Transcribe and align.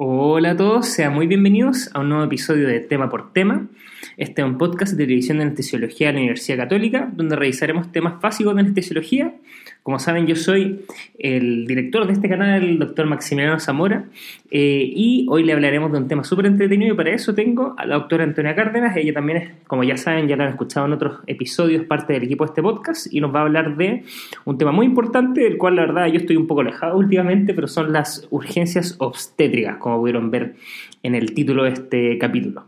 Hola 0.00 0.52
a 0.52 0.56
todos, 0.56 0.86
sean 0.86 1.12
muy 1.12 1.26
bienvenidos 1.26 1.90
a 1.92 1.98
un 1.98 2.10
nuevo 2.10 2.22
episodio 2.22 2.68
de 2.68 2.78
Tema 2.78 3.10
por 3.10 3.32
Tema. 3.32 3.66
Este 4.18 4.42
es 4.42 4.48
un 4.48 4.58
podcast 4.58 4.94
de 4.94 5.04
televisión 5.04 5.36
de 5.38 5.44
anestesiología 5.44 6.08
de 6.08 6.14
la 6.14 6.18
Universidad 6.18 6.56
Católica, 6.56 7.08
donde 7.14 7.36
revisaremos 7.36 7.92
temas 7.92 8.20
básicos 8.20 8.52
de 8.56 8.62
anestesiología. 8.62 9.36
Como 9.84 10.00
saben, 10.00 10.26
yo 10.26 10.34
soy 10.34 10.80
el 11.20 11.68
director 11.68 12.04
de 12.04 12.14
este 12.14 12.28
canal, 12.28 12.64
el 12.64 12.80
doctor 12.80 13.06
Maximiliano 13.06 13.60
Zamora, 13.60 14.06
eh, 14.50 14.90
y 14.92 15.24
hoy 15.30 15.44
le 15.44 15.52
hablaremos 15.52 15.92
de 15.92 15.98
un 15.98 16.08
tema 16.08 16.24
súper 16.24 16.46
entretenido 16.46 16.94
y 16.94 16.96
para 16.96 17.10
eso 17.10 17.32
tengo 17.32 17.76
a 17.78 17.86
la 17.86 17.94
doctora 17.94 18.24
Antonia 18.24 18.56
Cárdenas. 18.56 18.96
Ella 18.96 19.14
también 19.14 19.38
es, 19.38 19.50
como 19.68 19.84
ya 19.84 19.96
saben, 19.96 20.26
ya 20.26 20.34
la 20.34 20.46
han 20.46 20.50
escuchado 20.50 20.86
en 20.86 20.94
otros 20.94 21.20
episodios, 21.28 21.84
parte 21.84 22.14
del 22.14 22.24
equipo 22.24 22.44
de 22.44 22.48
este 22.48 22.62
podcast, 22.62 23.06
y 23.14 23.20
nos 23.20 23.32
va 23.32 23.38
a 23.38 23.42
hablar 23.42 23.76
de 23.76 24.02
un 24.44 24.58
tema 24.58 24.72
muy 24.72 24.86
importante, 24.86 25.42
del 25.42 25.58
cual 25.58 25.76
la 25.76 25.82
verdad 25.82 26.08
yo 26.08 26.16
estoy 26.16 26.34
un 26.34 26.48
poco 26.48 26.62
alejado 26.62 26.98
últimamente, 26.98 27.54
pero 27.54 27.68
son 27.68 27.92
las 27.92 28.26
urgencias 28.30 28.96
obstétricas 28.98 29.76
como 29.76 30.00
pudieron 30.00 30.32
ver 30.32 30.56
en 31.04 31.14
el 31.14 31.34
título 31.34 31.62
de 31.62 31.70
este 31.70 32.18
capítulo. 32.18 32.66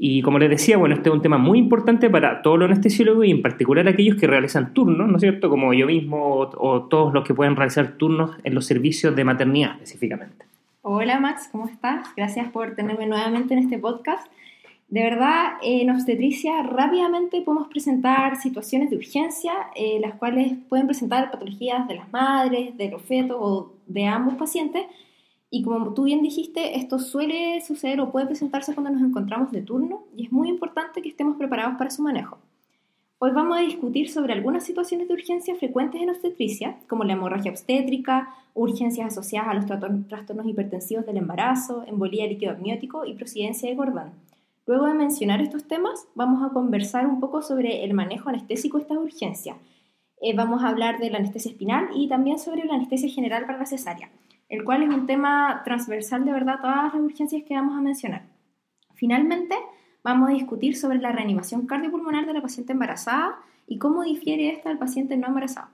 Y 0.00 0.22
como 0.22 0.38
les 0.38 0.48
decía, 0.48 0.76
bueno, 0.76 0.94
este 0.94 1.08
es 1.08 1.14
un 1.14 1.22
tema 1.22 1.38
muy 1.38 1.58
importante 1.58 2.08
para 2.08 2.40
todos 2.40 2.58
los 2.58 2.70
anestesiólogos 2.70 3.26
y 3.26 3.32
en 3.32 3.42
particular 3.42 3.88
aquellos 3.88 4.16
que 4.16 4.28
realizan 4.28 4.72
turnos, 4.72 5.08
¿no 5.08 5.16
es 5.16 5.20
cierto? 5.20 5.50
Como 5.50 5.74
yo 5.74 5.86
mismo 5.86 6.36
o, 6.36 6.50
o 6.56 6.82
todos 6.84 7.12
los 7.12 7.24
que 7.24 7.34
pueden 7.34 7.56
realizar 7.56 7.96
turnos 7.96 8.36
en 8.44 8.54
los 8.54 8.64
servicios 8.64 9.16
de 9.16 9.24
maternidad 9.24 9.72
específicamente. 9.72 10.46
Hola 10.82 11.18
Max, 11.18 11.48
¿cómo 11.50 11.66
estás? 11.66 12.06
Gracias 12.16 12.48
por 12.50 12.76
tenerme 12.76 13.06
nuevamente 13.06 13.54
en 13.54 13.60
este 13.60 13.78
podcast. 13.78 14.26
De 14.88 15.02
verdad, 15.02 15.54
en 15.62 15.90
obstetricia 15.90 16.62
rápidamente 16.62 17.42
podemos 17.42 17.68
presentar 17.68 18.36
situaciones 18.36 18.88
de 18.88 18.96
urgencia, 18.96 19.52
eh, 19.74 19.98
las 20.00 20.14
cuales 20.14 20.54
pueden 20.68 20.86
presentar 20.86 21.30
patologías 21.30 21.86
de 21.88 21.96
las 21.96 22.10
madres, 22.10 22.74
de 22.78 22.90
los 22.90 23.02
fetos 23.02 23.36
o 23.38 23.72
de 23.86 24.06
ambos 24.06 24.34
pacientes, 24.36 24.84
y 25.50 25.62
como 25.62 25.94
tú 25.94 26.04
bien 26.04 26.22
dijiste, 26.22 26.76
esto 26.76 26.98
suele 26.98 27.60
suceder 27.62 28.00
o 28.00 28.10
puede 28.10 28.26
presentarse 28.26 28.74
cuando 28.74 28.90
nos 28.90 29.02
encontramos 29.02 29.50
de 29.50 29.62
turno 29.62 30.04
y 30.14 30.26
es 30.26 30.32
muy 30.32 30.48
importante 30.48 31.00
que 31.00 31.08
estemos 31.08 31.36
preparados 31.36 31.78
para 31.78 31.90
su 31.90 32.02
manejo. 32.02 32.38
Hoy 33.18 33.32
vamos 33.32 33.56
a 33.56 33.62
discutir 33.62 34.10
sobre 34.10 34.34
algunas 34.34 34.62
situaciones 34.64 35.08
de 35.08 35.14
urgencia 35.14 35.56
frecuentes 35.56 36.00
en 36.00 36.10
obstetricia, 36.10 36.76
como 36.86 37.02
la 37.02 37.14
hemorragia 37.14 37.50
obstétrica, 37.50 38.28
urgencias 38.54 39.08
asociadas 39.08 39.48
a 39.48 39.54
los 39.54 39.66
trastornos 40.06 40.46
hipertensivos 40.46 41.06
del 41.06 41.16
embarazo, 41.16 41.82
embolía 41.86 42.26
líquido 42.26 42.52
amniótico 42.52 43.06
y 43.06 43.14
prosidencia 43.14 43.68
de 43.68 43.74
Gordon. 43.74 44.10
Luego 44.66 44.86
de 44.86 44.94
mencionar 44.94 45.40
estos 45.40 45.64
temas, 45.64 46.06
vamos 46.14 46.48
a 46.48 46.52
conversar 46.52 47.06
un 47.06 47.20
poco 47.20 47.40
sobre 47.40 47.84
el 47.84 47.94
manejo 47.94 48.28
anestésico 48.28 48.76
de 48.76 48.82
estas 48.82 48.98
urgencias. 48.98 49.56
Eh, 50.20 50.36
vamos 50.36 50.62
a 50.62 50.68
hablar 50.68 50.98
de 50.98 51.10
la 51.10 51.18
anestesia 51.18 51.50
espinal 51.50 51.88
y 51.94 52.06
también 52.06 52.38
sobre 52.38 52.66
la 52.66 52.74
anestesia 52.74 53.08
general 53.08 53.46
para 53.46 53.58
la 53.58 53.66
cesárea 53.66 54.10
el 54.48 54.64
cual 54.64 54.82
es 54.82 54.88
un 54.88 55.06
tema 55.06 55.62
transversal 55.64 56.24
de 56.24 56.32
verdad 56.32 56.56
a 56.56 56.60
todas 56.60 56.94
las 56.94 56.94
urgencias 56.94 57.42
que 57.46 57.54
vamos 57.54 57.76
a 57.76 57.82
mencionar. 57.82 58.22
Finalmente, 58.94 59.54
vamos 60.02 60.30
a 60.30 60.32
discutir 60.32 60.76
sobre 60.76 60.98
la 60.98 61.12
reanimación 61.12 61.66
cardiopulmonar 61.66 62.26
de 62.26 62.32
la 62.32 62.42
paciente 62.42 62.72
embarazada 62.72 63.38
y 63.66 63.78
cómo 63.78 64.02
difiere 64.02 64.50
esta 64.50 64.70
del 64.70 64.78
paciente 64.78 65.16
no 65.16 65.28
embarazado. 65.28 65.68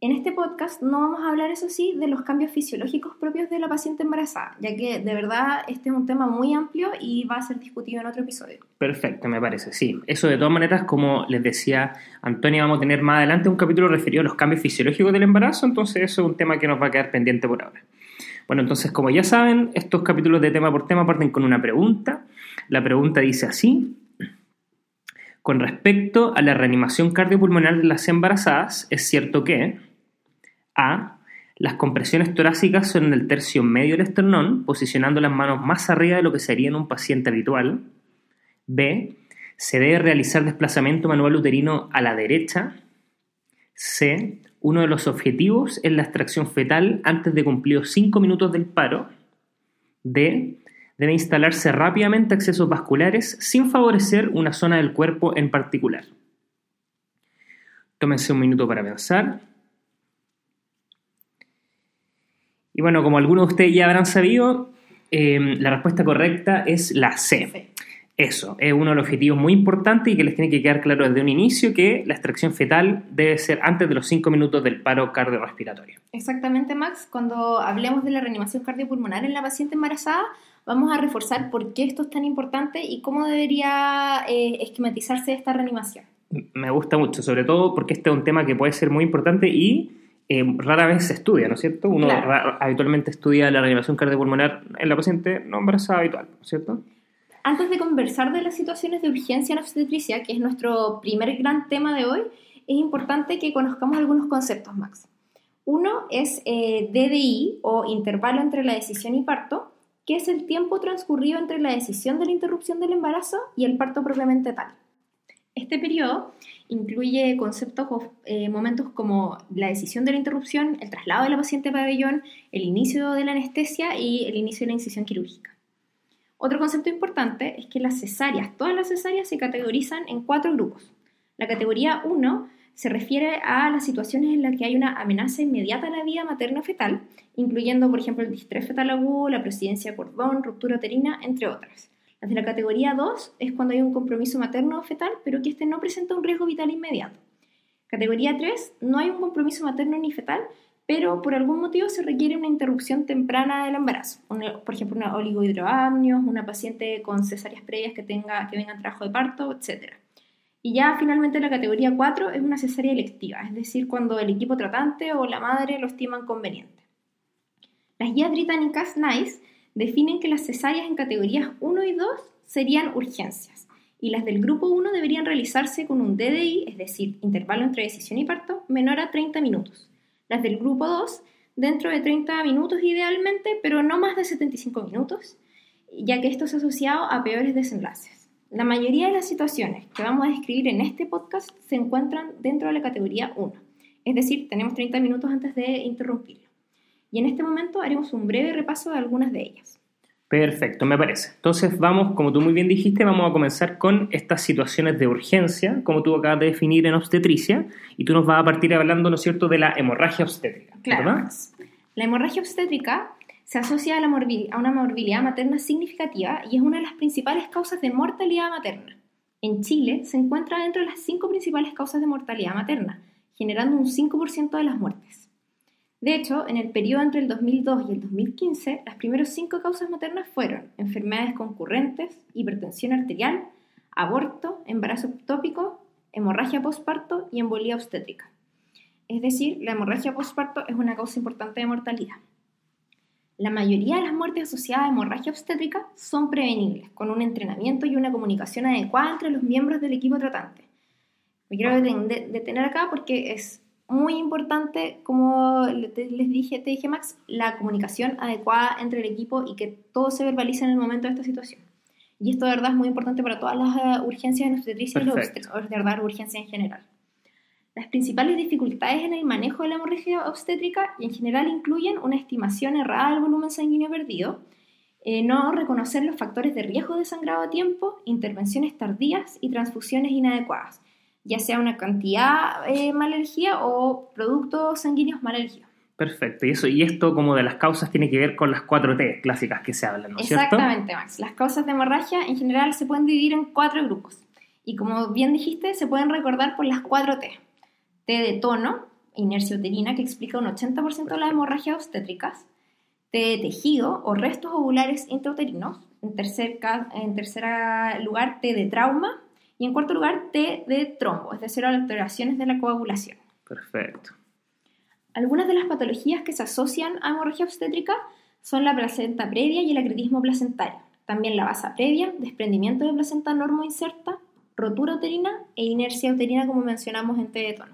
En 0.00 0.12
este 0.12 0.32
podcast 0.32 0.82
no 0.82 1.00
vamos 1.00 1.20
a 1.20 1.30
hablar, 1.30 1.50
eso 1.50 1.68
sí, 1.70 1.94
de 1.98 2.08
los 2.08 2.22
cambios 2.22 2.50
fisiológicos 2.52 3.14
propios 3.16 3.48
de 3.48 3.58
la 3.58 3.68
paciente 3.68 4.02
embarazada, 4.02 4.56
ya 4.60 4.76
que 4.76 4.98
de 4.98 5.14
verdad 5.14 5.62
este 5.66 5.88
es 5.88 5.94
un 5.94 6.04
tema 6.04 6.26
muy 6.26 6.52
amplio 6.52 6.88
y 7.00 7.24
va 7.24 7.36
a 7.36 7.42
ser 7.42 7.58
discutido 7.58 8.02
en 8.02 8.08
otro 8.08 8.22
episodio. 8.22 8.58
Perfecto, 8.76 9.28
me 9.28 9.40
parece, 9.40 9.72
sí. 9.72 10.00
Eso 10.06 10.28
de 10.28 10.36
todas 10.36 10.52
maneras, 10.52 10.84
como 10.84 11.24
les 11.28 11.42
decía 11.42 11.94
Antonia, 12.20 12.64
vamos 12.64 12.78
a 12.78 12.80
tener 12.80 13.02
más 13.02 13.18
adelante 13.18 13.48
un 13.48 13.56
capítulo 13.56 13.88
referido 13.88 14.20
a 14.20 14.24
los 14.24 14.34
cambios 14.34 14.60
fisiológicos 14.60 15.12
del 15.12 15.22
embarazo, 15.22 15.64
entonces 15.64 16.02
eso 16.02 16.22
es 16.22 16.28
un 16.28 16.36
tema 16.36 16.58
que 16.58 16.68
nos 16.68 16.82
va 16.82 16.88
a 16.88 16.90
quedar 16.90 17.10
pendiente 17.10 17.48
por 17.48 17.62
ahora. 17.62 17.82
Bueno, 18.46 18.60
entonces 18.60 18.92
como 18.92 19.08
ya 19.08 19.24
saben, 19.24 19.70
estos 19.72 20.02
capítulos 20.02 20.42
de 20.42 20.50
tema 20.50 20.70
por 20.70 20.86
tema 20.86 21.06
parten 21.06 21.30
con 21.30 21.44
una 21.44 21.62
pregunta. 21.62 22.24
La 22.68 22.84
pregunta 22.84 23.20
dice 23.20 23.46
así, 23.46 23.96
con 25.40 25.60
respecto 25.60 26.34
a 26.36 26.42
la 26.42 26.54
reanimación 26.54 27.12
cardiopulmonar 27.12 27.78
de 27.78 27.84
las 27.84 28.08
embarazadas, 28.08 28.86
es 28.90 29.08
cierto 29.08 29.44
que 29.44 29.78
a. 30.74 31.18
Las 31.56 31.74
compresiones 31.74 32.34
torácicas 32.34 32.90
son 32.90 33.04
en 33.04 33.12
el 33.12 33.28
tercio 33.28 33.62
medio 33.62 33.96
del 33.96 34.06
esternón, 34.06 34.64
posicionando 34.64 35.20
las 35.20 35.30
manos 35.30 35.64
más 35.64 35.88
arriba 35.88 36.16
de 36.16 36.22
lo 36.22 36.32
que 36.32 36.40
sería 36.40 36.68
en 36.68 36.74
un 36.74 36.88
paciente 36.88 37.30
habitual. 37.30 37.84
B. 38.66 39.16
Se 39.56 39.78
debe 39.78 40.00
realizar 40.00 40.44
desplazamiento 40.44 41.08
manual 41.08 41.36
uterino 41.36 41.88
a 41.92 42.00
la 42.00 42.16
derecha. 42.16 42.74
C. 43.74 44.40
Uno 44.60 44.80
de 44.80 44.86
los 44.88 45.06
objetivos 45.06 45.78
es 45.82 45.92
la 45.92 46.02
extracción 46.02 46.50
fetal 46.50 47.00
antes 47.04 47.34
de 47.34 47.44
cumplidos 47.44 47.92
5 47.92 48.18
minutos 48.18 48.50
del 48.50 48.64
paro. 48.64 49.08
D. 50.02 50.58
Debe 50.98 51.12
instalarse 51.12 51.72
rápidamente 51.72 52.34
accesos 52.34 52.68
vasculares 52.68 53.36
sin 53.40 53.70
favorecer 53.70 54.28
una 54.30 54.52
zona 54.52 54.76
del 54.76 54.92
cuerpo 54.92 55.36
en 55.36 55.50
particular. 55.50 56.04
Tómense 57.98 58.32
un 58.32 58.40
minuto 58.40 58.66
para 58.66 58.82
pensar. 58.82 59.40
Y 62.74 62.82
bueno, 62.82 63.02
como 63.02 63.18
algunos 63.18 63.46
de 63.46 63.52
ustedes 63.54 63.74
ya 63.74 63.86
habrán 63.86 64.04
sabido, 64.04 64.70
eh, 65.10 65.56
la 65.60 65.70
respuesta 65.70 66.04
correcta 66.04 66.64
es 66.66 66.92
la 66.92 67.16
C. 67.16 67.70
Eso, 68.16 68.56
es 68.60 68.72
uno 68.72 68.90
de 68.90 68.96
los 68.96 69.04
objetivos 69.04 69.36
muy 69.38 69.52
importantes 69.52 70.12
y 70.12 70.16
que 70.16 70.22
les 70.22 70.36
tiene 70.36 70.48
que 70.48 70.62
quedar 70.62 70.80
claro 70.80 71.08
desde 71.08 71.20
un 71.20 71.28
inicio 71.28 71.74
que 71.74 72.04
la 72.06 72.14
extracción 72.14 72.52
fetal 72.52 73.04
debe 73.10 73.38
ser 73.38 73.58
antes 73.62 73.88
de 73.88 73.94
los 73.94 74.06
5 74.06 74.30
minutos 74.30 74.62
del 74.62 74.80
paro 74.82 75.12
cardiorrespiratorio. 75.12 75.98
Exactamente, 76.12 76.76
Max. 76.76 77.08
Cuando 77.10 77.58
hablemos 77.58 78.04
de 78.04 78.12
la 78.12 78.20
reanimación 78.20 78.62
cardiopulmonar 78.62 79.24
en 79.24 79.34
la 79.34 79.42
paciente 79.42 79.74
embarazada, 79.74 80.22
vamos 80.64 80.96
a 80.96 81.00
reforzar 81.00 81.50
por 81.50 81.74
qué 81.74 81.84
esto 81.84 82.02
es 82.02 82.10
tan 82.10 82.24
importante 82.24 82.82
y 82.84 83.00
cómo 83.02 83.26
debería 83.26 84.24
eh, 84.28 84.58
esquematizarse 84.60 85.32
esta 85.32 85.52
reanimación. 85.52 86.04
Me 86.54 86.70
gusta 86.70 86.96
mucho, 86.96 87.20
sobre 87.20 87.42
todo 87.42 87.74
porque 87.74 87.94
este 87.94 88.10
es 88.10 88.16
un 88.16 88.22
tema 88.22 88.46
que 88.46 88.54
puede 88.54 88.72
ser 88.72 88.90
muy 88.90 89.02
importante 89.02 89.48
y 89.48 89.90
eh, 90.28 90.44
rara 90.58 90.86
vez 90.86 91.06
se 91.06 91.12
estudia, 91.12 91.48
¿no 91.48 91.54
es 91.54 91.60
cierto? 91.60 91.88
Uno 91.88 92.08
habitualmente 92.60 93.10
estudia 93.10 93.50
la 93.50 93.60
reanimación 93.60 93.96
cardiopulmonar 93.96 94.62
en 94.78 94.88
la 94.88 94.96
paciente 94.96 95.40
no 95.40 95.58
embarazada 95.58 96.00
habitual, 96.00 96.28
¿no 96.30 96.42
es 96.42 96.48
cierto? 96.48 96.80
Antes 97.42 97.68
de 97.68 97.78
conversar 97.78 98.32
de 98.32 98.40
las 98.40 98.54
situaciones 98.56 99.02
de 99.02 99.10
urgencia 99.10 99.52
en 99.52 99.58
obstetricia, 99.58 100.22
que 100.22 100.32
es 100.32 100.38
nuestro 100.38 101.00
primer 101.02 101.36
gran 101.36 101.68
tema 101.68 101.94
de 101.94 102.06
hoy, 102.06 102.20
es 102.66 102.76
importante 102.76 103.38
que 103.38 103.52
conozcamos 103.52 103.98
algunos 103.98 104.28
conceptos, 104.28 104.74
Max. 104.74 105.08
Uno 105.66 106.06
es 106.10 106.40
eh, 106.46 106.88
DDI 106.90 107.58
o 107.62 107.84
intervalo 107.84 108.40
entre 108.40 108.64
la 108.64 108.74
decisión 108.74 109.14
y 109.14 109.22
parto, 109.22 109.72
que 110.06 110.16
es 110.16 110.28
el 110.28 110.46
tiempo 110.46 110.80
transcurrido 110.80 111.38
entre 111.38 111.58
la 111.58 111.72
decisión 111.72 112.18
de 112.18 112.26
la 112.26 112.32
interrupción 112.32 112.80
del 112.80 112.92
embarazo 112.92 113.36
y 113.56 113.66
el 113.66 113.76
parto 113.76 114.02
propiamente 114.02 114.54
tal. 114.54 114.68
Este 115.54 115.78
periodo 115.78 116.34
incluye 116.68 117.36
conceptos 117.36 117.86
o 117.90 118.12
eh, 118.24 118.48
momentos 118.48 118.88
como 118.90 119.38
la 119.54 119.68
decisión 119.68 120.04
de 120.04 120.10
la 120.12 120.18
interrupción, 120.18 120.78
el 120.80 120.90
traslado 120.90 121.24
de 121.24 121.30
la 121.30 121.36
paciente 121.36 121.68
a 121.68 121.72
pabellón, 121.72 122.24
el 122.50 122.62
inicio 122.62 123.12
de 123.12 123.24
la 123.24 123.32
anestesia 123.32 123.96
y 123.96 124.24
el 124.24 124.34
inicio 124.34 124.64
de 124.64 124.68
la 124.68 124.74
incisión 124.74 125.04
quirúrgica. 125.04 125.56
Otro 126.38 126.58
concepto 126.58 126.90
importante 126.90 127.58
es 127.58 127.66
que 127.66 127.78
las 127.78 128.00
cesáreas, 128.00 128.56
todas 128.56 128.74
las 128.74 128.88
cesáreas 128.88 129.28
se 129.28 129.38
categorizan 129.38 130.08
en 130.08 130.22
cuatro 130.22 130.52
grupos. 130.52 130.90
La 131.38 131.46
categoría 131.46 132.02
1 132.04 132.48
se 132.74 132.88
refiere 132.88 133.36
a 133.36 133.70
las 133.70 133.84
situaciones 133.84 134.34
en 134.34 134.42
las 134.42 134.56
que 134.56 134.64
hay 134.64 134.74
una 134.74 135.00
amenaza 135.00 135.42
inmediata 135.42 135.86
a 135.86 135.90
la 135.90 136.02
vida 136.02 136.24
materno-fetal, 136.24 137.02
incluyendo, 137.36 137.88
por 137.88 138.00
ejemplo, 138.00 138.24
el 138.24 138.32
distrés 138.32 138.66
fetal 138.66 138.90
agudo, 138.90 139.28
la 139.28 139.42
presidencia 139.42 139.94
cordón, 139.94 140.42
ruptura 140.42 140.76
uterina, 140.76 141.20
entre 141.22 141.46
otras. 141.46 141.93
La 142.28 142.44
categoría 142.44 142.94
2 142.94 143.34
es 143.38 143.52
cuando 143.52 143.74
hay 143.74 143.82
un 143.82 143.92
compromiso 143.92 144.38
materno 144.38 144.78
o 144.78 144.82
fetal, 144.82 145.10
pero 145.24 145.42
que 145.42 145.50
este 145.50 145.66
no 145.66 145.80
presenta 145.80 146.14
un 146.14 146.24
riesgo 146.24 146.46
vital 146.46 146.70
inmediato. 146.70 147.18
Categoría 147.86 148.36
3, 148.36 148.74
no 148.80 148.98
hay 148.98 149.10
un 149.10 149.20
compromiso 149.20 149.64
materno 149.64 149.98
ni 149.98 150.10
fetal, 150.10 150.40
pero 150.86 151.22
por 151.22 151.34
algún 151.34 151.60
motivo 151.60 151.88
se 151.88 152.02
requiere 152.02 152.36
una 152.36 152.46
interrupción 152.46 153.04
temprana 153.06 153.66
del 153.66 153.74
embarazo. 153.74 154.20
por 154.28 154.74
ejemplo, 154.74 154.96
una 154.96 155.14
oligohidroamnios, 155.14 156.22
una 156.24 156.46
paciente 156.46 157.02
con 157.02 157.24
cesáreas 157.24 157.62
previas 157.62 157.92
que, 157.92 158.02
tenga, 158.02 158.48
que 158.48 158.56
venga 158.56 158.72
en 158.72 158.80
trabajo 158.80 159.04
de 159.04 159.10
parto, 159.10 159.52
etc. 159.52 159.92
Y 160.62 160.74
ya 160.74 160.96
finalmente 160.98 161.40
la 161.40 161.50
categoría 161.50 161.94
4 161.94 162.30
es 162.30 162.40
una 162.40 162.56
cesárea 162.56 162.92
electiva, 162.92 163.42
es 163.46 163.54
decir, 163.54 163.86
cuando 163.86 164.18
el 164.18 164.30
equipo 164.30 164.56
tratante 164.56 165.12
o 165.12 165.26
la 165.26 165.40
madre 165.40 165.78
lo 165.78 165.86
estiman 165.86 166.26
conveniente. 166.26 166.82
Las 167.98 168.14
guías 168.14 168.30
británicas 168.30 168.96
NICE 168.96 169.40
definen 169.74 170.20
que 170.20 170.28
las 170.28 170.46
cesáreas 170.46 170.86
en 170.86 170.96
categorías 170.96 171.50
1 171.60 171.84
y 171.84 171.92
2 171.92 172.08
serían 172.46 172.96
urgencias 172.96 173.66
y 174.04 174.10
las 174.10 174.26
del 174.26 174.40
grupo 174.40 174.68
1 174.68 174.92
deberían 174.92 175.24
realizarse 175.24 175.86
con 175.86 176.02
un 176.02 176.18
DDI, 176.18 176.66
es 176.68 176.76
decir, 176.76 177.16
intervalo 177.22 177.64
entre 177.64 177.84
decisión 177.84 178.18
y 178.18 178.26
parto, 178.26 178.64
menor 178.68 179.00
a 179.00 179.10
30 179.10 179.40
minutos. 179.40 179.88
Las 180.28 180.42
del 180.42 180.58
grupo 180.58 180.86
2 180.86 181.22
dentro 181.56 181.88
de 181.88 182.00
30 182.00 182.44
minutos 182.44 182.82
idealmente, 182.82 183.58
pero 183.62 183.82
no 183.82 183.98
más 183.98 184.14
de 184.14 184.24
75 184.24 184.82
minutos, 184.82 185.38
ya 185.90 186.20
que 186.20 186.28
esto 186.28 186.44
es 186.44 186.52
asociado 186.52 187.04
a 187.04 187.24
peores 187.24 187.54
desenlaces. 187.54 188.28
La 188.50 188.64
mayoría 188.64 189.06
de 189.06 189.14
las 189.14 189.26
situaciones 189.26 189.86
que 189.96 190.02
vamos 190.02 190.26
a 190.26 190.30
describir 190.30 190.68
en 190.68 190.82
este 190.82 191.06
podcast 191.06 191.50
se 191.66 191.76
encuentran 191.76 192.32
dentro 192.40 192.68
de 192.68 192.74
la 192.74 192.82
categoría 192.82 193.32
1, 193.36 193.52
es 194.04 194.14
decir, 194.14 194.50
tenemos 194.50 194.74
30 194.74 195.00
minutos 195.00 195.30
antes 195.30 195.54
de 195.54 195.78
interrumpirlo. 195.78 196.43
Y 197.14 197.20
en 197.20 197.26
este 197.26 197.44
momento 197.44 197.80
haremos 197.80 198.12
un 198.12 198.26
breve 198.26 198.52
repaso 198.52 198.90
de 198.90 198.98
algunas 198.98 199.30
de 199.30 199.42
ellas. 199.42 199.80
Perfecto, 200.26 200.84
me 200.84 200.98
parece. 200.98 201.30
Entonces 201.36 201.78
vamos, 201.78 202.16
como 202.16 202.32
tú 202.32 202.40
muy 202.40 202.52
bien 202.52 202.66
dijiste, 202.66 203.04
vamos 203.04 203.30
a 203.30 203.32
comenzar 203.32 203.78
con 203.78 204.08
estas 204.10 204.42
situaciones 204.42 204.98
de 204.98 205.06
urgencia, 205.06 205.80
como 205.84 206.02
tú 206.02 206.16
acabas 206.16 206.40
de 206.40 206.46
definir 206.46 206.88
en 206.88 206.94
obstetricia, 206.94 207.68
y 207.96 208.04
tú 208.04 208.14
nos 208.14 208.26
vas 208.26 208.40
a 208.40 208.44
partir 208.44 208.74
hablando, 208.74 209.10
¿no 209.10 209.14
es 209.14 209.22
cierto?, 209.22 209.46
de 209.46 209.58
la 209.58 209.72
hemorragia 209.76 210.24
obstétrica. 210.24 210.76
Claro. 210.82 211.04
¿verdad? 211.04 211.32
La 211.94 212.02
hemorragia 212.02 212.42
obstétrica 212.42 213.12
se 213.44 213.60
asocia 213.60 213.96
a, 213.96 214.00
la 214.00 214.08
a 214.08 214.58
una 214.58 214.72
morbilidad 214.72 215.22
materna 215.22 215.60
significativa 215.60 216.42
y 216.50 216.56
es 216.56 216.62
una 216.62 216.78
de 216.78 216.82
las 216.82 216.94
principales 216.94 217.46
causas 217.46 217.80
de 217.80 217.92
mortalidad 217.92 218.50
materna. 218.50 218.96
En 219.40 219.62
Chile 219.62 220.04
se 220.04 220.16
encuentra 220.16 220.58
dentro 220.64 220.82
de 220.82 220.88
las 220.88 220.98
cinco 220.98 221.28
principales 221.28 221.74
causas 221.74 222.00
de 222.00 222.08
mortalidad 222.08 222.54
materna, 222.54 223.04
generando 223.36 223.76
un 223.76 223.86
5% 223.86 224.50
de 224.50 224.64
las 224.64 224.80
muertes. 224.80 225.23
De 226.04 226.14
hecho, 226.14 226.46
en 226.46 226.58
el 226.58 226.68
periodo 226.68 227.00
entre 227.02 227.20
el 227.22 227.28
2002 227.28 227.86
y 227.88 227.92
el 227.92 228.00
2015, 228.02 228.82
las 228.84 228.96
primeras 228.96 229.30
cinco 229.30 229.62
causas 229.62 229.88
maternas 229.88 230.28
fueron 230.28 230.64
enfermedades 230.76 231.32
concurrentes, 231.32 232.14
hipertensión 232.34 232.92
arterial, 232.92 233.44
aborto, 233.96 234.62
embarazo 234.66 235.06
ectópico, 235.06 235.80
hemorragia 236.12 236.60
postparto 236.60 237.26
y 237.32 237.40
embolía 237.40 237.74
obstétrica. 237.76 238.28
Es 239.08 239.22
decir, 239.22 239.56
la 239.62 239.72
hemorragia 239.72 240.12
postparto 240.12 240.68
es 240.68 240.74
una 240.76 240.94
causa 240.94 241.18
importante 241.18 241.60
de 241.60 241.66
mortalidad. 241.68 242.16
La 243.38 243.48
mayoría 243.48 243.96
de 243.96 244.02
las 244.02 244.12
muertes 244.12 244.48
asociadas 244.48 244.84
a 244.84 244.88
hemorragia 244.90 245.32
obstétrica 245.32 245.86
son 245.96 246.30
prevenibles, 246.30 246.90
con 246.90 247.10
un 247.10 247.22
entrenamiento 247.22 247.86
y 247.86 247.96
una 247.96 248.12
comunicación 248.12 248.66
adecuada 248.66 249.12
entre 249.12 249.30
los 249.30 249.42
miembros 249.42 249.80
del 249.80 249.94
equipo 249.94 250.18
tratante. 250.18 250.64
Me 251.48 251.56
quiero 251.56 251.72
deten- 251.72 252.08
de- 252.08 252.28
detener 252.30 252.66
acá 252.66 252.88
porque 252.90 253.32
es 253.32 253.62
muy 253.88 254.14
importante, 254.14 255.00
como 255.02 255.66
les 255.66 255.94
dije, 256.30 256.58
te 256.58 256.70
dije 256.70 256.88
Max, 256.88 257.18
la 257.26 257.58
comunicación 257.58 258.16
adecuada 258.20 258.76
entre 258.80 259.00
el 259.00 259.12
equipo 259.12 259.44
y 259.46 259.56
que 259.56 259.68
todo 259.92 260.10
se 260.10 260.24
verbalice 260.24 260.64
en 260.64 260.70
el 260.70 260.76
momento 260.76 261.06
de 261.06 261.14
esta 261.14 261.24
situación. 261.24 261.60
Y 262.18 262.30
esto 262.30 262.46
de 262.46 262.52
verdad 262.52 262.70
es 262.70 262.76
muy 262.76 262.88
importante 262.88 263.22
para 263.22 263.38
todas 263.38 263.56
las 263.56 263.76
eh, 263.76 264.00
urgencias 264.06 264.48
en 264.48 264.54
obstetricia 264.54 265.02
y 265.02 265.04
de 265.04 265.76
verdad 265.76 266.02
urgencia 266.02 266.40
en 266.40 266.46
general. 266.46 266.86
Las 267.74 267.88
principales 267.88 268.36
dificultades 268.36 269.02
en 269.02 269.12
el 269.12 269.24
manejo 269.24 269.64
de 269.64 269.70
la 269.70 269.74
hemorragia 269.74 270.28
obstétrica 270.28 270.94
en 271.00 271.12
general 271.12 271.48
incluyen 271.48 271.98
una 271.98 272.16
estimación 272.16 272.76
errada 272.76 273.10
del 273.10 273.20
volumen 273.20 273.50
sanguíneo 273.50 273.90
perdido, 273.90 274.40
eh, 275.04 275.22
no 275.22 275.50
reconocer 275.52 276.04
los 276.04 276.16
factores 276.16 276.54
de 276.54 276.62
riesgo 276.62 276.96
de 276.96 277.04
sangrado 277.04 277.42
a 277.42 277.50
tiempo, 277.50 278.00
intervenciones 278.04 278.78
tardías 278.78 279.38
y 279.40 279.50
transfusiones 279.50 280.12
inadecuadas, 280.12 280.80
ya 281.24 281.38
sea 281.38 281.58
una 281.58 281.76
cantidad 281.76 282.68
eh, 282.68 282.92
o 283.60 284.10
productos 284.14 284.82
sanguíneos 284.82 285.22
mal 285.22 285.36
elegidos. 285.36 285.68
Perfecto. 285.96 286.44
Y, 286.46 286.50
eso, 286.50 286.66
y 286.66 286.82
esto 286.82 287.14
como 287.14 287.34
de 287.34 287.44
las 287.44 287.54
causas 287.54 287.90
tiene 287.90 288.10
que 288.10 288.18
ver 288.18 288.34
con 288.34 288.50
las 288.50 288.62
4T 288.62 289.20
clásicas 289.22 289.62
que 289.62 289.72
se 289.72 289.86
hablan, 289.86 290.12
¿no 290.12 290.18
es 290.18 290.26
cierto? 290.26 290.44
Exactamente, 290.44 290.94
Max. 290.94 291.20
Las 291.20 291.32
causas 291.32 291.66
de 291.66 291.72
hemorragia 291.72 292.22
en 292.26 292.36
general 292.36 292.74
se 292.74 292.86
pueden 292.86 293.06
dividir 293.06 293.32
en 293.32 293.46
cuatro 293.46 293.84
grupos. 293.84 294.18
Y 294.64 294.76
como 294.76 295.08
bien 295.08 295.32
dijiste, 295.32 295.74
se 295.74 295.86
pueden 295.86 296.10
recordar 296.10 296.56
por 296.56 296.64
las 296.64 296.80
cuatro 296.80 297.18
T. 297.18 297.38
T 298.06 298.12
de 298.12 298.32
tono, 298.40 298.86
inercia 299.14 299.56
uterina, 299.56 299.94
que 299.94 300.02
explica 300.02 300.38
un 300.38 300.46
80% 300.46 301.04
de 301.04 301.18
las 301.18 301.30
hemorragias 301.30 301.76
obstétricas. 301.76 302.44
T 303.12 303.18
de 303.18 303.38
tejido 303.38 304.02
o 304.04 304.14
restos 304.14 304.52
ovulares 304.52 305.06
intrauterinos. 305.08 305.78
En 306.02 306.16
tercer, 306.16 306.58
en 306.94 307.14
tercer 307.14 307.44
lugar, 308.02 308.40
T 308.40 308.52
de 308.52 308.66
trauma. 308.66 309.22
Y 309.64 309.66
en 309.66 309.72
cuarto 309.72 309.94
lugar, 309.94 310.24
T 310.30 310.64
de 310.66 310.84
trombo, 310.84 311.32
es 311.32 311.40
decir, 311.40 311.64
alteraciones 311.64 312.36
de 312.36 312.44
la 312.44 312.58
coagulación. 312.58 313.16
Perfecto. 313.48 314.10
Algunas 315.14 315.48
de 315.48 315.54
las 315.54 315.64
patologías 315.64 316.20
que 316.20 316.34
se 316.34 316.42
asocian 316.42 317.02
a 317.02 317.08
hemorragia 317.08 317.46
obstétrica 317.46 317.94
son 318.42 318.62
la 318.66 318.76
placenta 318.76 319.30
previa 319.30 319.62
y 319.62 319.70
el 319.70 319.78
acretismo 319.78 320.20
placentario. 320.20 320.80
También 321.06 321.34
la 321.34 321.46
basa 321.46 321.74
previa, 321.74 322.12
desprendimiento 322.18 322.84
de 322.84 322.92
placenta 322.92 323.32
normoinserta, 323.32 324.18
rotura 324.54 324.96
uterina 324.96 325.30
e 325.56 325.64
inercia 325.64 326.12
uterina, 326.12 326.46
como 326.46 326.60
mencionamos 326.60 327.18
en 327.18 327.28
T 327.28 327.38
de 327.38 327.54
tono. 327.54 327.72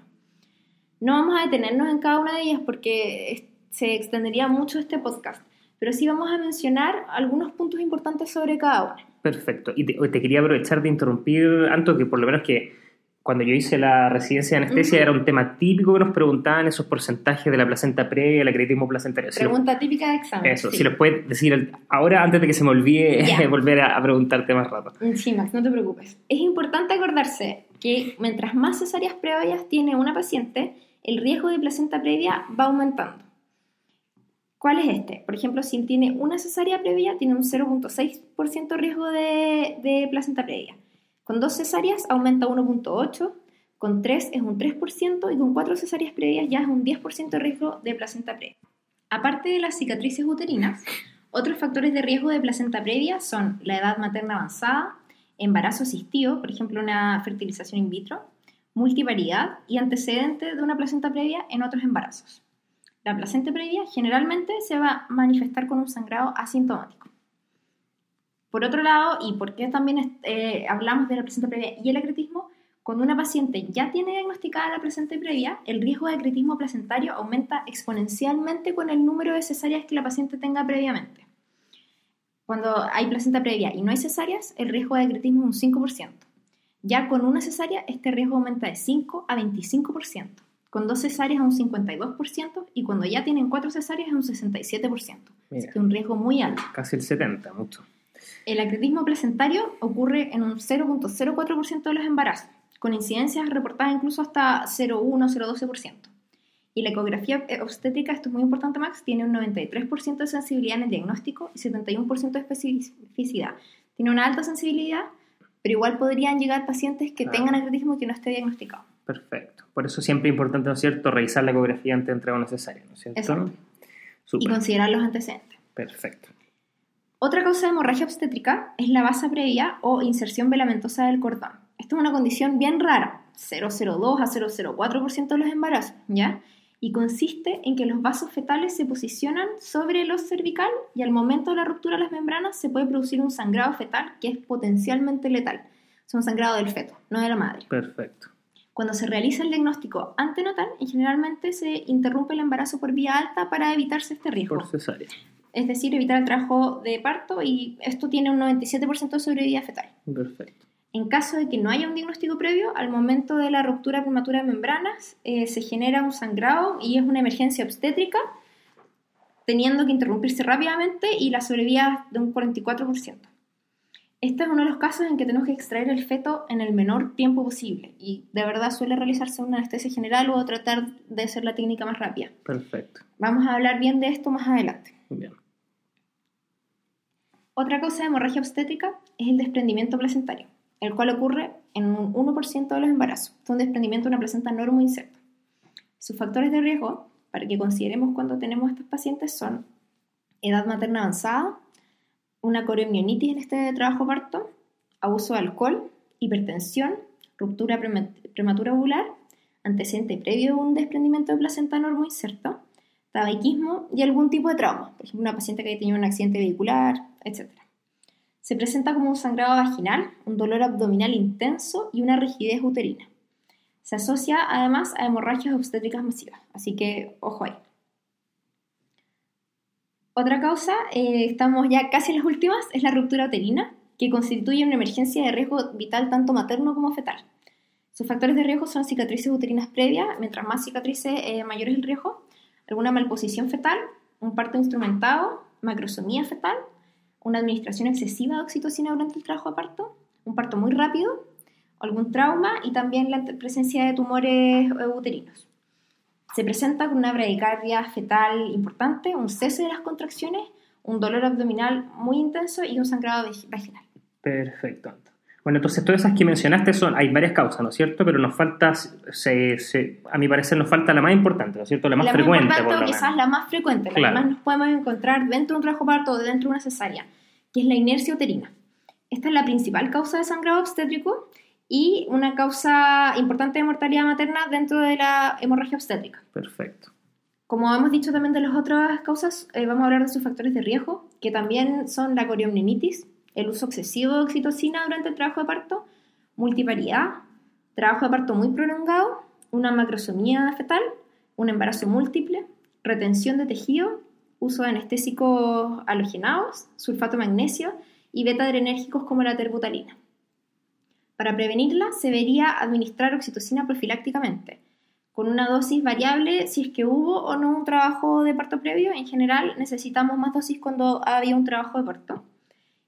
No 1.01 1.11
vamos 1.11 1.37
a 1.37 1.43
detenernos 1.43 1.89
en 1.89 1.99
cada 1.99 2.19
una 2.19 2.37
de 2.37 2.43
ellas 2.43 2.61
porque 2.65 3.49
se 3.69 3.95
extendería 3.95 4.47
mucho 4.47 4.79
este 4.79 4.97
podcast, 4.97 5.45
pero 5.81 5.93
sí 5.93 6.07
vamos 6.07 6.29
a 6.31 6.37
mencionar 6.37 6.93
algunos 7.09 7.51
puntos 7.53 7.79
importantes 7.81 8.31
sobre 8.31 8.59
cada 8.59 8.83
una. 8.93 8.95
Perfecto. 9.23 9.73
Y 9.75 9.83
te, 9.83 9.93
te 10.09 10.21
quería 10.21 10.39
aprovechar 10.39 10.83
de 10.83 10.89
interrumpir, 10.89 11.47
Anto, 11.71 11.97
que 11.97 12.05
por 12.05 12.19
lo 12.19 12.27
menos 12.27 12.43
que 12.43 12.79
cuando 13.23 13.43
yo 13.43 13.53
hice 13.53 13.79
la 13.79 14.09
residencia 14.09 14.59
de 14.59 14.65
anestesia 14.65 14.97
Ujú. 14.99 15.01
era 15.03 15.11
un 15.11 15.25
tema 15.25 15.57
típico 15.57 15.93
que 15.93 15.99
nos 15.99 16.13
preguntaban 16.13 16.67
esos 16.67 16.85
porcentajes 16.85 17.51
de 17.51 17.57
la 17.57 17.65
placenta 17.65 18.07
previa, 18.09 18.43
el 18.43 18.47
acretismo 18.47 18.87
placentario. 18.87 19.31
Si 19.31 19.43
lo- 19.43 19.49
Pregunta 19.49 19.79
típica 19.79 20.09
de 20.11 20.17
examen. 20.17 20.51
eso, 20.51 20.69
sí. 20.69 20.77
si 20.77 20.83
los 20.83 20.93
puedes 20.95 21.27
decir 21.27 21.71
ahora 21.89 22.21
antes 22.23 22.41
de 22.41 22.47
que 22.47 22.53
se 22.53 22.63
me 22.63 22.69
olvide 22.69 23.25
Ya. 23.25 23.47
volver 23.49 23.81
a, 23.81 23.97
a 23.97 24.03
preguntarte 24.03 24.53
más 24.53 24.69
rato. 24.69 24.93
Sí, 25.15 25.33
Max, 25.33 25.51
no 25.53 25.63
te 25.63 25.71
preocupes. 25.71 26.15
Es 26.29 26.39
importante 26.39 26.93
acordarse 26.93 27.65
que 27.79 28.15
mientras 28.19 28.53
más 28.53 28.77
cesáreas 28.79 29.15
previas 29.15 29.67
tiene 29.67 29.95
una 29.95 30.13
paciente, 30.13 30.73
el 31.03 31.17
riesgo 31.17 31.49
de 31.49 31.57
placenta 31.59 31.99
previa 32.01 32.45
va 32.59 32.65
aumentando. 32.65 33.23
¿Cuál 34.61 34.77
es 34.77 34.89
este? 34.89 35.23
Por 35.25 35.33
ejemplo, 35.33 35.63
si 35.63 35.81
tiene 35.87 36.11
una 36.11 36.37
cesárea 36.37 36.83
previa, 36.83 37.17
tiene 37.17 37.33
un 37.33 37.41
0.6% 37.41 38.77
riesgo 38.77 39.07
de, 39.07 40.07
placenta 40.11 40.45
previa. 40.45 40.75
Con 41.23 41.39
dos 41.39 41.57
cesáreas 41.57 42.05
aumenta 42.09 42.45
1.8%, 42.45 43.31
con 43.79 44.03
tres 44.03 44.29
es 44.31 44.43
un 44.43 44.59
3% 44.59 45.33
y 45.33 45.37
con 45.39 45.55
cuatro 45.55 45.75
cesáreas 45.75 46.13
previas 46.13 46.47
ya 46.47 46.59
es 46.59 46.67
un 46.67 46.83
10% 46.83 47.29
de 47.31 47.39
riesgo 47.39 47.79
de 47.83 47.95
placenta 47.95 48.37
previa. 48.37 48.55
Aparte 49.09 49.49
de 49.49 49.57
las 49.57 49.79
cicatrices 49.79 50.25
uterinas, 50.25 50.83
otros 51.31 51.57
factores 51.57 51.91
de 51.91 52.03
riesgo 52.03 52.29
de 52.29 52.39
placenta 52.39 52.83
previa 52.83 53.19
son 53.19 53.59
la 53.63 53.79
edad 53.79 53.97
materna 53.97 54.35
avanzada, 54.35 54.95
embarazo 55.39 55.81
asistido, 55.81 56.39
por 56.39 56.51
ejemplo 56.51 56.79
una 56.79 57.19
fertilización 57.23 57.79
in 57.79 57.89
vitro, 57.89 58.21
multivariedad 58.75 59.57
y 59.67 59.79
antecedente 59.79 60.55
de 60.55 60.61
una 60.61 60.77
placenta 60.77 61.11
previa 61.11 61.47
en 61.49 61.63
otros 61.63 61.81
embarazos. 61.81 62.43
La 63.03 63.15
placenta 63.15 63.51
previa 63.51 63.83
generalmente 63.91 64.53
se 64.61 64.77
va 64.77 64.89
a 64.89 65.05
manifestar 65.09 65.67
con 65.67 65.79
un 65.79 65.89
sangrado 65.89 66.33
asintomático. 66.37 67.09
Por 68.51 68.63
otro 68.63 68.83
lado, 68.83 69.17
y 69.21 69.33
por 69.33 69.55
qué 69.55 69.69
también 69.69 70.19
eh, 70.23 70.65
hablamos 70.69 71.07
de 71.09 71.15
la 71.15 71.23
placenta 71.23 71.47
previa 71.47 71.73
y 71.81 71.89
el 71.89 71.97
acretismo, 71.97 72.49
cuando 72.83 73.03
una 73.03 73.15
paciente 73.15 73.65
ya 73.69 73.91
tiene 73.91 74.11
diagnosticada 74.11 74.69
la 74.69 74.81
placenta 74.81 75.17
previa, 75.19 75.59
el 75.65 75.81
riesgo 75.81 76.07
de 76.07 76.15
acretismo 76.15 76.57
placentario 76.57 77.13
aumenta 77.13 77.63
exponencialmente 77.65 78.75
con 78.75 78.89
el 78.89 79.05
número 79.05 79.33
de 79.33 79.41
cesáreas 79.41 79.85
que 79.85 79.95
la 79.95 80.03
paciente 80.03 80.37
tenga 80.37 80.65
previamente. 80.65 81.25
Cuando 82.45 82.83
hay 82.91 83.07
placenta 83.07 83.41
previa 83.41 83.73
y 83.73 83.81
no 83.81 83.91
hay 83.91 83.97
cesáreas, 83.97 84.53
el 84.57 84.69
riesgo 84.69 84.95
de 84.95 85.03
acretismo 85.03 85.49
es 85.49 85.63
un 85.63 85.73
5%. 85.73 86.09
Ya 86.81 87.07
con 87.07 87.25
una 87.25 87.41
cesárea, 87.41 87.85
este 87.87 88.11
riesgo 88.11 88.35
aumenta 88.35 88.67
de 88.67 88.75
5 88.75 89.25
a 89.27 89.35
25%. 89.37 90.29
Con 90.71 90.87
dos 90.87 91.01
cesáreas 91.01 91.41
a 91.41 91.43
un 91.43 91.51
52% 91.51 92.65
y 92.73 92.83
cuando 92.83 93.05
ya 93.05 93.25
tienen 93.25 93.49
cuatro 93.49 93.69
cesáreas 93.69 94.07
es 94.07 94.13
un 94.13 94.23
67%. 94.23 95.17
Mira. 95.49 95.69
Es 95.69 95.75
un 95.75 95.91
riesgo 95.91 96.15
muy 96.15 96.41
alto. 96.41 96.63
Casi 96.73 96.95
el 96.95 97.01
70, 97.01 97.51
mucho. 97.51 97.83
El 98.45 98.57
acretismo 98.61 99.03
placentario 99.03 99.75
ocurre 99.81 100.33
en 100.33 100.43
un 100.43 100.59
0.04% 100.59 101.83
de 101.83 101.93
los 101.93 102.05
embarazos, 102.05 102.47
con 102.79 102.93
incidencias 102.93 103.49
reportadas 103.49 103.95
incluso 103.95 104.21
hasta 104.21 104.63
0,1-0,12%. 104.63 105.93
Y 106.73 106.83
la 106.83 106.91
ecografía 106.91 107.45
obstétrica, 107.61 108.13
esto 108.13 108.29
es 108.29 108.33
muy 108.33 108.43
importante, 108.43 108.79
Max, 108.79 109.03
tiene 109.03 109.25
un 109.25 109.33
93% 109.33 110.15
de 110.15 110.27
sensibilidad 110.27 110.77
en 110.77 110.83
el 110.83 110.89
diagnóstico 110.89 111.51
y 111.53 111.59
71% 111.59 112.31
de 112.31 112.39
especificidad. 112.39 113.55
Tiene 113.97 114.09
una 114.09 114.25
alta 114.25 114.41
sensibilidad, 114.43 115.03
pero 115.61 115.73
igual 115.73 115.97
podrían 115.97 116.39
llegar 116.39 116.65
pacientes 116.65 117.11
que 117.11 117.25
tengan 117.25 117.55
acretismo 117.55 117.95
y 117.95 117.97
que 117.97 118.05
no 118.05 118.13
esté 118.13 118.29
diagnosticado. 118.29 118.85
Perfecto. 119.05 119.60
Por 119.73 119.85
eso 119.85 120.01
siempre 120.01 120.29
es 120.29 120.33
importante, 120.33 120.67
¿no 120.67 120.73
es 120.73 120.79
cierto?, 120.79 121.11
revisar 121.11 121.43
la 121.43 121.51
ecografía 121.51 121.93
antes 121.93 122.07
de 122.07 122.13
entrar 122.13 122.35
a 122.35 122.39
una 122.39 122.47
cesárea, 122.47 122.83
¿no 122.87 122.93
es 122.93 122.99
cierto? 122.99 123.51
Y 124.33 124.47
considerar 124.47 124.89
los 124.89 125.01
antecedentes. 125.01 125.59
Perfecto. 125.73 126.29
Otra 127.19 127.43
causa 127.43 127.67
de 127.67 127.73
hemorragia 127.73 128.05
obstétrica 128.05 128.73
es 128.77 128.89
la 128.89 129.03
basa 129.03 129.29
previa 129.29 129.77
o 129.81 130.01
inserción 130.01 130.49
velamentosa 130.49 131.05
del 131.05 131.19
cordón. 131.19 131.51
Esta 131.77 131.95
es 131.95 131.99
una 131.99 132.11
condición 132.11 132.57
bien 132.57 132.79
rara, 132.79 133.21
0,02 133.37 134.21
a 134.21 134.25
0,04% 134.25 135.27
de 135.27 135.37
los 135.37 135.47
embarazos, 135.47 135.95
¿ya? 136.07 136.41
Y 136.79 136.91
consiste 136.91 137.61
en 137.63 137.75
que 137.75 137.85
los 137.85 138.01
vasos 138.01 138.31
fetales 138.31 138.75
se 138.75 138.85
posicionan 138.85 139.47
sobre 139.59 140.03
los 140.05 140.27
cervical 140.27 140.71
y 140.95 141.03
al 141.03 141.11
momento 141.11 141.51
de 141.51 141.57
la 141.57 141.65
ruptura 141.65 141.97
de 141.97 142.03
las 142.03 142.11
membranas 142.11 142.59
se 142.59 142.71
puede 142.71 142.87
producir 142.87 143.21
un 143.21 143.29
sangrado 143.29 143.73
fetal 143.73 144.13
que 144.19 144.29
es 144.29 144.37
potencialmente 144.37 145.29
letal. 145.29 145.61
Es 146.07 146.13
un 146.15 146.23
sangrado 146.23 146.57
del 146.57 146.69
feto, 146.69 146.97
no 147.11 147.21
de 147.21 147.29
la 147.29 147.35
madre. 147.35 147.67
Perfecto. 147.69 148.29
Cuando 148.73 148.93
se 148.93 149.05
realiza 149.05 149.43
el 149.43 149.49
diagnóstico 149.49 150.13
antenatal, 150.17 150.69
generalmente 150.79 151.51
se 151.51 151.83
interrumpe 151.87 152.33
el 152.33 152.39
embarazo 152.39 152.79
por 152.79 152.93
vía 152.93 153.17
alta 153.17 153.49
para 153.49 153.73
evitarse 153.73 154.13
este 154.13 154.31
riesgo 154.31 154.55
Por 154.55 154.67
cesárea. 154.67 155.07
es 155.53 155.67
decir, 155.67 155.93
evitar 155.93 156.17
el 156.17 156.25
trabajo 156.25 156.81
de 156.83 156.99
parto 156.99 157.41
y 157.41 157.77
esto 157.81 158.09
tiene 158.09 158.31
un 158.31 158.39
97% 158.39 159.09
de 159.09 159.19
sobrevida 159.19 159.61
fetal. 159.61 159.89
Perfecto. 160.13 160.65
En 160.93 161.07
caso 161.07 161.37
de 161.37 161.47
que 161.47 161.57
no 161.57 161.69
haya 161.69 161.87
un 161.87 161.95
diagnóstico 161.95 162.37
previo, 162.37 162.75
al 162.75 162.89
momento 162.89 163.37
de 163.37 163.49
la 163.49 163.63
ruptura 163.63 164.01
prematura 164.01 164.39
de 164.39 164.51
membranas 164.51 165.15
eh, 165.23 165.47
se 165.47 165.61
genera 165.61 166.03
un 166.03 166.11
sangrado 166.11 166.77
y 166.81 166.97
es 166.97 167.03
una 167.03 167.19
emergencia 167.19 167.63
obstétrica 167.63 168.19
teniendo 169.45 169.85
que 169.85 169.91
interrumpirse 169.91 170.43
rápidamente 170.43 171.07
y 171.17 171.29
la 171.29 171.41
sobrevida 171.41 172.07
de 172.11 172.19
un 172.19 172.33
44%. 172.33 173.15
Este 174.21 174.43
es 174.43 174.49
uno 174.49 174.63
de 174.63 174.69
los 174.69 174.77
casos 174.77 175.07
en 175.07 175.17
que 175.17 175.25
tenemos 175.25 175.47
que 175.47 175.53
extraer 175.53 175.89
el 175.89 176.03
feto 176.03 176.45
en 176.47 176.61
el 176.61 176.73
menor 176.73 177.15
tiempo 177.15 177.43
posible 177.43 177.95
y 177.97 178.25
de 178.33 178.45
verdad 178.45 178.69
suele 178.69 178.95
realizarse 178.95 179.41
una 179.41 179.57
anestesia 179.57 179.89
general 179.89 180.29
o 180.29 180.45
tratar 180.45 180.91
de 181.09 181.23
hacer 181.23 181.43
la 181.43 181.55
técnica 181.55 181.87
más 181.87 181.97
rápida. 181.97 182.29
Perfecto. 182.45 183.01
Vamos 183.17 183.47
a 183.47 183.55
hablar 183.55 183.79
bien 183.79 183.99
de 183.99 184.09
esto 184.09 184.29
más 184.29 184.47
adelante. 184.47 184.93
Bien. 185.09 185.33
Otra 187.55 187.81
causa 187.81 188.03
de 188.03 188.07
hemorragia 188.07 188.41
obstétrica 188.41 188.99
es 189.17 189.27
el 189.27 189.37
desprendimiento 189.37 189.97
placentario, 189.97 190.45
el 190.81 190.93
cual 190.93 191.09
ocurre 191.09 191.51
en 191.73 191.85
un 191.85 192.13
1% 192.13 192.67
de 192.67 192.79
los 192.79 192.89
embarazos. 192.89 193.35
Es 193.43 193.49
un 193.49 193.57
desprendimiento 193.57 194.05
de 194.05 194.15
una 194.15 194.19
placenta 194.19 194.51
inserto. 194.51 195.19
Sus 195.97 196.15
factores 196.15 196.51
de 196.51 196.61
riesgo, 196.61 197.07
para 197.31 197.47
que 197.47 197.57
consideremos 197.57 198.13
cuando 198.13 198.37
tenemos 198.37 198.69
estos 198.69 198.85
pacientes, 198.85 199.35
son 199.35 199.65
edad 200.43 200.65
materna 200.67 201.01
avanzada, 201.01 201.57
una 202.41 202.65
coriomionitis 202.65 203.31
en 203.31 203.37
este 203.37 203.73
trabajo 203.73 204.05
parto, 204.05 204.49
abuso 204.99 205.33
de 205.33 205.39
alcohol, 205.39 205.91
hipertensión, 206.19 206.95
ruptura 207.37 207.79
prematura 208.33 208.73
ovular, 208.73 209.05
antecedente 209.63 210.17
previo 210.17 210.53
a 210.53 210.57
un 210.57 210.73
desprendimiento 210.73 211.31
de 211.31 211.37
placenta 211.37 211.77
inserto, 211.77 212.59
tabaquismo 213.11 213.87
y 213.93 214.01
algún 214.01 214.29
tipo 214.29 214.49
de 214.49 214.55
trauma, 214.55 214.91
por 214.97 215.05
ejemplo, 215.05 215.21
una 215.21 215.33
paciente 215.33 215.63
que 215.63 215.69
haya 215.69 215.79
tenido 215.79 215.97
un 215.97 216.05
accidente 216.05 216.39
vehicular, 216.39 217.07
etc. 217.23 217.49
Se 218.41 218.55
presenta 218.55 218.93
como 218.93 219.09
un 219.09 219.15
sangrado 219.15 219.55
vaginal, 219.55 220.11
un 220.25 220.37
dolor 220.37 220.63
abdominal 220.63 221.13
intenso 221.13 221.89
y 221.93 222.01
una 222.01 222.17
rigidez 222.17 222.61
uterina. 222.63 223.07
Se 223.83 223.95
asocia 223.95 224.37
además 224.47 224.93
a 224.97 225.05
hemorragias 225.05 225.53
obstétricas 225.53 226.03
masivas, 226.03 226.39
así 226.53 226.75
que 226.75 227.17
ojo 227.19 227.43
ahí. 227.43 227.53
Otra 230.13 230.41
causa, 230.41 230.73
eh, 230.91 231.25
estamos 231.29 231.67
ya 231.69 231.89
casi 231.89 232.11
en 232.11 232.17
las 232.17 232.25
últimas, 232.25 232.65
es 232.73 232.83
la 232.83 232.91
ruptura 232.91 233.27
uterina, 233.27 233.73
que 233.97 234.09
constituye 234.09 234.65
una 234.65 234.75
emergencia 234.75 235.23
de 235.23 235.31
riesgo 235.31 235.71
vital 235.73 236.09
tanto 236.09 236.33
materno 236.33 236.75
como 236.75 236.93
fetal. 236.93 237.23
Sus 237.93 238.07
factores 238.07 238.35
de 238.35 238.43
riesgo 238.43 238.67
son 238.67 238.83
cicatrices 238.83 239.31
uterinas 239.31 239.67
previas, 239.67 240.07
mientras 240.19 240.45
más 240.45 240.65
cicatrices, 240.65 241.13
eh, 241.23 241.45
mayor 241.45 241.69
es 241.69 241.75
el 241.75 241.83
riesgo, 241.83 242.25
alguna 242.67 242.91
malposición 242.91 243.49
fetal, 243.49 243.77
un 244.19 244.35
parto 244.35 244.57
instrumentado, 244.57 245.43
macrosomía 245.61 246.25
fetal, 246.25 246.57
una 247.23 247.39
administración 247.39 247.87
excesiva 247.87 248.35
de 248.35 248.41
oxitocina 248.41 248.91
durante 248.91 249.17
el 249.17 249.23
trabajo 249.23 249.51
de 249.51 249.55
parto, 249.55 249.95
un 250.25 250.35
parto 250.35 250.57
muy 250.57 250.71
rápido, 250.71 251.25
algún 251.79 252.11
trauma 252.11 252.55
y 252.65 252.73
también 252.73 253.11
la 253.11 253.23
presencia 253.39 253.85
de 253.85 253.93
tumores 253.93 254.71
eh, 254.71 254.87
uterinos. 254.93 255.47
Se 256.33 256.43
presenta 256.43 256.87
con 256.87 256.97
una 256.97 257.11
bradicardia 257.13 257.83
fetal 257.85 258.51
importante, 258.51 259.15
un 259.15 259.29
cese 259.29 259.63
de 259.63 259.69
las 259.69 259.79
contracciones, 259.81 260.41
un 260.83 260.99
dolor 260.99 261.25
abdominal 261.25 261.85
muy 261.95 262.17
intenso 262.17 262.63
y 262.63 262.79
un 262.79 262.85
sangrado 262.85 263.29
vaginal. 263.49 263.83
Perfecto. 264.21 264.93
Bueno, 265.43 265.57
entonces 265.57 265.83
todas 265.83 266.01
esas 266.01 266.15
que 266.15 266.23
mencionaste 266.23 266.71
son, 266.73 266.95
hay 266.95 267.09
varias 267.09 267.31
causas, 267.31 267.61
¿no 267.61 267.69
es 267.69 267.75
cierto? 267.75 268.05
Pero 268.05 268.19
nos 268.19 268.35
falta, 268.35 268.73
a 268.73 270.17
mi 270.17 270.27
parecer, 270.27 270.57
nos 270.57 270.69
falta 270.69 270.93
la 270.93 271.01
más 271.01 271.13
importante, 271.13 271.57
¿no 271.57 271.63
es 271.63 271.69
cierto? 271.69 271.89
La 271.89 271.95
más 271.95 272.11
frecuente. 272.11 272.45
Más 272.45 272.59
importante, 272.59 272.85
quizás 272.85 273.15
la 273.15 273.25
más 273.25 273.49
frecuente, 273.49 273.89
la 273.89 273.95
que 273.95 274.13
más 274.13 274.25
nos 274.25 274.39
podemos 274.39 274.67
encontrar 274.67 275.27
dentro 275.27 275.55
de 275.55 275.57
un 275.57 275.61
trabajo 275.63 275.85
parto 275.85 276.11
o 276.11 276.17
dentro 276.19 276.49
de 276.49 276.51
una 276.51 276.59
cesárea, 276.59 277.07
que 277.51 277.61
es 277.61 277.65
la 277.65 277.73
inercia 277.73 278.13
uterina. 278.13 278.51
Esta 279.09 279.29
es 279.29 279.33
la 279.33 279.43
principal 279.43 279.89
causa 279.89 280.19
de 280.19 280.25
sangrado 280.25 280.59
obstétrico 280.59 281.31
y 281.73 282.05
una 282.09 282.35
causa 282.35 283.13
importante 283.17 283.59
de 283.59 283.63
mortalidad 283.63 284.03
materna 284.03 284.41
dentro 284.51 284.81
de 284.81 284.97
la 284.97 285.37
hemorragia 285.39 285.77
obstétrica. 285.77 286.21
Perfecto. 286.33 286.91
Como 287.47 287.73
hemos 287.73 287.91
dicho 287.91 288.11
también 288.11 288.33
de 288.33 288.41
las 288.41 288.53
otras 288.53 288.99
causas, 288.99 289.47
eh, 289.53 289.65
vamos 289.65 289.83
a 289.83 289.85
hablar 289.85 290.01
de 290.01 290.09
sus 290.09 290.21
factores 290.21 290.53
de 290.53 290.61
riesgo, 290.61 291.07
que 291.21 291.31
también 291.31 291.87
son 291.87 292.13
la 292.15 292.27
coriomninitis, 292.27 293.07
el 293.35 293.47
uso 293.47 293.67
excesivo 293.67 294.15
de 294.15 294.23
oxitocina 294.23 294.83
durante 294.83 295.07
el 295.07 295.15
trabajo 295.15 295.39
de 295.39 295.47
parto, 295.47 295.85
multiparidad, 296.35 297.19
trabajo 297.73 298.03
de 298.03 298.11
parto 298.11 298.35
muy 298.35 298.49
prolongado, 298.49 299.21
una 299.49 299.71
macrosomía 299.71 300.51
fetal, 300.57 300.81
un 301.37 301.47
embarazo 301.47 301.87
múltiple, 301.87 302.47
retención 302.83 303.37
de 303.37 303.45
tejido, 303.45 304.01
uso 304.39 304.63
de 304.63 304.69
anestésicos 304.71 305.83
halogenados, 305.87 306.67
sulfato 306.75 307.15
magnesio 307.15 307.71
y 308.11 308.25
beta-adrenérgicos 308.25 309.05
como 309.05 309.23
la 309.23 309.37
terbutalina. 309.37 309.95
Para 311.21 311.35
prevenirla, 311.35 311.91
se 311.91 312.07
debería 312.07 312.49
administrar 312.49 313.13
oxitocina 313.13 313.67
profilácticamente, 313.67 314.57
con 315.11 315.27
una 315.27 315.47
dosis 315.47 315.83
variable 315.83 316.47
si 316.47 316.61
es 316.63 316.69
que 316.69 316.83
hubo 316.83 317.21
o 317.21 317.37
no 317.37 317.55
un 317.55 317.63
trabajo 317.63 318.23
de 318.23 318.33
parto 318.33 318.59
previo. 318.59 318.91
En 318.91 319.05
general, 319.05 319.53
necesitamos 319.59 320.17
más 320.17 320.33
dosis 320.33 320.57
cuando 320.59 321.07
había 321.07 321.35
un 321.35 321.45
trabajo 321.45 321.77
de 321.77 321.83
parto 321.83 322.23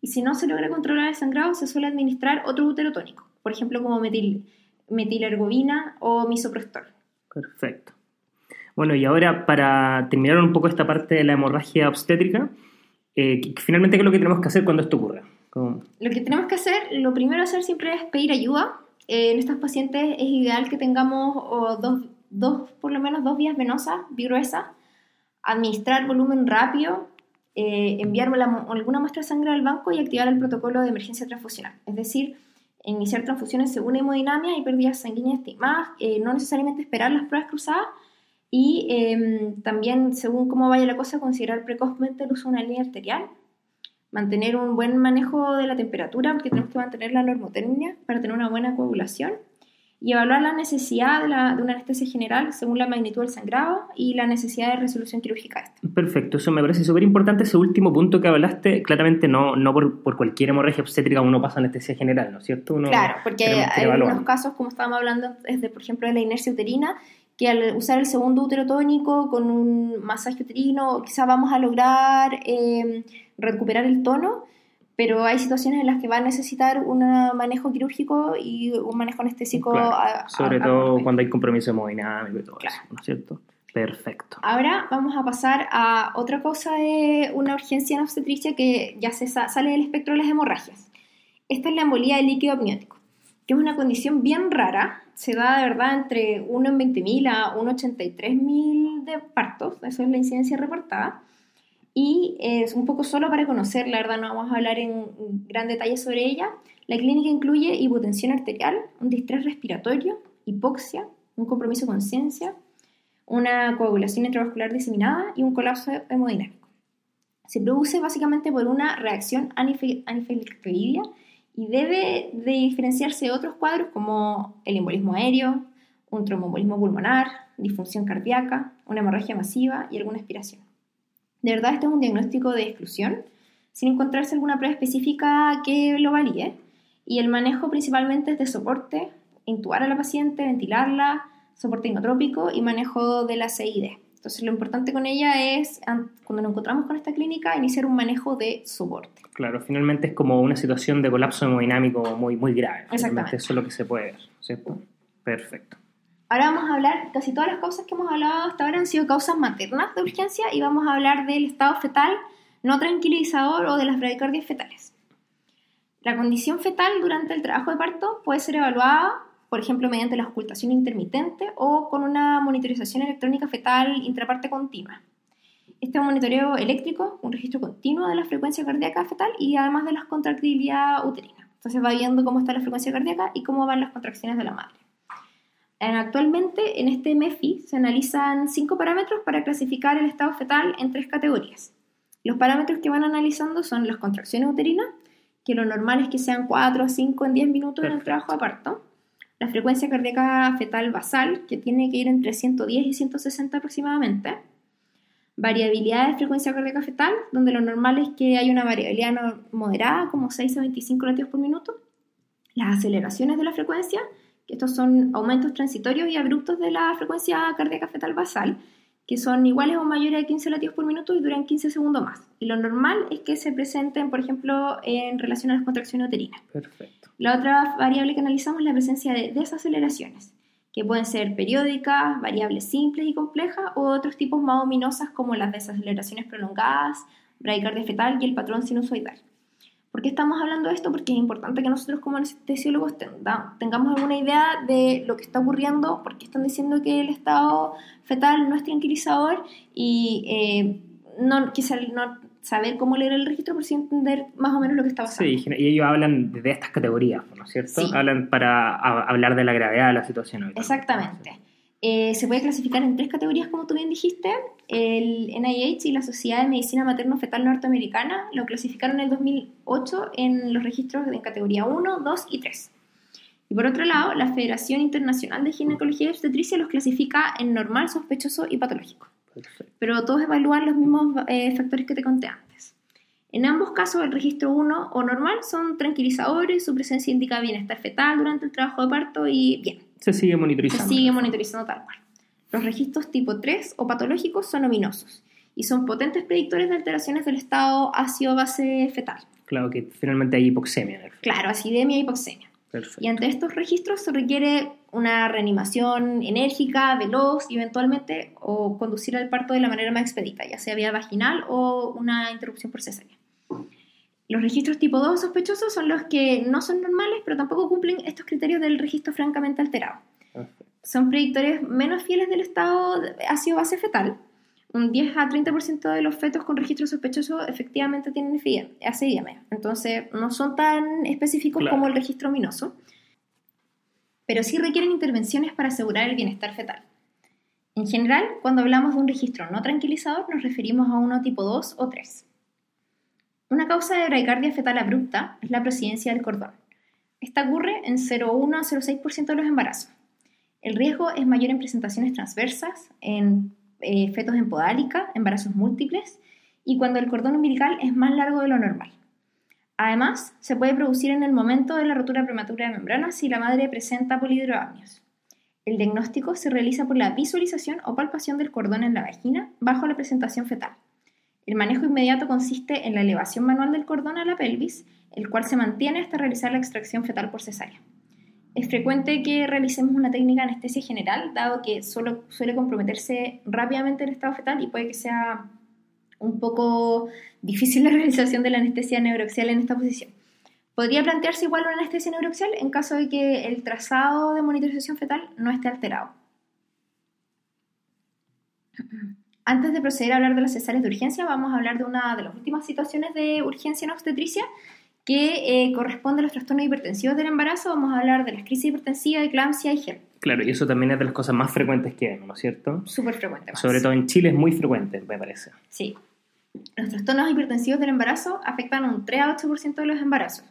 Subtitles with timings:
[0.01, 3.51] y si no se logra controlar el sangrado, se suele administrar otro útero tónico, por
[3.51, 4.47] ejemplo como metil,
[4.89, 6.85] metilergovina o misoprostol.
[7.31, 7.93] Perfecto.
[8.75, 12.49] Bueno, y ahora para terminar un poco esta parte de la hemorragia obstétrica,
[13.15, 14.97] eh, finalmente, ¿qué es lo que tenemos que hacer cuando esto
[15.61, 15.81] ocurre?
[15.99, 18.79] Lo que tenemos que hacer, lo primero a hacer siempre es pedir ayuda.
[19.07, 21.35] Eh, en estos pacientes es ideal que tengamos
[21.81, 24.65] dos, dos, por lo menos dos vías venosas, gruesas,
[25.43, 27.07] administrar volumen rápido,
[27.55, 31.73] eh, enviar alguna muestra de sangre al banco y activar el protocolo de emergencia transfusional.
[31.85, 32.37] Es decir,
[32.83, 37.87] iniciar transfusiones según hemodinamia y pérdidas sanguíneas estimadas, eh, no necesariamente esperar las pruebas cruzadas
[38.49, 42.81] y em, también, según cómo vaya la cosa, considerar precozmente el uso de una línea
[42.81, 43.27] arterial,
[44.13, 48.35] mantener un buen manejo de la temperatura, porque tenemos que mantener la normotermia para tener
[48.35, 49.33] una buena coagulación
[50.05, 54.27] y evaluar la necesidad de, una anestesia general según la magnitud del sangrado y la
[54.27, 55.73] necesidad de resolución quirúrgica.
[55.95, 57.43] Perfecto, eso me parece súper importante.
[57.43, 61.59] Ese último punto que hablaste, claramente no, no por, por, cualquier hemorragia obstétrica uno pasa
[61.59, 62.75] anestesia general, ¿no es cierto?
[62.75, 66.51] claro, porque hay algunos casos, como estábamos hablando, es de, por ejemplo, de la inercia
[66.51, 66.97] uterina,
[67.37, 72.39] que al usar el segundo útero tónico con un masaje uterino, quizás vamos a lograr
[72.45, 73.05] eh,
[73.37, 74.45] recuperar el tono
[74.95, 76.99] pero hay situaciones en las que va a necesitar un
[77.35, 79.73] manejo quirúrgico y un manejo anestésico.
[80.27, 83.41] sobre todo cuando hay compromiso hemodinámico y todo eso, ¿no es cierto?
[83.73, 84.37] Perfecto.
[84.43, 89.25] Ahora vamos a pasar a otra cosa de una urgencia en obstetricia que ya se
[89.25, 90.91] sale del espectro de las hemorragias.
[91.49, 92.97] Esta es la embolía de líquido amniótico,
[93.47, 95.01] que es una condición bien rara.
[95.15, 100.03] Se da de verdad entre 1 en 20.000 a 1 en 83.000 de partos, eso
[100.03, 101.22] es la incidencia reportada
[101.93, 105.05] y es un poco solo para conocer, la verdad no vamos a hablar en
[105.47, 106.49] gran detalle sobre ella.
[106.87, 112.55] La clínica incluye hipotensión arterial, un distrés respiratorio, hipoxia, un compromiso con conciencia,
[113.25, 116.67] una coagulación intravascular diseminada y un colapso hemodinámico.
[117.47, 121.03] Se produce básicamente por una reacción anifelictoidea
[121.55, 125.63] y debe de diferenciarse de otros cuadros como el embolismo aéreo,
[126.09, 130.72] un tromboembolismo pulmonar, disfunción cardíaca, una hemorragia masiva y alguna aspiración.
[131.43, 133.17] De verdad, este es un diagnóstico de exclusión,
[133.73, 136.55] sin encontrarse alguna prueba específica que lo valide.
[137.05, 139.09] Y el manejo principalmente es de soporte,
[139.45, 143.97] intubar a la paciente, ventilarla, soporte inotrópico y manejo de la CID.
[144.15, 145.81] Entonces lo importante con ella es,
[146.23, 149.21] cuando nos encontramos con esta clínica, iniciar un manejo de soporte.
[149.33, 152.85] Claro, finalmente es como una situación de colapso hemodinámico muy, muy grave.
[152.89, 153.35] Exactamente.
[153.35, 154.79] Eso es lo que se puede ver, ¿cierto?
[155.25, 155.75] Perfecto.
[156.33, 159.05] Ahora vamos a hablar, casi todas las causas que hemos hablado hasta ahora han sido
[159.05, 162.11] causas maternas de urgencia y vamos a hablar del estado fetal
[162.63, 164.95] no tranquilizador o de las bradicardias fetales.
[166.01, 170.27] La condición fetal durante el trabajo de parto puede ser evaluada, por ejemplo, mediante la
[170.27, 175.03] ocultación intermitente o con una monitorización electrónica fetal intraparte continua.
[175.81, 180.05] Este monitoreo eléctrico, un registro continuo de la frecuencia cardíaca fetal y además de las
[180.05, 181.47] contractilidad uterina.
[181.57, 184.51] Entonces va viendo cómo está la frecuencia cardíaca y cómo van las contracciones de la
[184.53, 184.82] madre.
[185.91, 191.07] Actualmente en este MEFI se analizan cinco parámetros para clasificar el estado fetal en tres
[191.07, 191.73] categorías.
[192.23, 194.87] Los parámetros que van analizando son las contracciones uterinas,
[195.45, 198.37] que lo normal es que sean 4, 5 en 10 minutos en el trabajo de
[198.37, 198.81] parto.
[199.39, 204.37] La frecuencia cardíaca fetal basal, que tiene que ir entre 110 y 160 aproximadamente.
[205.35, 210.31] Variabilidad de frecuencia cardíaca fetal, donde lo normal es que haya una variabilidad moderada, como
[210.31, 211.81] 6 a 25 latidos por minuto.
[212.53, 213.99] Las aceleraciones de la frecuencia,
[214.47, 218.57] que estos son aumentos transitorios y abruptos de la frecuencia cardíaca fetal basal,
[219.07, 222.21] que son iguales o mayores a 15 latidos por minuto y duran 15 segundos más.
[222.39, 226.41] Y lo normal es que se presenten, por ejemplo, en relación a las contracciones uterinas.
[226.53, 227.09] Perfecto.
[227.17, 230.33] La otra variable que analizamos es la presencia de desaceleraciones,
[230.71, 235.51] que pueden ser periódicas, variables simples y complejas, o otros tipos más ominosas como las
[235.51, 237.05] desaceleraciones prolongadas,
[237.39, 239.19] bradicardia fetal y el patrón sinusoidal.
[239.93, 240.91] ¿Por qué estamos hablando de esto?
[240.91, 242.95] Porque es importante que nosotros como anestesiólogos
[243.59, 248.49] tengamos alguna idea de lo que está ocurriendo, porque están diciendo que el estado fetal
[248.49, 249.43] no es tranquilizador
[249.75, 250.81] y eh,
[251.19, 254.81] no, quizá no saber cómo leer el registro por si entender más o menos lo
[254.81, 255.31] que está pasando.
[255.31, 257.81] Sí, y ellos hablan de estas categorías, ¿no es cierto?
[257.81, 257.91] Sí.
[257.93, 260.53] Hablan para hablar de la gravedad de la situación.
[260.55, 261.39] Exactamente.
[261.85, 264.29] Eh, se puede clasificar en tres categorías, como tú bien dijiste.
[264.69, 270.53] El NIH y la Sociedad de Medicina Materno-Fetal Norteamericana lo clasificaron en el 2008 en
[270.53, 272.71] los registros de categoría 1, 2 y 3.
[273.49, 277.89] Y por otro lado, la Federación Internacional de Ginecología y Obstetricia los clasifica en normal,
[277.89, 279.09] sospechoso y patológico.
[279.33, 279.73] Perfecto.
[279.77, 282.75] Pero todos evalúan los mismos eh, factores que te conté antes.
[283.33, 288.19] En ambos casos, el registro 1 o normal son tranquilizadores, su presencia indica bienestar fetal
[288.19, 289.92] durante el trabajo de parto y bien.
[290.03, 290.83] Se sigue monitorizando.
[290.83, 291.97] Se sigue monitorizando tal cual.
[292.51, 295.23] Los registros tipo 3 o patológicos son ominosos
[295.55, 299.23] y son potentes predictores de alteraciones del estado ácido-base fetal.
[299.45, 300.99] Claro que finalmente hay hipoxemia.
[300.99, 302.49] en el- Claro, acidemia y hipoxemia.
[302.71, 302.99] Perfecto.
[303.03, 309.29] Y ante estos registros se requiere una reanimación enérgica, veloz y eventualmente o conducir al
[309.29, 313.15] parto de la manera más expedita, ya sea vía vaginal o una interrupción por cesárea.
[314.29, 318.25] Los registros tipo 2 sospechosos son los que no son normales, pero tampoco cumplen estos
[318.25, 319.99] criterios del registro francamente alterado.
[320.31, 320.65] Perfecto.
[320.81, 324.17] Son predictores menos fieles del estado de ácido-base fetal.
[324.73, 328.41] Un 10 a 30% de los fetos con registro sospechoso efectivamente tienen
[328.85, 329.43] acidemia.
[329.51, 331.75] Entonces, no son tan específicos Claro.
[331.77, 332.75] como el registro ominoso,
[334.25, 336.81] pero sí requieren intervenciones para asegurar el bienestar fetal.
[337.75, 341.75] En general, cuando hablamos de un registro no tranquilizador, nos referimos a uno tipo 2
[341.77, 342.25] o 3.
[343.53, 346.49] Una causa de bradicardia fetal abrupta es la presidencia del cordón.
[347.21, 349.91] Esta ocurre en 0,1 a 0,6% de los embarazos.
[350.63, 356.17] El riesgo es mayor en presentaciones transversas, en eh, fetos en podálica, embarazos múltiples
[356.65, 358.91] y cuando el cordón umbilical es más largo de lo normal.
[359.77, 363.37] Además, se puede producir en el momento de la rotura prematura de membranas si la
[363.37, 365.03] madre presenta polidroamnios.
[365.63, 369.85] El diagnóstico se realiza por la visualización o palpación del cordón en la vagina bajo
[369.85, 370.71] la presentación fetal.
[371.45, 375.43] El manejo inmediato consiste en la elevación manual del cordón a la pelvis, el cual
[375.43, 377.79] se mantiene hasta realizar la extracción fetal por cesárea.
[378.55, 384.03] Es frecuente que realicemos una técnica de anestesia general, dado que solo suele comprometerse rápidamente
[384.03, 385.45] el estado fetal y puede que sea
[386.19, 387.09] un poco
[387.41, 390.11] difícil la realización de la anestesia neuroaxial en esta posición.
[390.75, 395.29] Podría plantearse igual una anestesia neuroaxial en caso de que el trazado de monitorización fetal
[395.37, 396.11] no esté alterado.
[399.45, 402.15] Antes de proceder a hablar de las cesáreas de urgencia, vamos a hablar de una
[402.15, 404.43] de las últimas situaciones de urgencia en obstetricia
[405.05, 407.69] que eh, corresponde a los trastornos hipertensivos del embarazo.
[407.69, 409.99] Vamos a hablar de las crisis hipertensivas, eclampsia y GERD.
[410.19, 412.81] Claro, y eso también es de las cosas más frecuentes que vemos, ¿no es cierto?
[412.85, 413.51] Súper frecuente.
[413.51, 413.59] más.
[413.59, 415.51] Sobre todo en Chile es muy frecuente, me parece.
[415.67, 415.95] Sí.
[416.77, 420.45] Los trastornos hipertensivos del embarazo afectan un 3 a 8% de los embarazos,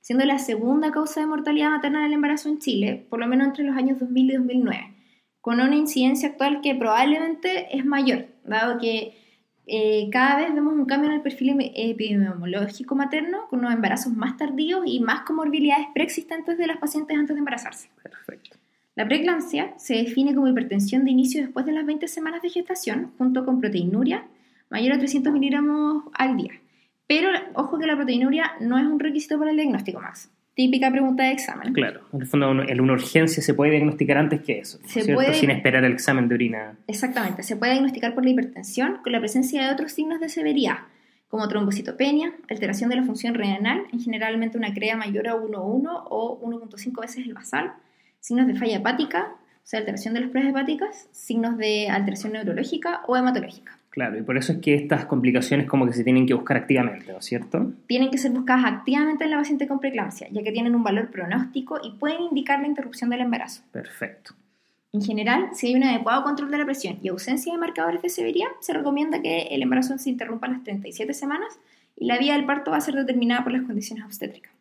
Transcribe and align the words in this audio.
siendo 0.00 0.24
la 0.24 0.38
segunda 0.38 0.92
causa 0.92 1.20
de 1.20 1.26
mortalidad 1.26 1.70
materna 1.70 2.04
del 2.04 2.12
embarazo 2.12 2.48
en 2.48 2.60
Chile, 2.60 3.04
por 3.10 3.18
lo 3.18 3.26
menos 3.26 3.48
entre 3.48 3.64
los 3.64 3.76
años 3.76 3.98
2000 3.98 4.30
y 4.30 4.36
2009, 4.36 4.95
con 5.46 5.60
una 5.60 5.76
incidencia 5.76 6.30
actual 6.30 6.60
que 6.60 6.74
probablemente 6.74 7.68
es 7.76 7.84
mayor, 7.84 8.26
dado 8.42 8.80
que 8.80 9.16
eh, 9.68 10.08
cada 10.10 10.38
vez 10.38 10.52
vemos 10.52 10.74
un 10.74 10.86
cambio 10.86 11.08
en 11.08 11.14
el 11.14 11.22
perfil 11.22 11.50
epidemi- 11.50 11.72
epidemiológico 11.72 12.96
materno, 12.96 13.46
con 13.48 13.60
unos 13.60 13.72
embarazos 13.72 14.12
más 14.12 14.36
tardíos 14.36 14.82
y 14.86 14.98
más 14.98 15.20
comorbilidades 15.20 15.86
preexistentes 15.94 16.58
de 16.58 16.66
las 16.66 16.78
pacientes 16.78 17.16
antes 17.16 17.36
de 17.36 17.38
embarazarse. 17.38 17.90
Perfecto. 18.02 18.56
La 18.96 19.06
preeclampsia 19.06 19.72
se 19.78 19.94
define 19.94 20.34
como 20.34 20.48
hipertensión 20.48 21.04
de 21.04 21.12
inicio 21.12 21.42
después 21.42 21.64
de 21.64 21.70
las 21.70 21.86
20 21.86 22.08
semanas 22.08 22.42
de 22.42 22.50
gestación, 22.50 23.12
junto 23.16 23.44
con 23.44 23.60
proteinuria 23.60 24.24
mayor 24.68 24.94
a 24.94 24.98
300 24.98 25.32
miligramos 25.32 26.06
al 26.14 26.36
día. 26.36 26.54
Pero 27.06 27.28
ojo 27.54 27.78
que 27.78 27.86
la 27.86 27.94
proteinuria 27.94 28.50
no 28.58 28.78
es 28.78 28.84
un 28.84 28.98
requisito 28.98 29.38
para 29.38 29.52
el 29.52 29.56
diagnóstico, 29.58 30.00
Max. 30.00 30.28
Típica 30.56 30.90
pregunta 30.90 31.24
de 31.24 31.32
examen. 31.32 31.74
Claro, 31.74 32.00
en 32.14 32.22
el 32.22 32.26
fondo 32.26 32.50
en 32.62 32.80
una 32.80 32.94
urgencia 32.94 33.42
se 33.42 33.52
puede 33.52 33.72
diagnosticar 33.72 34.16
antes 34.16 34.40
que 34.40 34.58
eso, 34.58 34.78
Se 34.86 35.02
¿cierto? 35.02 35.12
puede- 35.14 35.34
Sin 35.34 35.50
esperar 35.50 35.84
el 35.84 35.92
examen 35.92 36.28
de 36.28 36.34
orina. 36.34 36.78
Exactamente, 36.86 37.42
se 37.42 37.56
puede 37.56 37.72
diagnosticar 37.72 38.14
por 38.14 38.24
la 38.24 38.30
hipertensión 38.30 38.96
con 39.02 39.12
la 39.12 39.18
presencia 39.20 39.66
de 39.66 39.70
otros 39.70 39.92
signos 39.92 40.18
de 40.18 40.30
severidad, 40.30 40.78
como 41.28 41.46
trombocitopenia, 41.46 42.32
alteración 42.48 42.88
de 42.88 42.96
la 42.96 43.02
función 43.04 43.34
renal, 43.34 43.82
en 43.92 44.00
generalmente 44.00 44.56
una 44.56 44.72
CREA 44.72 44.96
mayor 44.96 45.28
a 45.28 45.34
1,1 45.36 46.04
o 46.08 46.40
1,5 46.40 47.02
veces 47.02 47.26
el 47.26 47.34
basal, 47.34 47.74
signos 48.20 48.46
de 48.46 48.54
falla 48.54 48.76
hepática, 48.78 49.34
sea, 49.68 49.80
alteración 49.80 50.14
de 50.14 50.20
las 50.20 50.30
pruebas 50.30 50.50
hepáticas, 50.50 51.08
signos 51.10 51.58
de 51.58 51.88
alteración 51.88 52.32
neurológica 52.34 53.02
o 53.06 53.16
hematológica. 53.16 53.78
Claro, 53.90 54.16
y 54.18 54.22
por 54.22 54.36
eso 54.36 54.52
es 54.52 54.58
que 54.58 54.74
estas 54.74 55.06
complicaciones 55.06 55.66
como 55.66 55.86
que 55.86 55.92
se 55.92 56.04
tienen 56.04 56.26
que 56.26 56.34
buscar 56.34 56.56
activamente, 56.56 57.10
¿no 57.10 57.18
es 57.18 57.24
cierto? 57.24 57.72
Tienen 57.86 58.10
que 58.10 58.18
ser 58.18 58.30
buscadas 58.30 58.64
activamente 58.64 59.24
en 59.24 59.30
la 59.30 59.38
paciente 59.38 59.66
con 59.66 59.80
preeclampsia, 59.80 60.28
ya 60.30 60.42
que 60.42 60.52
tienen 60.52 60.74
un 60.74 60.84
valor 60.84 61.10
pronóstico 61.10 61.80
y 61.82 61.92
pueden 61.92 62.22
indicar 62.22 62.60
la 62.60 62.68
interrupción 62.68 63.10
del 63.10 63.22
embarazo. 63.22 63.62
Perfecto. 63.72 64.34
En 64.92 65.02
general, 65.02 65.48
si 65.52 65.68
hay 65.68 65.74
un 65.74 65.82
adecuado 65.82 66.22
control 66.22 66.50
de 66.50 66.58
la 66.58 66.64
presión 66.64 66.98
y 67.02 67.08
ausencia 67.08 67.52
de 67.52 67.58
marcadores 67.58 68.02
de 68.02 68.08
severidad, 68.08 68.48
se 68.60 68.72
recomienda 68.72 69.20
que 69.20 69.48
el 69.50 69.62
embarazo 69.62 69.98
se 69.98 70.10
interrumpa 70.10 70.46
a 70.46 70.50
las 70.50 70.62
37 70.62 71.12
semanas 71.12 71.58
y 71.96 72.06
la 72.06 72.18
vía 72.18 72.34
del 72.34 72.46
parto 72.46 72.70
va 72.70 72.76
a 72.76 72.80
ser 72.80 72.94
determinada 72.94 73.42
por 73.42 73.52
las 73.52 73.62
condiciones 73.62 74.04
obstétricas. 74.04 74.52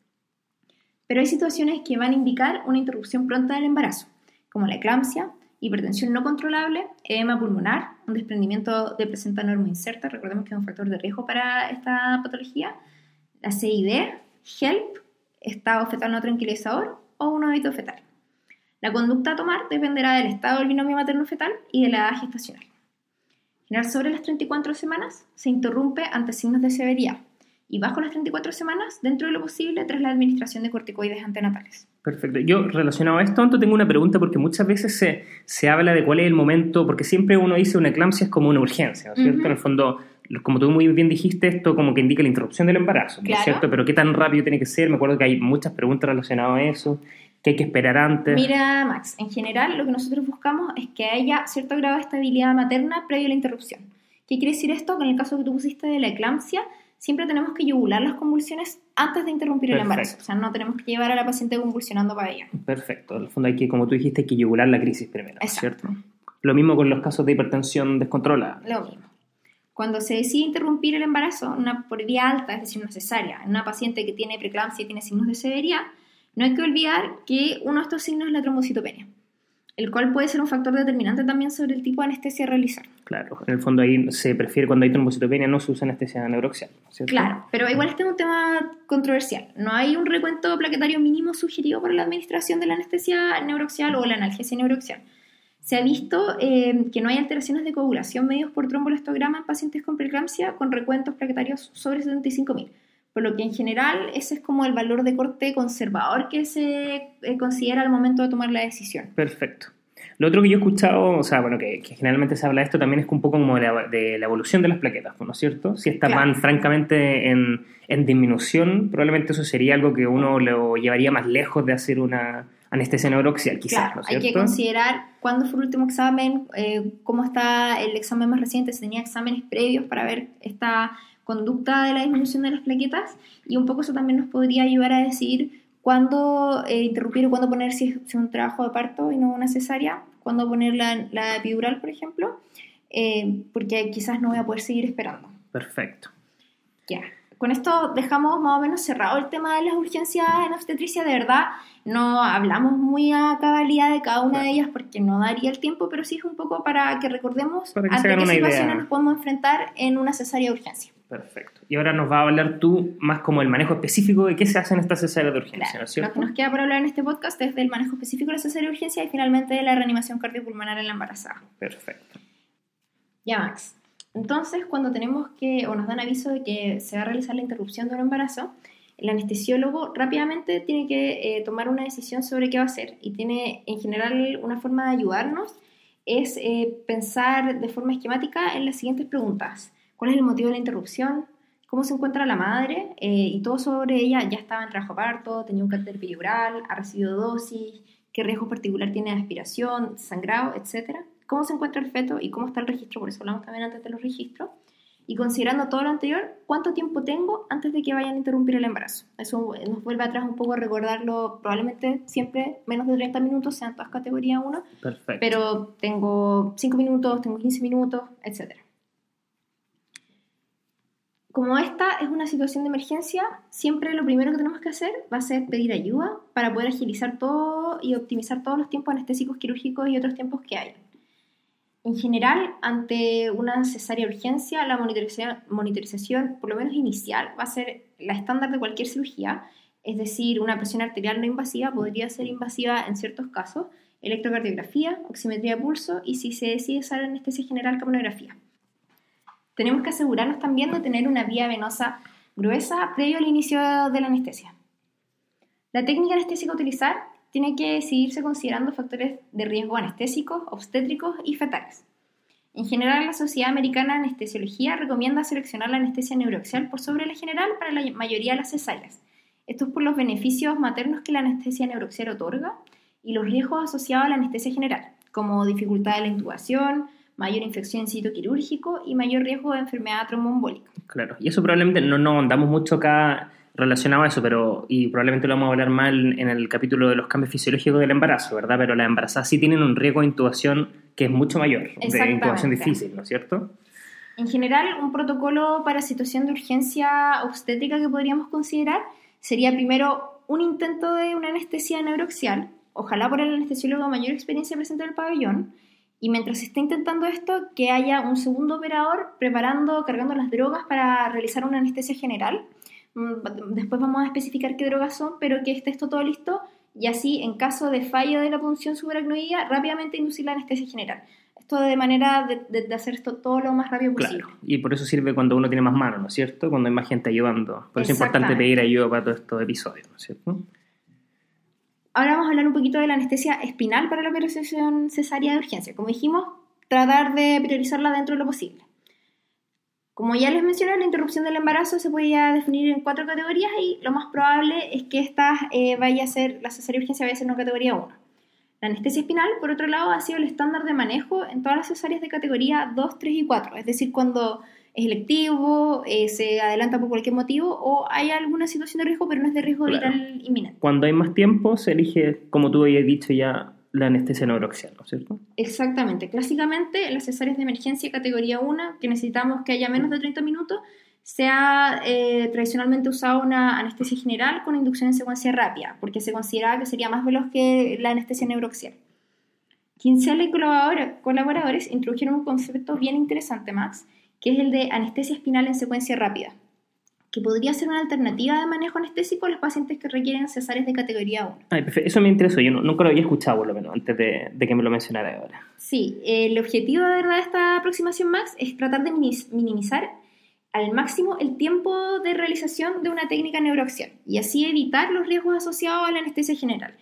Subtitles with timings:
[1.07, 4.07] Pero hay situaciones que van a indicar una interrupción pronta del embarazo,
[4.55, 10.53] como la eclampsia, hipertensión no controlable, edema pulmonar, un desprendimiento de placenta normoinserta, recordemos que
[10.53, 12.73] es un factor de riesgo para esta patología,
[13.41, 14.13] la CID,
[14.61, 14.99] HELP,
[15.41, 18.01] estado fetal no tranquilizador o un hábito fetal.
[18.79, 22.63] La conducta a tomar dependerá del estado del binomio materno-fetal y de la edad gestacional.
[22.63, 27.17] En general, sobre las 34 semanas se interrumpe ante signos de severidad
[27.67, 31.87] y bajo las 34 semanas, dentro de lo posible, tras la administración de corticoides antenatales.
[32.03, 32.39] Perfecto.
[32.39, 36.05] Yo relacionado a esto, Anto, tengo una pregunta porque muchas veces se, se habla de
[36.05, 39.13] cuál es el momento, porque siempre uno dice una eclampsia es como una urgencia, ¿no
[39.15, 39.45] es cierto?
[39.45, 39.97] En el fondo,
[40.43, 43.29] como tú muy bien dijiste, esto como que indica la interrupción del embarazo, ¿no es
[43.29, 43.43] Claro.
[43.43, 43.69] cierto?
[43.71, 46.61] Pero qué tan rápido tiene que ser, me acuerdo que hay muchas preguntas relacionadas a
[46.61, 47.01] eso,
[47.43, 48.35] que hay que esperar antes.
[48.35, 52.53] Mira, Max, en general lo que nosotros buscamos es que haya cierto grado de estabilidad
[52.53, 53.81] materna previo a la interrupción.
[54.27, 54.97] ¿Qué quiere decir esto?
[54.97, 56.61] Que en el caso que tú pusiste de la eclampsia,
[57.05, 60.17] siempre tenemos que yugular las convulsiones antes de interrumpir el embarazo.
[60.19, 62.47] O sea, no tenemos que llevar a la paciente convulsionando para ella.
[62.65, 63.15] Perfecto.
[63.15, 65.45] En el fondo hay que, como tú dijiste, hay que yugular la crisis primero, ¿no
[65.45, 65.87] es Exacto.
[65.87, 66.03] cierto?
[66.41, 68.59] Lo mismo con los casos de hipertensión descontrolada.
[68.67, 69.05] Lo mismo.
[69.75, 73.51] Cuando se decide interrumpir el embarazo una, por vía alta, es decir, una cesárea, en
[73.51, 75.81] una paciente que tiene preeclampsia y tiene signos de severidad,
[76.33, 79.05] no hay que olvidar que uno de estos signos es la trombocitopenia,
[79.77, 82.85] el cual puede ser un factor determinante también sobre el tipo de anestesia a realizar.
[83.03, 86.69] Claro, en el fondo ahí se prefiere cuando hay trombocitopenia no se usa anestesia neuroxial,
[86.83, 87.11] ¿no es ¿cierto?
[87.11, 89.47] Claro, pero igual este es un tema controversial.
[89.57, 94.05] No hay un recuento plaquetario mínimo sugerido para la administración de la anestesia neuroxial o
[94.05, 95.01] la analgesia neuroxial.
[95.59, 99.83] Se ha visto eh, que no hay alteraciones de coagulación medios por trombolestograma en pacientes
[99.83, 102.69] con preeclampsia con recuentos plaquetarios sobre 75.000.
[103.15, 106.95] Por lo que en general ese es como el valor de corte conservador que se
[106.95, 109.05] eh, considera al momento de tomar la decisión.
[109.15, 109.67] Perfecto.
[110.17, 112.65] Lo otro que yo he escuchado, o sea, bueno, que, que generalmente se habla de
[112.65, 115.31] esto también es un poco como de la, de la evolución de las plaquetas, ¿no
[115.31, 115.75] es cierto?
[115.77, 116.25] Si estas Claro.
[116.25, 121.65] van francamente en, en disminución, probablemente eso sería algo que uno lo llevaría más lejos
[121.65, 124.39] de hacer una anestesia neuroxial, quizás, Claro, ¿no es hay que cierto?
[124.39, 128.99] considerar cuándo fue el último examen, eh, cómo está el examen más reciente, si tenía
[129.01, 130.91] exámenes previos para ver esta
[131.25, 134.93] conducta de la disminución de las plaquetas y un poco eso también nos podría ayudar
[134.93, 139.11] a decidir cuándo eh, interrumpir o cuándo poner si es, si un trabajo de parto
[139.11, 142.39] y no una cesárea, cuándo poner la, la epidural, por ejemplo,
[142.89, 145.29] eh, porque quizás no voy a poder seguir esperando.
[145.51, 146.09] Perfecto.
[146.87, 147.01] Ya.
[147.37, 151.03] Con esto dejamos más o menos cerrado el tema de las urgencias en obstetricia.
[151.03, 151.49] De verdad,
[151.83, 155.89] no hablamos muy a cabalidad de cada una de ellas porque no daría el tiempo,
[155.89, 159.17] pero sí es un poco para que recordemos Para que ante qué situaciones nos podemos
[159.17, 160.94] enfrentar en una cesárea de urgencia.
[161.09, 161.61] Perfecto.
[161.69, 164.57] Y ahora nos va a hablar tú más como el manejo específico de qué se
[164.57, 166.13] hace en esta cesárea de urgencia, Claro, ¿no es lo cierto?
[166.13, 168.69] que nos queda por hablar en este podcast es del manejo específico de la cesárea
[168.69, 171.43] de urgencia y finalmente de la reanimación cardiopulmonar en la embarazada.
[171.59, 172.19] Perfecto.
[173.23, 173.75] Ya, Max.
[174.13, 177.41] Entonces, cuando tenemos que, o nos dan aviso de que se va a realizar la
[177.41, 178.51] interrupción de un embarazo,
[178.97, 183.11] el anestesiólogo rápidamente tiene que eh, tomar una decisión sobre qué va a hacer y
[183.11, 185.53] tiene, en general, una forma de ayudarnos
[186.05, 189.73] es eh, pensar de forma esquemática en las siguientes preguntas.
[189.97, 191.25] ¿Cuál es el motivo de la interrupción?
[191.67, 192.95] ¿Cómo se encuentra la madre?
[192.97, 196.75] Eh, y todo sobre ella, ya estaba en trabajo parto, tenía un catéter epidural, ha
[196.75, 197.81] recibido dosis,
[198.13, 202.47] qué riesgo particular tiene de aspiración, sangrado, etcétera cómo se encuentra el feto y cómo
[202.47, 204.49] está el registro, por eso hablamos también antes de los registros,
[205.07, 208.65] y considerando todo lo anterior, cuánto tiempo tengo antes de que vayan a interrumpir el
[208.65, 209.05] embarazo.
[209.19, 213.75] Eso nos vuelve atrás un poco a recordarlo, probablemente siempre menos de 30 minutos, sean
[213.75, 215.19] todas categoría 1, Perfecto.
[215.19, 218.53] pero tengo 5 minutos, tengo 15 minutos, etc.
[221.35, 225.17] Como esta es una situación de emergencia, siempre lo primero que tenemos que hacer va
[225.17, 229.89] a ser pedir ayuda para poder agilizar todo y optimizar todos los tiempos anestésicos quirúrgicos
[229.89, 230.71] y otros tiempos que hay.
[231.83, 237.47] En general, ante una cesárea de urgencia, la monitorización, por lo menos inicial, va a
[237.47, 239.43] ser la estándar de cualquier cirugía,
[239.83, 243.67] es decir, una presión arterial no invasiva podría ser invasiva en ciertos casos,
[244.01, 248.37] electrocardiografía, oximetría de pulso y si se decide usar anestesia general, capnografía.
[249.55, 251.99] Tenemos que asegurarnos también de tener una vía venosa
[252.35, 254.53] gruesa previo al inicio de la anestesia.
[255.71, 256.95] La técnica anestésica a utilizar
[257.31, 261.85] tiene que seguirse considerando factores de riesgo anestésicos, obstétricos y fetales.
[262.53, 267.13] En general, la Sociedad Americana de Anestesiología recomienda seleccionar la anestesia neuroaxial por sobre la
[267.13, 269.01] general para la mayoría de las cesáreas.
[269.47, 272.55] Esto es por los beneficios maternos que la anestesia neuroaxial otorga
[273.03, 276.85] y los riesgos asociados a la anestesia general, como dificultad de la intubación,
[277.17, 280.69] mayor infección en sitio quirúrgico y mayor riesgo de enfermedad tromboembólica.
[280.87, 285.27] Claro, y eso probablemente no nos andamos mucho acá relacionado a eso, pero y probablemente
[285.27, 288.57] lo vamos a hablar más en el capítulo de los cambios fisiológicos del embarazo, ¿verdad?
[288.57, 292.51] Pero las embarazadas sí tienen un riesgo de intubación que es mucho mayor, de intubación
[292.51, 293.49] difícil, ¿no es cierto?
[294.17, 298.81] En general, un protocolo para situación de urgencia obstétrica que podríamos considerar
[299.19, 304.83] sería primero un intento de una anestesia neuroaxial, ojalá por el anestesiólogo mayor experiencia presente
[304.83, 305.53] en el pabellón,
[305.99, 310.63] y mientras se está intentando esto, que haya un segundo operador preparando, cargando las drogas
[310.67, 312.45] para realizar una anestesia general.
[312.93, 316.41] Mm, después vamos a especificar qué drogas son, pero que esté esto todo listo
[316.77, 321.03] y así, en caso de fallo de la punción subaracnoidea, rápidamente inducir la anestesia general.
[321.39, 324.23] Esto de manera de, hacer esto todo lo más rápido posible.
[324.23, 324.37] Claro.
[324.43, 326.49] Y por eso sirve cuando uno tiene más manos, ¿no es cierto?
[326.49, 327.69] Cuando hay más gente ayudando.
[327.71, 330.39] Por eso es importante pedir ayuda para todos estos episodios, ¿no es cierto?
[331.97, 335.37] Ahora vamos a hablar un poquito de la anestesia espinal para la operación cesárea de
[335.37, 335.73] urgencia.
[335.73, 336.25] Como dijimos,
[336.67, 338.65] tratar de priorizarla dentro de lo posible.
[339.93, 343.79] Como ya les mencioné, la interrupción del embarazo se podía definir en cuatro categorías y
[343.81, 347.13] lo más probable es que esta eh, vaya a ser, la cesárea de urgencia vaya
[347.13, 347.87] a ser una categoría 1.
[348.59, 351.67] La anestesia espinal, por otro lado, ha sido el estándar de manejo en todas las
[351.69, 353.55] cesáreas de categoría 2, 3 y 4.
[353.55, 354.41] Es decir, cuando
[354.75, 359.21] es electivo, eh, se adelanta por cualquier motivo o hay alguna situación de riesgo, pero
[359.21, 360.59] no es de riesgo vital inminente.
[360.59, 364.83] Cuando hay más tiempo, se elige, como tú habías dicho ya, la anestesia neuroaxial, ¿no
[364.83, 365.19] es cierto?
[365.35, 366.09] Exactamente.
[366.09, 370.21] Clásicamente, en las cesáreas de emergencia categoría 1, que necesitamos que haya menos de 30
[370.21, 370.59] minutos,
[371.03, 376.11] se ha eh, tradicionalmente usado una anestesia general con inducción en secuencia rápida, porque se
[376.11, 378.73] consideraba que sería más veloz que la anestesia neuroaxial.
[379.77, 383.85] Kinsella y colaboradores introdujeron un concepto bien interesante, Max,
[384.25, 386.33] que es el de anestesia espinal en secuencia rápida,
[387.11, 390.73] que podría ser una alternativa de manejo anestésico a los pacientes que requieren cesáreas de
[390.73, 391.65] categoría 1.
[391.85, 394.63] eso me interesó, yo nunca lo había escuchado por lo menos antes de, que me
[394.63, 395.41] lo mencionara ahora.
[395.57, 399.91] Sí, el objetivo de verdad de esta aproximación, Max, es tratar de minimizar
[400.53, 405.37] al máximo el tiempo de realización de una técnica neuroacción y así evitar los riesgos
[405.37, 406.73] asociados a la anestesia general.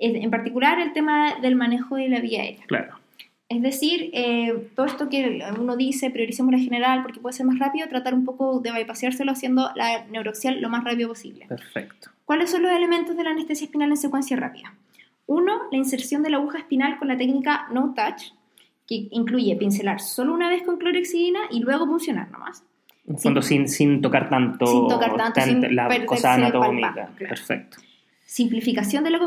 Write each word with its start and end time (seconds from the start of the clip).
En 0.00 0.30
particular, 0.30 0.80
el 0.80 0.92
tema 0.92 1.36
del 1.40 1.54
manejo 1.54 1.94
de 1.94 2.08
la 2.08 2.20
vía 2.20 2.42
aérea. 2.42 2.64
Claro. 2.66 2.98
Es 3.48 3.62
decir, 3.62 4.10
eh, 4.12 4.70
todo 4.74 4.84
esto 4.84 5.08
que 5.08 5.42
uno 5.58 5.76
dice, 5.76 6.10
prioricemos 6.10 6.52
la 6.52 6.58
general 6.58 7.02
porque 7.02 7.18
puede 7.18 7.34
ser 7.34 7.46
más 7.46 7.58
rápido, 7.58 7.88
tratar 7.88 8.12
un 8.12 8.26
poco 8.26 8.60
de 8.60 8.72
bypasseárselo 8.72 9.32
haciendo 9.32 9.70
la 9.74 10.04
neuroaxial 10.06 10.60
lo 10.60 10.68
más 10.68 10.84
rápido 10.84 11.08
posible. 11.08 11.46
Perfecto. 11.46 12.10
¿Cuáles 12.26 12.50
son 12.50 12.62
los 12.62 12.72
elementos 12.72 13.16
de 13.16 13.24
la 13.24 13.30
anestesia 13.30 13.64
espinal 13.64 13.90
en 13.90 13.96
secuencia 13.96 14.36
rápida? 14.36 14.74
Uno, 15.26 15.62
la 15.72 15.78
inserción 15.78 16.22
de 16.22 16.30
la 16.30 16.36
aguja 16.36 16.58
espinal 16.58 16.98
con 16.98 17.08
la 17.08 17.16
técnica 17.16 17.68
no 17.72 17.94
touch, 17.94 18.32
que 18.86 19.08
incluye 19.10 19.56
pincelar 19.56 20.00
solo 20.00 20.34
una 20.34 20.50
vez 20.50 20.62
con 20.62 20.76
clorexidina 20.76 21.40
y 21.50 21.60
luego 21.60 21.86
funcionar 21.86 22.30
nomás. 22.30 22.64
En 23.06 23.18
fondo, 23.18 23.40
sin, 23.40 23.66
sin, 23.66 24.02
tocar 24.02 24.28
tanto, 24.28 24.66
sin 24.66 24.88
tocar 24.88 25.16
tanto, 25.16 25.40
sin 25.40 25.74
la 25.74 26.04
cosa 26.04 26.34
anatómica. 26.34 27.10
Perfecto. 27.18 27.78
Simplificación 28.30 29.04
de 29.04 29.10
la 29.10 29.18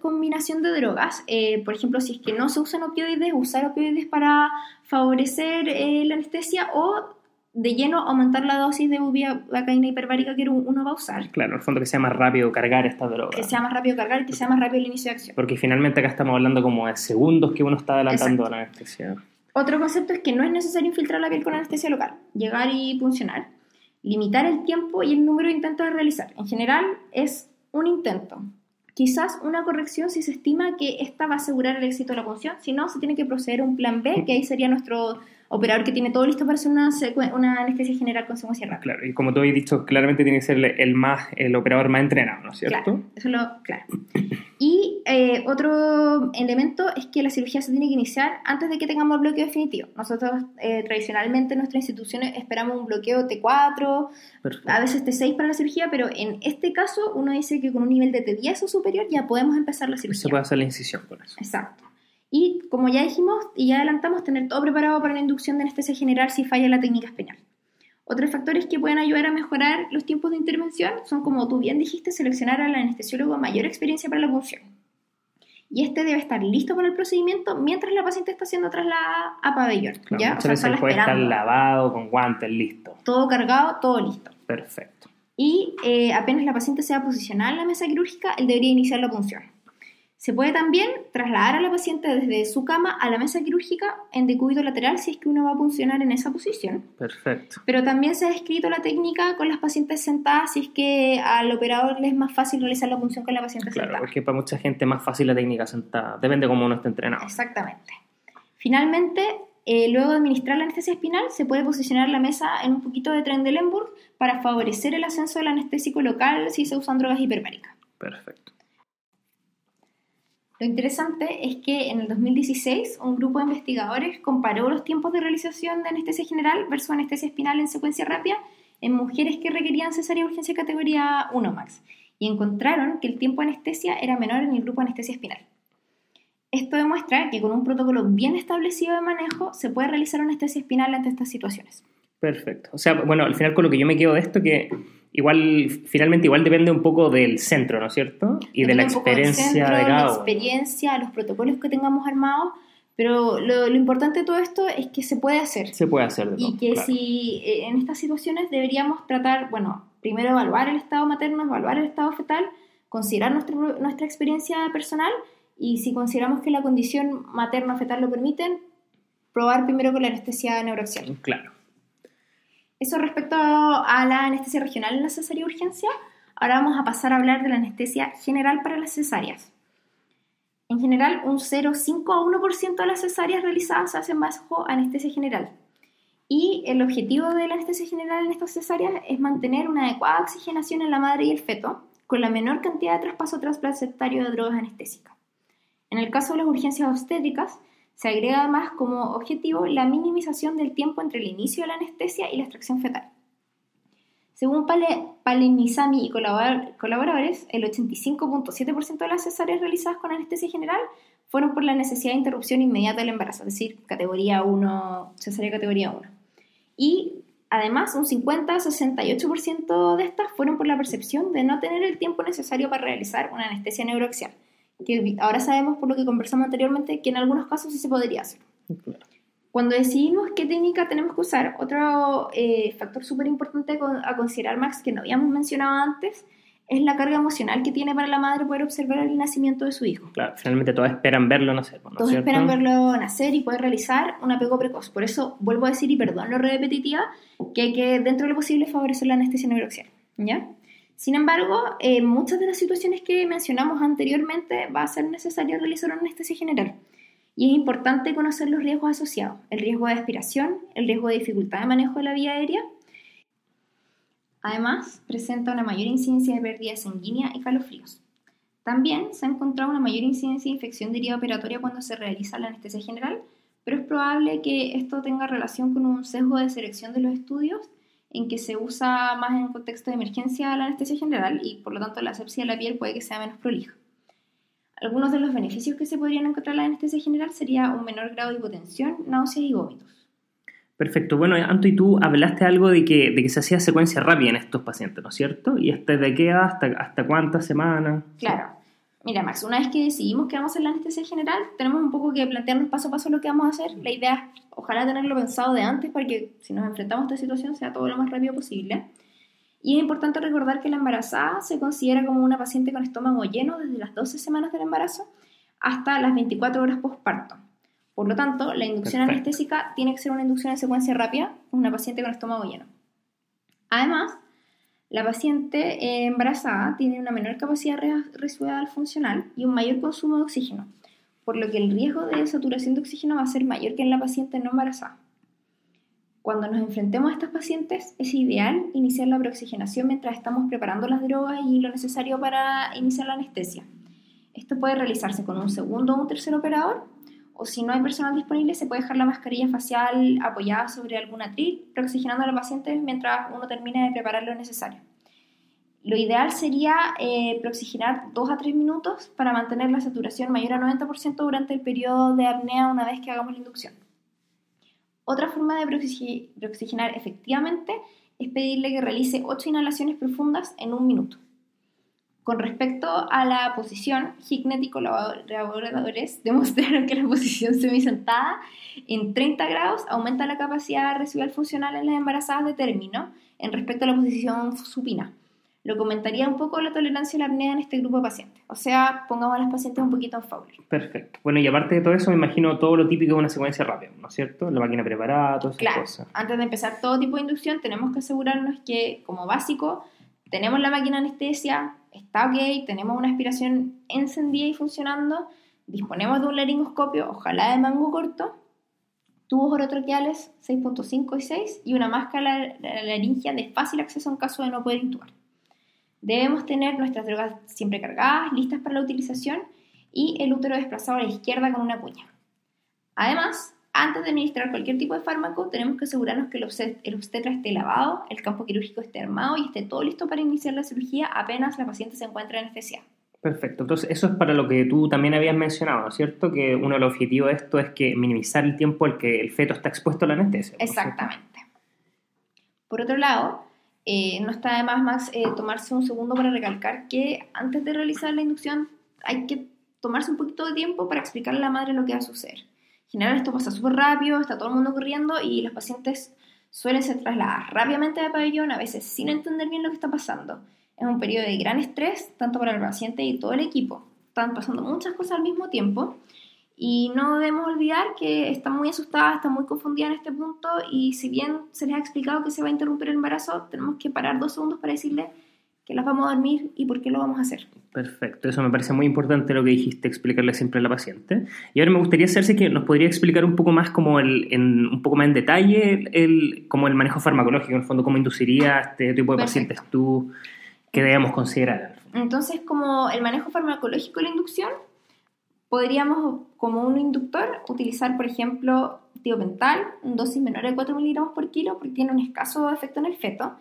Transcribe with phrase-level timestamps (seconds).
[0.00, 1.24] combinación de drogas.
[1.26, 4.48] Eh, por ejemplo, si es que no se usan opioides, usar opioides para
[4.84, 7.16] favorecer eh, la anestesia o
[7.52, 11.32] de lleno aumentar la dosis de bupivacaína hiperbárica que uno va a usar.
[11.32, 13.30] Claro, en el fondo que sea más rápido cargar esta droga.
[13.36, 15.34] Que sea más rápido cargar y que sea más rápido el inicio de acción.
[15.34, 19.16] Porque finalmente acá estamos hablando como de segundos que uno está adelantando a la anestesia.
[19.52, 23.00] Otro concepto es que no es necesario infiltrar la piel con anestesia local, llegar y
[23.00, 23.48] funcionar.
[24.04, 26.32] Limitar el tiempo y el número de intentos de realizar.
[26.36, 28.40] En general es un intento.
[28.94, 32.24] Quizás una corrección si se estima que esta va a asegurar el éxito de la
[32.24, 35.18] punción, si no, se tiene que proceder a un plan B, que ahí sería nuestro
[35.48, 36.90] operador que tiene todo listo para hacer una,
[37.34, 38.78] una anestesia general con rápida.
[38.80, 42.02] Claro, y como tú has dicho, claramente tiene que ser el, más, el operador más
[42.02, 42.82] entrenado, ¿no es cierto?
[42.82, 43.84] Claro, eso lo, claro.
[44.58, 48.86] Y eh, otro elemento es que la cirugía se tiene que iniciar antes de que
[48.86, 49.88] tengamos el bloqueo definitivo.
[49.96, 54.08] Nosotros eh, tradicionalmente en nuestras instituciones esperamos un bloqueo T4,
[54.66, 57.88] a veces T6 para la cirugía, pero en este caso uno dice que con un
[57.88, 60.22] nivel de T10 o superior ya podemos empezar la cirugía.
[60.22, 61.36] Se puede hacer la incisión con eso.
[61.38, 61.84] Exacto.
[62.36, 65.94] Y como ya dijimos y ya adelantamos, tener todo preparado para la inducción de anestesia
[65.94, 67.36] general si falla la técnica espinal.
[68.02, 71.78] Otros factores que pueden ayudar a mejorar los tiempos de intervención son, como tú bien
[71.78, 74.62] dijiste, seleccionar al anestesiólogo mayor experiencia para la punción.
[75.70, 79.54] Y este debe estar listo para el procedimiento mientras la paciente está siendo trasladada a
[79.54, 79.94] pabellón.
[80.18, 80.34] ¿ya?
[80.34, 82.96] Muchas veces puede estar lavado, con guantes, listo.
[83.04, 84.32] Todo cargado, todo listo.
[84.44, 85.08] Perfecto.
[85.36, 89.08] Y eh, apenas la paciente sea posicionada en la mesa quirúrgica, él debería iniciar la
[89.08, 89.53] punción.
[90.24, 94.26] Se puede también trasladar a la paciente desde su cama a la mesa quirúrgica en
[94.26, 96.82] decúbito lateral si es que uno va a funcionar en esa posición.
[96.98, 97.60] Perfecto.
[97.66, 101.52] Pero también se ha descrito la técnica con las pacientes sentadas si es que al
[101.52, 103.98] operador le es más fácil realizar la función con la paciente Claro, sentada.
[103.98, 106.16] porque para mucha gente es más fácil la técnica sentada.
[106.16, 107.22] Depende de cómo uno esté entrenado.
[107.22, 107.92] Exactamente.
[108.56, 109.20] Finalmente,
[109.66, 113.12] eh, luego de administrar la anestesia espinal, se puede posicionar la mesa en un poquito
[113.12, 117.74] de Trendelenburg para favorecer el ascenso del anestésico local si se usan drogas hiperbáricas.
[117.98, 118.53] Perfecto.
[120.64, 125.20] Lo interesante es que en el 2016 un grupo de investigadores comparó los tiempos de
[125.20, 128.38] realización de anestesia general versus anestesia espinal en secuencia rápida
[128.80, 131.82] en mujeres que requerían cesárea de urgencia categoría 1 max
[132.18, 135.40] y encontraron que el tiempo de anestesia era menor en el grupo de anestesia espinal.
[136.50, 140.94] Esto demuestra que con un protocolo bien establecido de manejo se puede realizar anestesia espinal
[140.94, 141.84] ante estas situaciones.
[142.20, 142.70] Perfecto.
[142.72, 144.70] O sea, bueno, al final con lo que yo me quedo de esto que
[145.14, 148.38] igual, finalmente igual depende un poco del centro, ¿no es cierto?
[148.52, 152.52] Y de la experiencia centro, de cada La experiencia, los protocolos que tengamos armados,
[152.96, 155.74] pero lo, lo importante de todo esto es que se puede hacer.
[155.74, 156.48] Se puede hacer de todo.
[156.48, 156.86] Y que claro.
[156.86, 161.86] si eh, en estas situaciones deberíamos tratar, bueno, primero evaluar el estado materno, evaluar el
[161.86, 162.44] estado fetal,
[162.88, 165.12] considerar nuestro- nuestra experiencia personal
[165.56, 168.58] y si consideramos que la condición materno-fetal lo permiten,
[169.32, 171.16] probar primero con la anestesia neuroaxial.
[171.22, 171.50] Claro.
[172.80, 175.88] Eso respecto a la anestesia regional en la cesárea urgencia.
[176.34, 179.52] Ahora vamos a pasar a hablar de la anestesia general para las cesáreas.
[180.68, 185.50] En general, un 0,5 a 1% de las cesáreas realizadas se hacen bajo anestesia general.
[186.28, 190.82] Y el objetivo de la anestesia general en estas cesáreas es mantener una adecuada oxigenación
[190.82, 194.58] en la madre y el feto, con la menor cantidad de traspaso transplacentario de drogas
[194.58, 195.14] anestésicas.
[195.90, 197.58] En el caso de las urgencias obstétricas,
[197.94, 202.32] se agrega además como objetivo la minimización del tiempo entre el inicio de la anestesia
[202.32, 203.10] y la extracción fetal.
[204.34, 210.80] Según Pale, Palenizami y colabor- colaboradores, el 85.7% de las cesáreas realizadas con anestesia general
[211.28, 215.92] fueron por la necesidad de interrupción inmediata del embarazo, es decir, categoría 1, cesárea categoría
[215.92, 216.02] 1.
[216.76, 217.12] Y
[217.48, 222.68] además, un 50-68% de estas fueron por la percepción de no tener el tiempo necesario
[222.68, 224.32] para realizar una anestesia neuroaxial,
[224.84, 228.22] que ahora sabemos por lo que conversamos anteriormente que en algunos casos sí se podría
[228.22, 228.40] hacer.
[228.84, 229.06] claro.
[229.54, 234.82] Cuando decidimos qué técnica tenemos que usar, otro eh, factor súper importante a considerar, Max,
[234.82, 236.24] que no habíamos mencionado antes,
[236.66, 239.84] es la carga emocional que tiene para la madre poder observar el nacimiento de su
[239.84, 240.10] hijo.
[240.12, 242.28] Claro, finalmente todos esperan verlo nacer, ¿no Todos cierto?
[242.28, 244.90] esperan verlo nacer y poder realizar un apego precoz.
[244.90, 247.02] Por eso vuelvo a decir, y perdón lo repetitiva,
[247.54, 249.86] que hay que, dentro de lo posible, favorecer la anestesia neuroaxial.
[250.16, 250.48] ¿ya?
[250.96, 255.90] Sin embargo, en muchas de las situaciones que mencionamos anteriormente va a ser necesario realizar
[255.90, 256.74] una anestesia general.
[257.36, 261.60] Y es importante conocer los riesgos asociados, el riesgo de aspiración, el riesgo de dificultad
[261.60, 262.62] de manejo de la vía aérea.
[264.40, 268.00] Además, presenta una mayor incidencia de pérdida sanguínea y calofríos.
[268.62, 272.38] También se ha encontrado una mayor incidencia de infección de herida operatoria cuando se realiza
[272.38, 273.20] la anestesia general,
[273.64, 277.68] pero es probable que esto tenga relación con un sesgo de selección de los estudios
[278.14, 281.80] en que se usa más en contexto de emergencia la anestesia general y por lo
[281.80, 283.74] tanto la asepsia de la piel puede que sea menos prolija.
[284.80, 288.10] Algunos de los beneficios que se podrían encontrar en la anestesia general sería un menor
[288.10, 289.88] grado de hipotensión, náuseas y vómitos.
[290.76, 291.16] Perfecto.
[291.16, 294.36] Bueno, Anto, y tú hablaste algo de que, de que se hacía secuencia rápida en
[294.36, 295.58] estos pacientes, ¿no es cierto?
[295.58, 296.44] ¿Y hasta de qué edad?
[296.44, 298.02] ¿Hasta, hasta cuántas semanas?
[298.18, 298.63] Claro.
[299.04, 301.90] Mira, Max, una vez que decidimos que vamos a hacer la anestesia general, tenemos un
[301.90, 303.76] poco que plantearnos paso a paso lo que vamos a hacer.
[303.82, 307.20] La idea es, ojalá, tenerlo pensado de antes para que si nos enfrentamos a esta
[307.20, 308.86] situación sea todo lo más rápido posible.
[309.62, 313.58] Y es importante recordar que la embarazada se considera como una paciente con estómago lleno
[313.58, 315.06] desde las 12 semanas del embarazo
[315.60, 317.36] hasta las 24 horas postparto.
[317.94, 319.28] Por lo tanto, la inducción Perfecto.
[319.28, 322.64] anestésica tiene que ser una inducción en secuencia rápida, una paciente con estómago lleno.
[323.70, 324.18] Además,
[324.90, 330.16] la paciente eh, embarazada tiene una menor capacidad re- residual funcional y un mayor consumo
[330.16, 330.66] de oxígeno,
[331.24, 333.90] por lo que el riesgo de saturación de oxígeno va a ser mayor que en
[333.90, 334.98] la paciente no embarazada.
[336.22, 341.02] Cuando nos enfrentemos a estas pacientes, es ideal iniciar la preoxigenación mientras estamos preparando las
[341.02, 343.64] drogas y lo necesario para iniciar la anestesia.
[344.32, 346.86] Esto puede realizarse con un segundo o un tercer operador,
[347.34, 351.20] o si no hay personal disponible, se puede dejar la mascarilla facial apoyada sobre algún
[351.20, 354.80] atril, preoxigenando a la paciente mientras uno termina de preparar lo necesario.
[355.82, 360.60] Lo ideal sería eh, preoxigenar 2 a 3 minutos para mantener la saturación mayor a
[360.60, 363.74] 90% durante el periodo de apnea una vez que hagamos la inducción.
[365.04, 367.74] Otra forma de preoxi- preoxigenar efectivamente
[368.18, 371.18] es pedirle que realice 8 inhalaciones profundas en un minuto.
[372.24, 378.40] Con respecto a la posición, Hicknet y colaboradores demostraron que la posición semisentada
[378.88, 383.84] en 30 grados aumenta la capacidad residual funcional en las embarazadas de término en respecto
[383.84, 385.12] a la posición supina,
[385.64, 388.42] lo comentaría un poco la tolerancia a la apnea en este grupo de pacientes.
[388.46, 390.54] O sea, pongamos a las pacientes un poquito en Fowler.
[390.68, 391.18] Perfecto.
[391.24, 393.90] Bueno, y aparte de todo eso, me imagino todo lo típico de una secuencia rápida,
[393.98, 394.50] ¿no es cierto?
[394.50, 396.06] La máquina preparada, todas esas Claro, cosas.
[396.14, 399.84] antes de empezar todo tipo de inducción, tenemos que asegurarnos que, como básico,
[400.30, 405.28] tenemos la máquina anestesia, está ok, tenemos una aspiración encendida y funcionando,
[405.66, 408.36] disponemos de un laringoscopio, ojalá de mango corto,
[409.26, 414.42] tubos orotroqueales 6.5 y 6 y una máscara la- laringia de fácil acceso en caso
[414.42, 415.08] de no poder intubar.
[416.02, 419.42] Debemos tener nuestras drogas siempre cargadas, listas para la utilización
[419.92, 422.04] y el útero desplazado a la izquierda con una cuña.
[422.94, 426.94] Además, antes de administrar cualquier tipo de fármaco, tenemos que asegurarnos que el obstet- el
[426.94, 430.62] obstetra esté lavado, el campo quirúrgico esté armado y esté todo listo para iniciar la
[430.62, 432.84] cirugía apenas la paciente se encuentre anestesiada.
[433.20, 433.64] Perfecto.
[433.64, 436.30] Entonces, eso es para lo que tú también habías mencionado, ¿no es cierto?
[436.30, 439.32] Que uno de los objetivos de esto es que minimizar el tiempo al que el
[439.32, 440.56] feto está expuesto a la anestesia.
[440.60, 441.40] Exactamente.
[442.68, 443.42] Por otro lado,
[443.86, 448.12] eh, no está de más, eh, tomarse un segundo para recalcar que antes de realizar
[448.14, 448.68] la inducción
[449.02, 449.46] hay que
[449.80, 452.44] tomarse un poquito de tiempo para explicarle a la madre lo que va a suceder.
[452.86, 456.14] En general esto pasa súper rápido, está todo el mundo corriendo y los pacientes
[456.50, 460.40] suelen ser trasladados rápidamente de pabellón, a veces sin entender bien lo que está pasando.
[460.76, 463.84] Es un periodo de gran estrés, tanto para el paciente y todo el equipo.
[464.08, 465.96] Están pasando muchas cosas al mismo tiempo
[466.56, 470.92] y no debemos olvidar que están muy asustadas, están muy confundidas en este punto y
[470.92, 473.90] si bien se les ha explicado que se va a interrumpir el embarazo, tenemos que
[473.90, 475.10] parar dos segundos para decirle
[475.66, 477.46] que las vamos a dormir y por qué lo vamos a hacer.
[477.72, 481.26] Perfecto, eso me parece muy importante lo que dijiste, explicarle siempre a la paciente.
[481.54, 484.66] Y ahora me gustaría hacerse que nos podría explicar un poco más como el, en,
[484.66, 487.96] un poco más en detalle el, el- como el manejo farmacológico, en el fondo, cómo
[487.96, 489.24] induciría este tipo de Perfecto.
[489.54, 490.12] pacientes tú
[490.70, 491.76] que debemos considerar.
[491.94, 494.50] Entonces, como el manejo farmacológico de la inducción,
[495.48, 501.30] podríamos, como un inductor, utilizar, por ejemplo, tiopental, en dosis menor de 4 miligramos por
[501.30, 503.32] kilo, porque tiene un escaso efecto en el feto.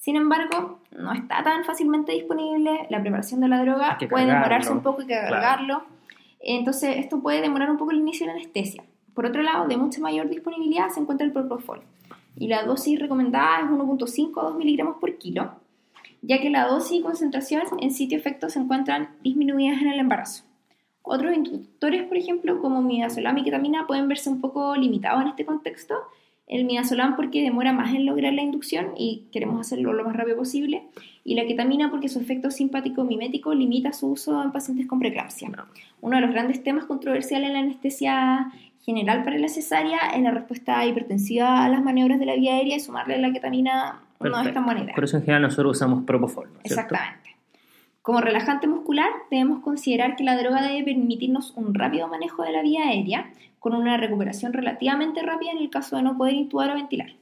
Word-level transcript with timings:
Sin 0.00 0.16
embargo, 0.16 0.78
no 0.92 1.12
está 1.12 1.42
tan 1.42 1.62
fácilmente 1.64 2.12
disponible. 2.12 2.86
La 2.88 3.02
preparación 3.02 3.42
de 3.42 3.48
la 3.48 3.60
droga 3.60 3.98
puede 3.98 4.08
cargarlo. 4.08 4.32
demorarse 4.34 4.72
un 4.72 4.80
poco, 4.82 5.02
hay 5.02 5.06
que 5.06 5.12
Claro. 5.12 5.28
cargarlo. 5.30 5.82
Entonces, 6.40 6.96
esto 6.96 7.20
puede 7.20 7.42
demorar 7.42 7.70
un 7.70 7.76
poco 7.76 7.90
el 7.90 7.98
inicio 7.98 8.26
de 8.26 8.32
la 8.32 8.38
anestesia. 8.38 8.82
Por 9.12 9.26
otro 9.26 9.42
lado, 9.42 9.68
de 9.68 9.76
mucha 9.76 10.00
mayor 10.00 10.30
disponibilidad 10.30 10.88
se 10.88 11.00
encuentra 11.00 11.26
el 11.26 11.34
propofol. 11.34 11.82
Y 12.34 12.48
la 12.48 12.62
dosis 12.62 12.98
recomendada 12.98 13.58
es 13.60 13.66
1.5 13.70 14.40
a 14.40 14.44
2 14.44 14.56
miligramos 14.56 14.96
por 14.96 15.18
kilo, 15.18 15.52
ya 16.22 16.40
que 16.40 16.48
la 16.48 16.66
dosis 16.66 17.00
y 17.00 17.02
concentración 17.02 17.64
en 17.80 17.90
sitio 17.90 18.16
efecto 18.16 18.48
se 18.48 18.58
encuentran 18.58 19.10
disminuidas 19.22 19.82
en 19.82 19.88
el 19.88 20.00
embarazo. 20.00 20.44
Otros 21.02 21.36
inductores, 21.36 22.04
por 22.04 22.16
ejemplo, 22.16 22.58
como 22.62 22.80
midazolam 22.80 23.36
y 23.36 23.44
ketamina, 23.44 23.86
pueden 23.86 24.08
verse 24.08 24.30
un 24.30 24.40
poco 24.40 24.74
limitados 24.76 25.20
en 25.20 25.28
este 25.28 25.44
contexto. 25.44 25.94
El 26.50 26.64
midazolam 26.64 27.14
porque 27.14 27.42
demora 27.42 27.72
más 27.72 27.94
en 27.94 28.04
lograr 28.06 28.32
la 28.32 28.42
inducción 28.42 28.88
y 28.96 29.22
queremos 29.30 29.60
hacerlo 29.60 29.92
lo 29.92 30.04
más 30.04 30.16
rápido 30.16 30.36
posible. 30.36 30.82
Y 31.22 31.36
la 31.36 31.46
ketamina 31.46 31.92
porque 31.92 32.08
su 32.08 32.18
efecto 32.18 32.50
simpático 32.50 33.04
mimético 33.04 33.54
limita 33.54 33.92
su 33.92 34.08
uso 34.08 34.42
en 34.42 34.50
pacientes 34.50 34.88
con 34.88 34.98
preeclampsia. 34.98 35.48
No. 35.48 35.66
Uno 36.00 36.16
de 36.16 36.22
los 36.22 36.32
grandes 36.32 36.60
temas 36.64 36.86
controversiales 36.86 37.46
en 37.46 37.52
la 37.52 37.60
anestesia 37.60 38.50
general 38.84 39.22
para 39.22 39.38
la 39.38 39.48
cesárea 39.48 39.98
es 40.16 40.22
la 40.22 40.32
respuesta 40.32 40.84
hipertensiva 40.84 41.64
a 41.64 41.68
las 41.68 41.84
maniobras 41.84 42.18
de 42.18 42.26
la 42.26 42.34
vía 42.34 42.54
aérea 42.54 42.76
y 42.76 42.80
sumarle 42.80 43.16
la 43.18 43.32
ketamina 43.32 44.00
no 44.18 44.26
es 44.26 44.32
Perfecto. 44.32 44.54
tan 44.54 44.64
buena 44.64 44.82
idea. 44.82 44.94
Por 44.96 45.04
eso 45.04 45.18
en 45.18 45.22
general 45.22 45.42
nosotros 45.42 45.76
usamos 45.76 46.02
Propofol. 46.02 46.48
Exactamente. 46.64 47.29
Como 48.10 48.22
relajante 48.22 48.66
muscular, 48.66 49.08
debemos 49.30 49.62
considerar 49.62 50.16
que 50.16 50.24
la 50.24 50.36
droga 50.36 50.62
debe 50.62 50.82
permitirnos 50.82 51.52
un 51.54 51.74
rápido 51.74 52.08
manejo 52.08 52.42
de 52.42 52.50
la 52.50 52.60
vía 52.60 52.88
aérea, 52.88 53.30
con 53.60 53.72
una 53.72 53.98
recuperación 53.98 54.52
relativamente 54.52 55.22
rápida 55.22 55.52
en 55.52 55.58
el 55.58 55.70
caso 55.70 55.94
de 55.94 56.02
no 56.02 56.16
poder 56.16 56.34
intubar 56.34 56.72
o 56.72 56.74
ventilar. 56.74 57.12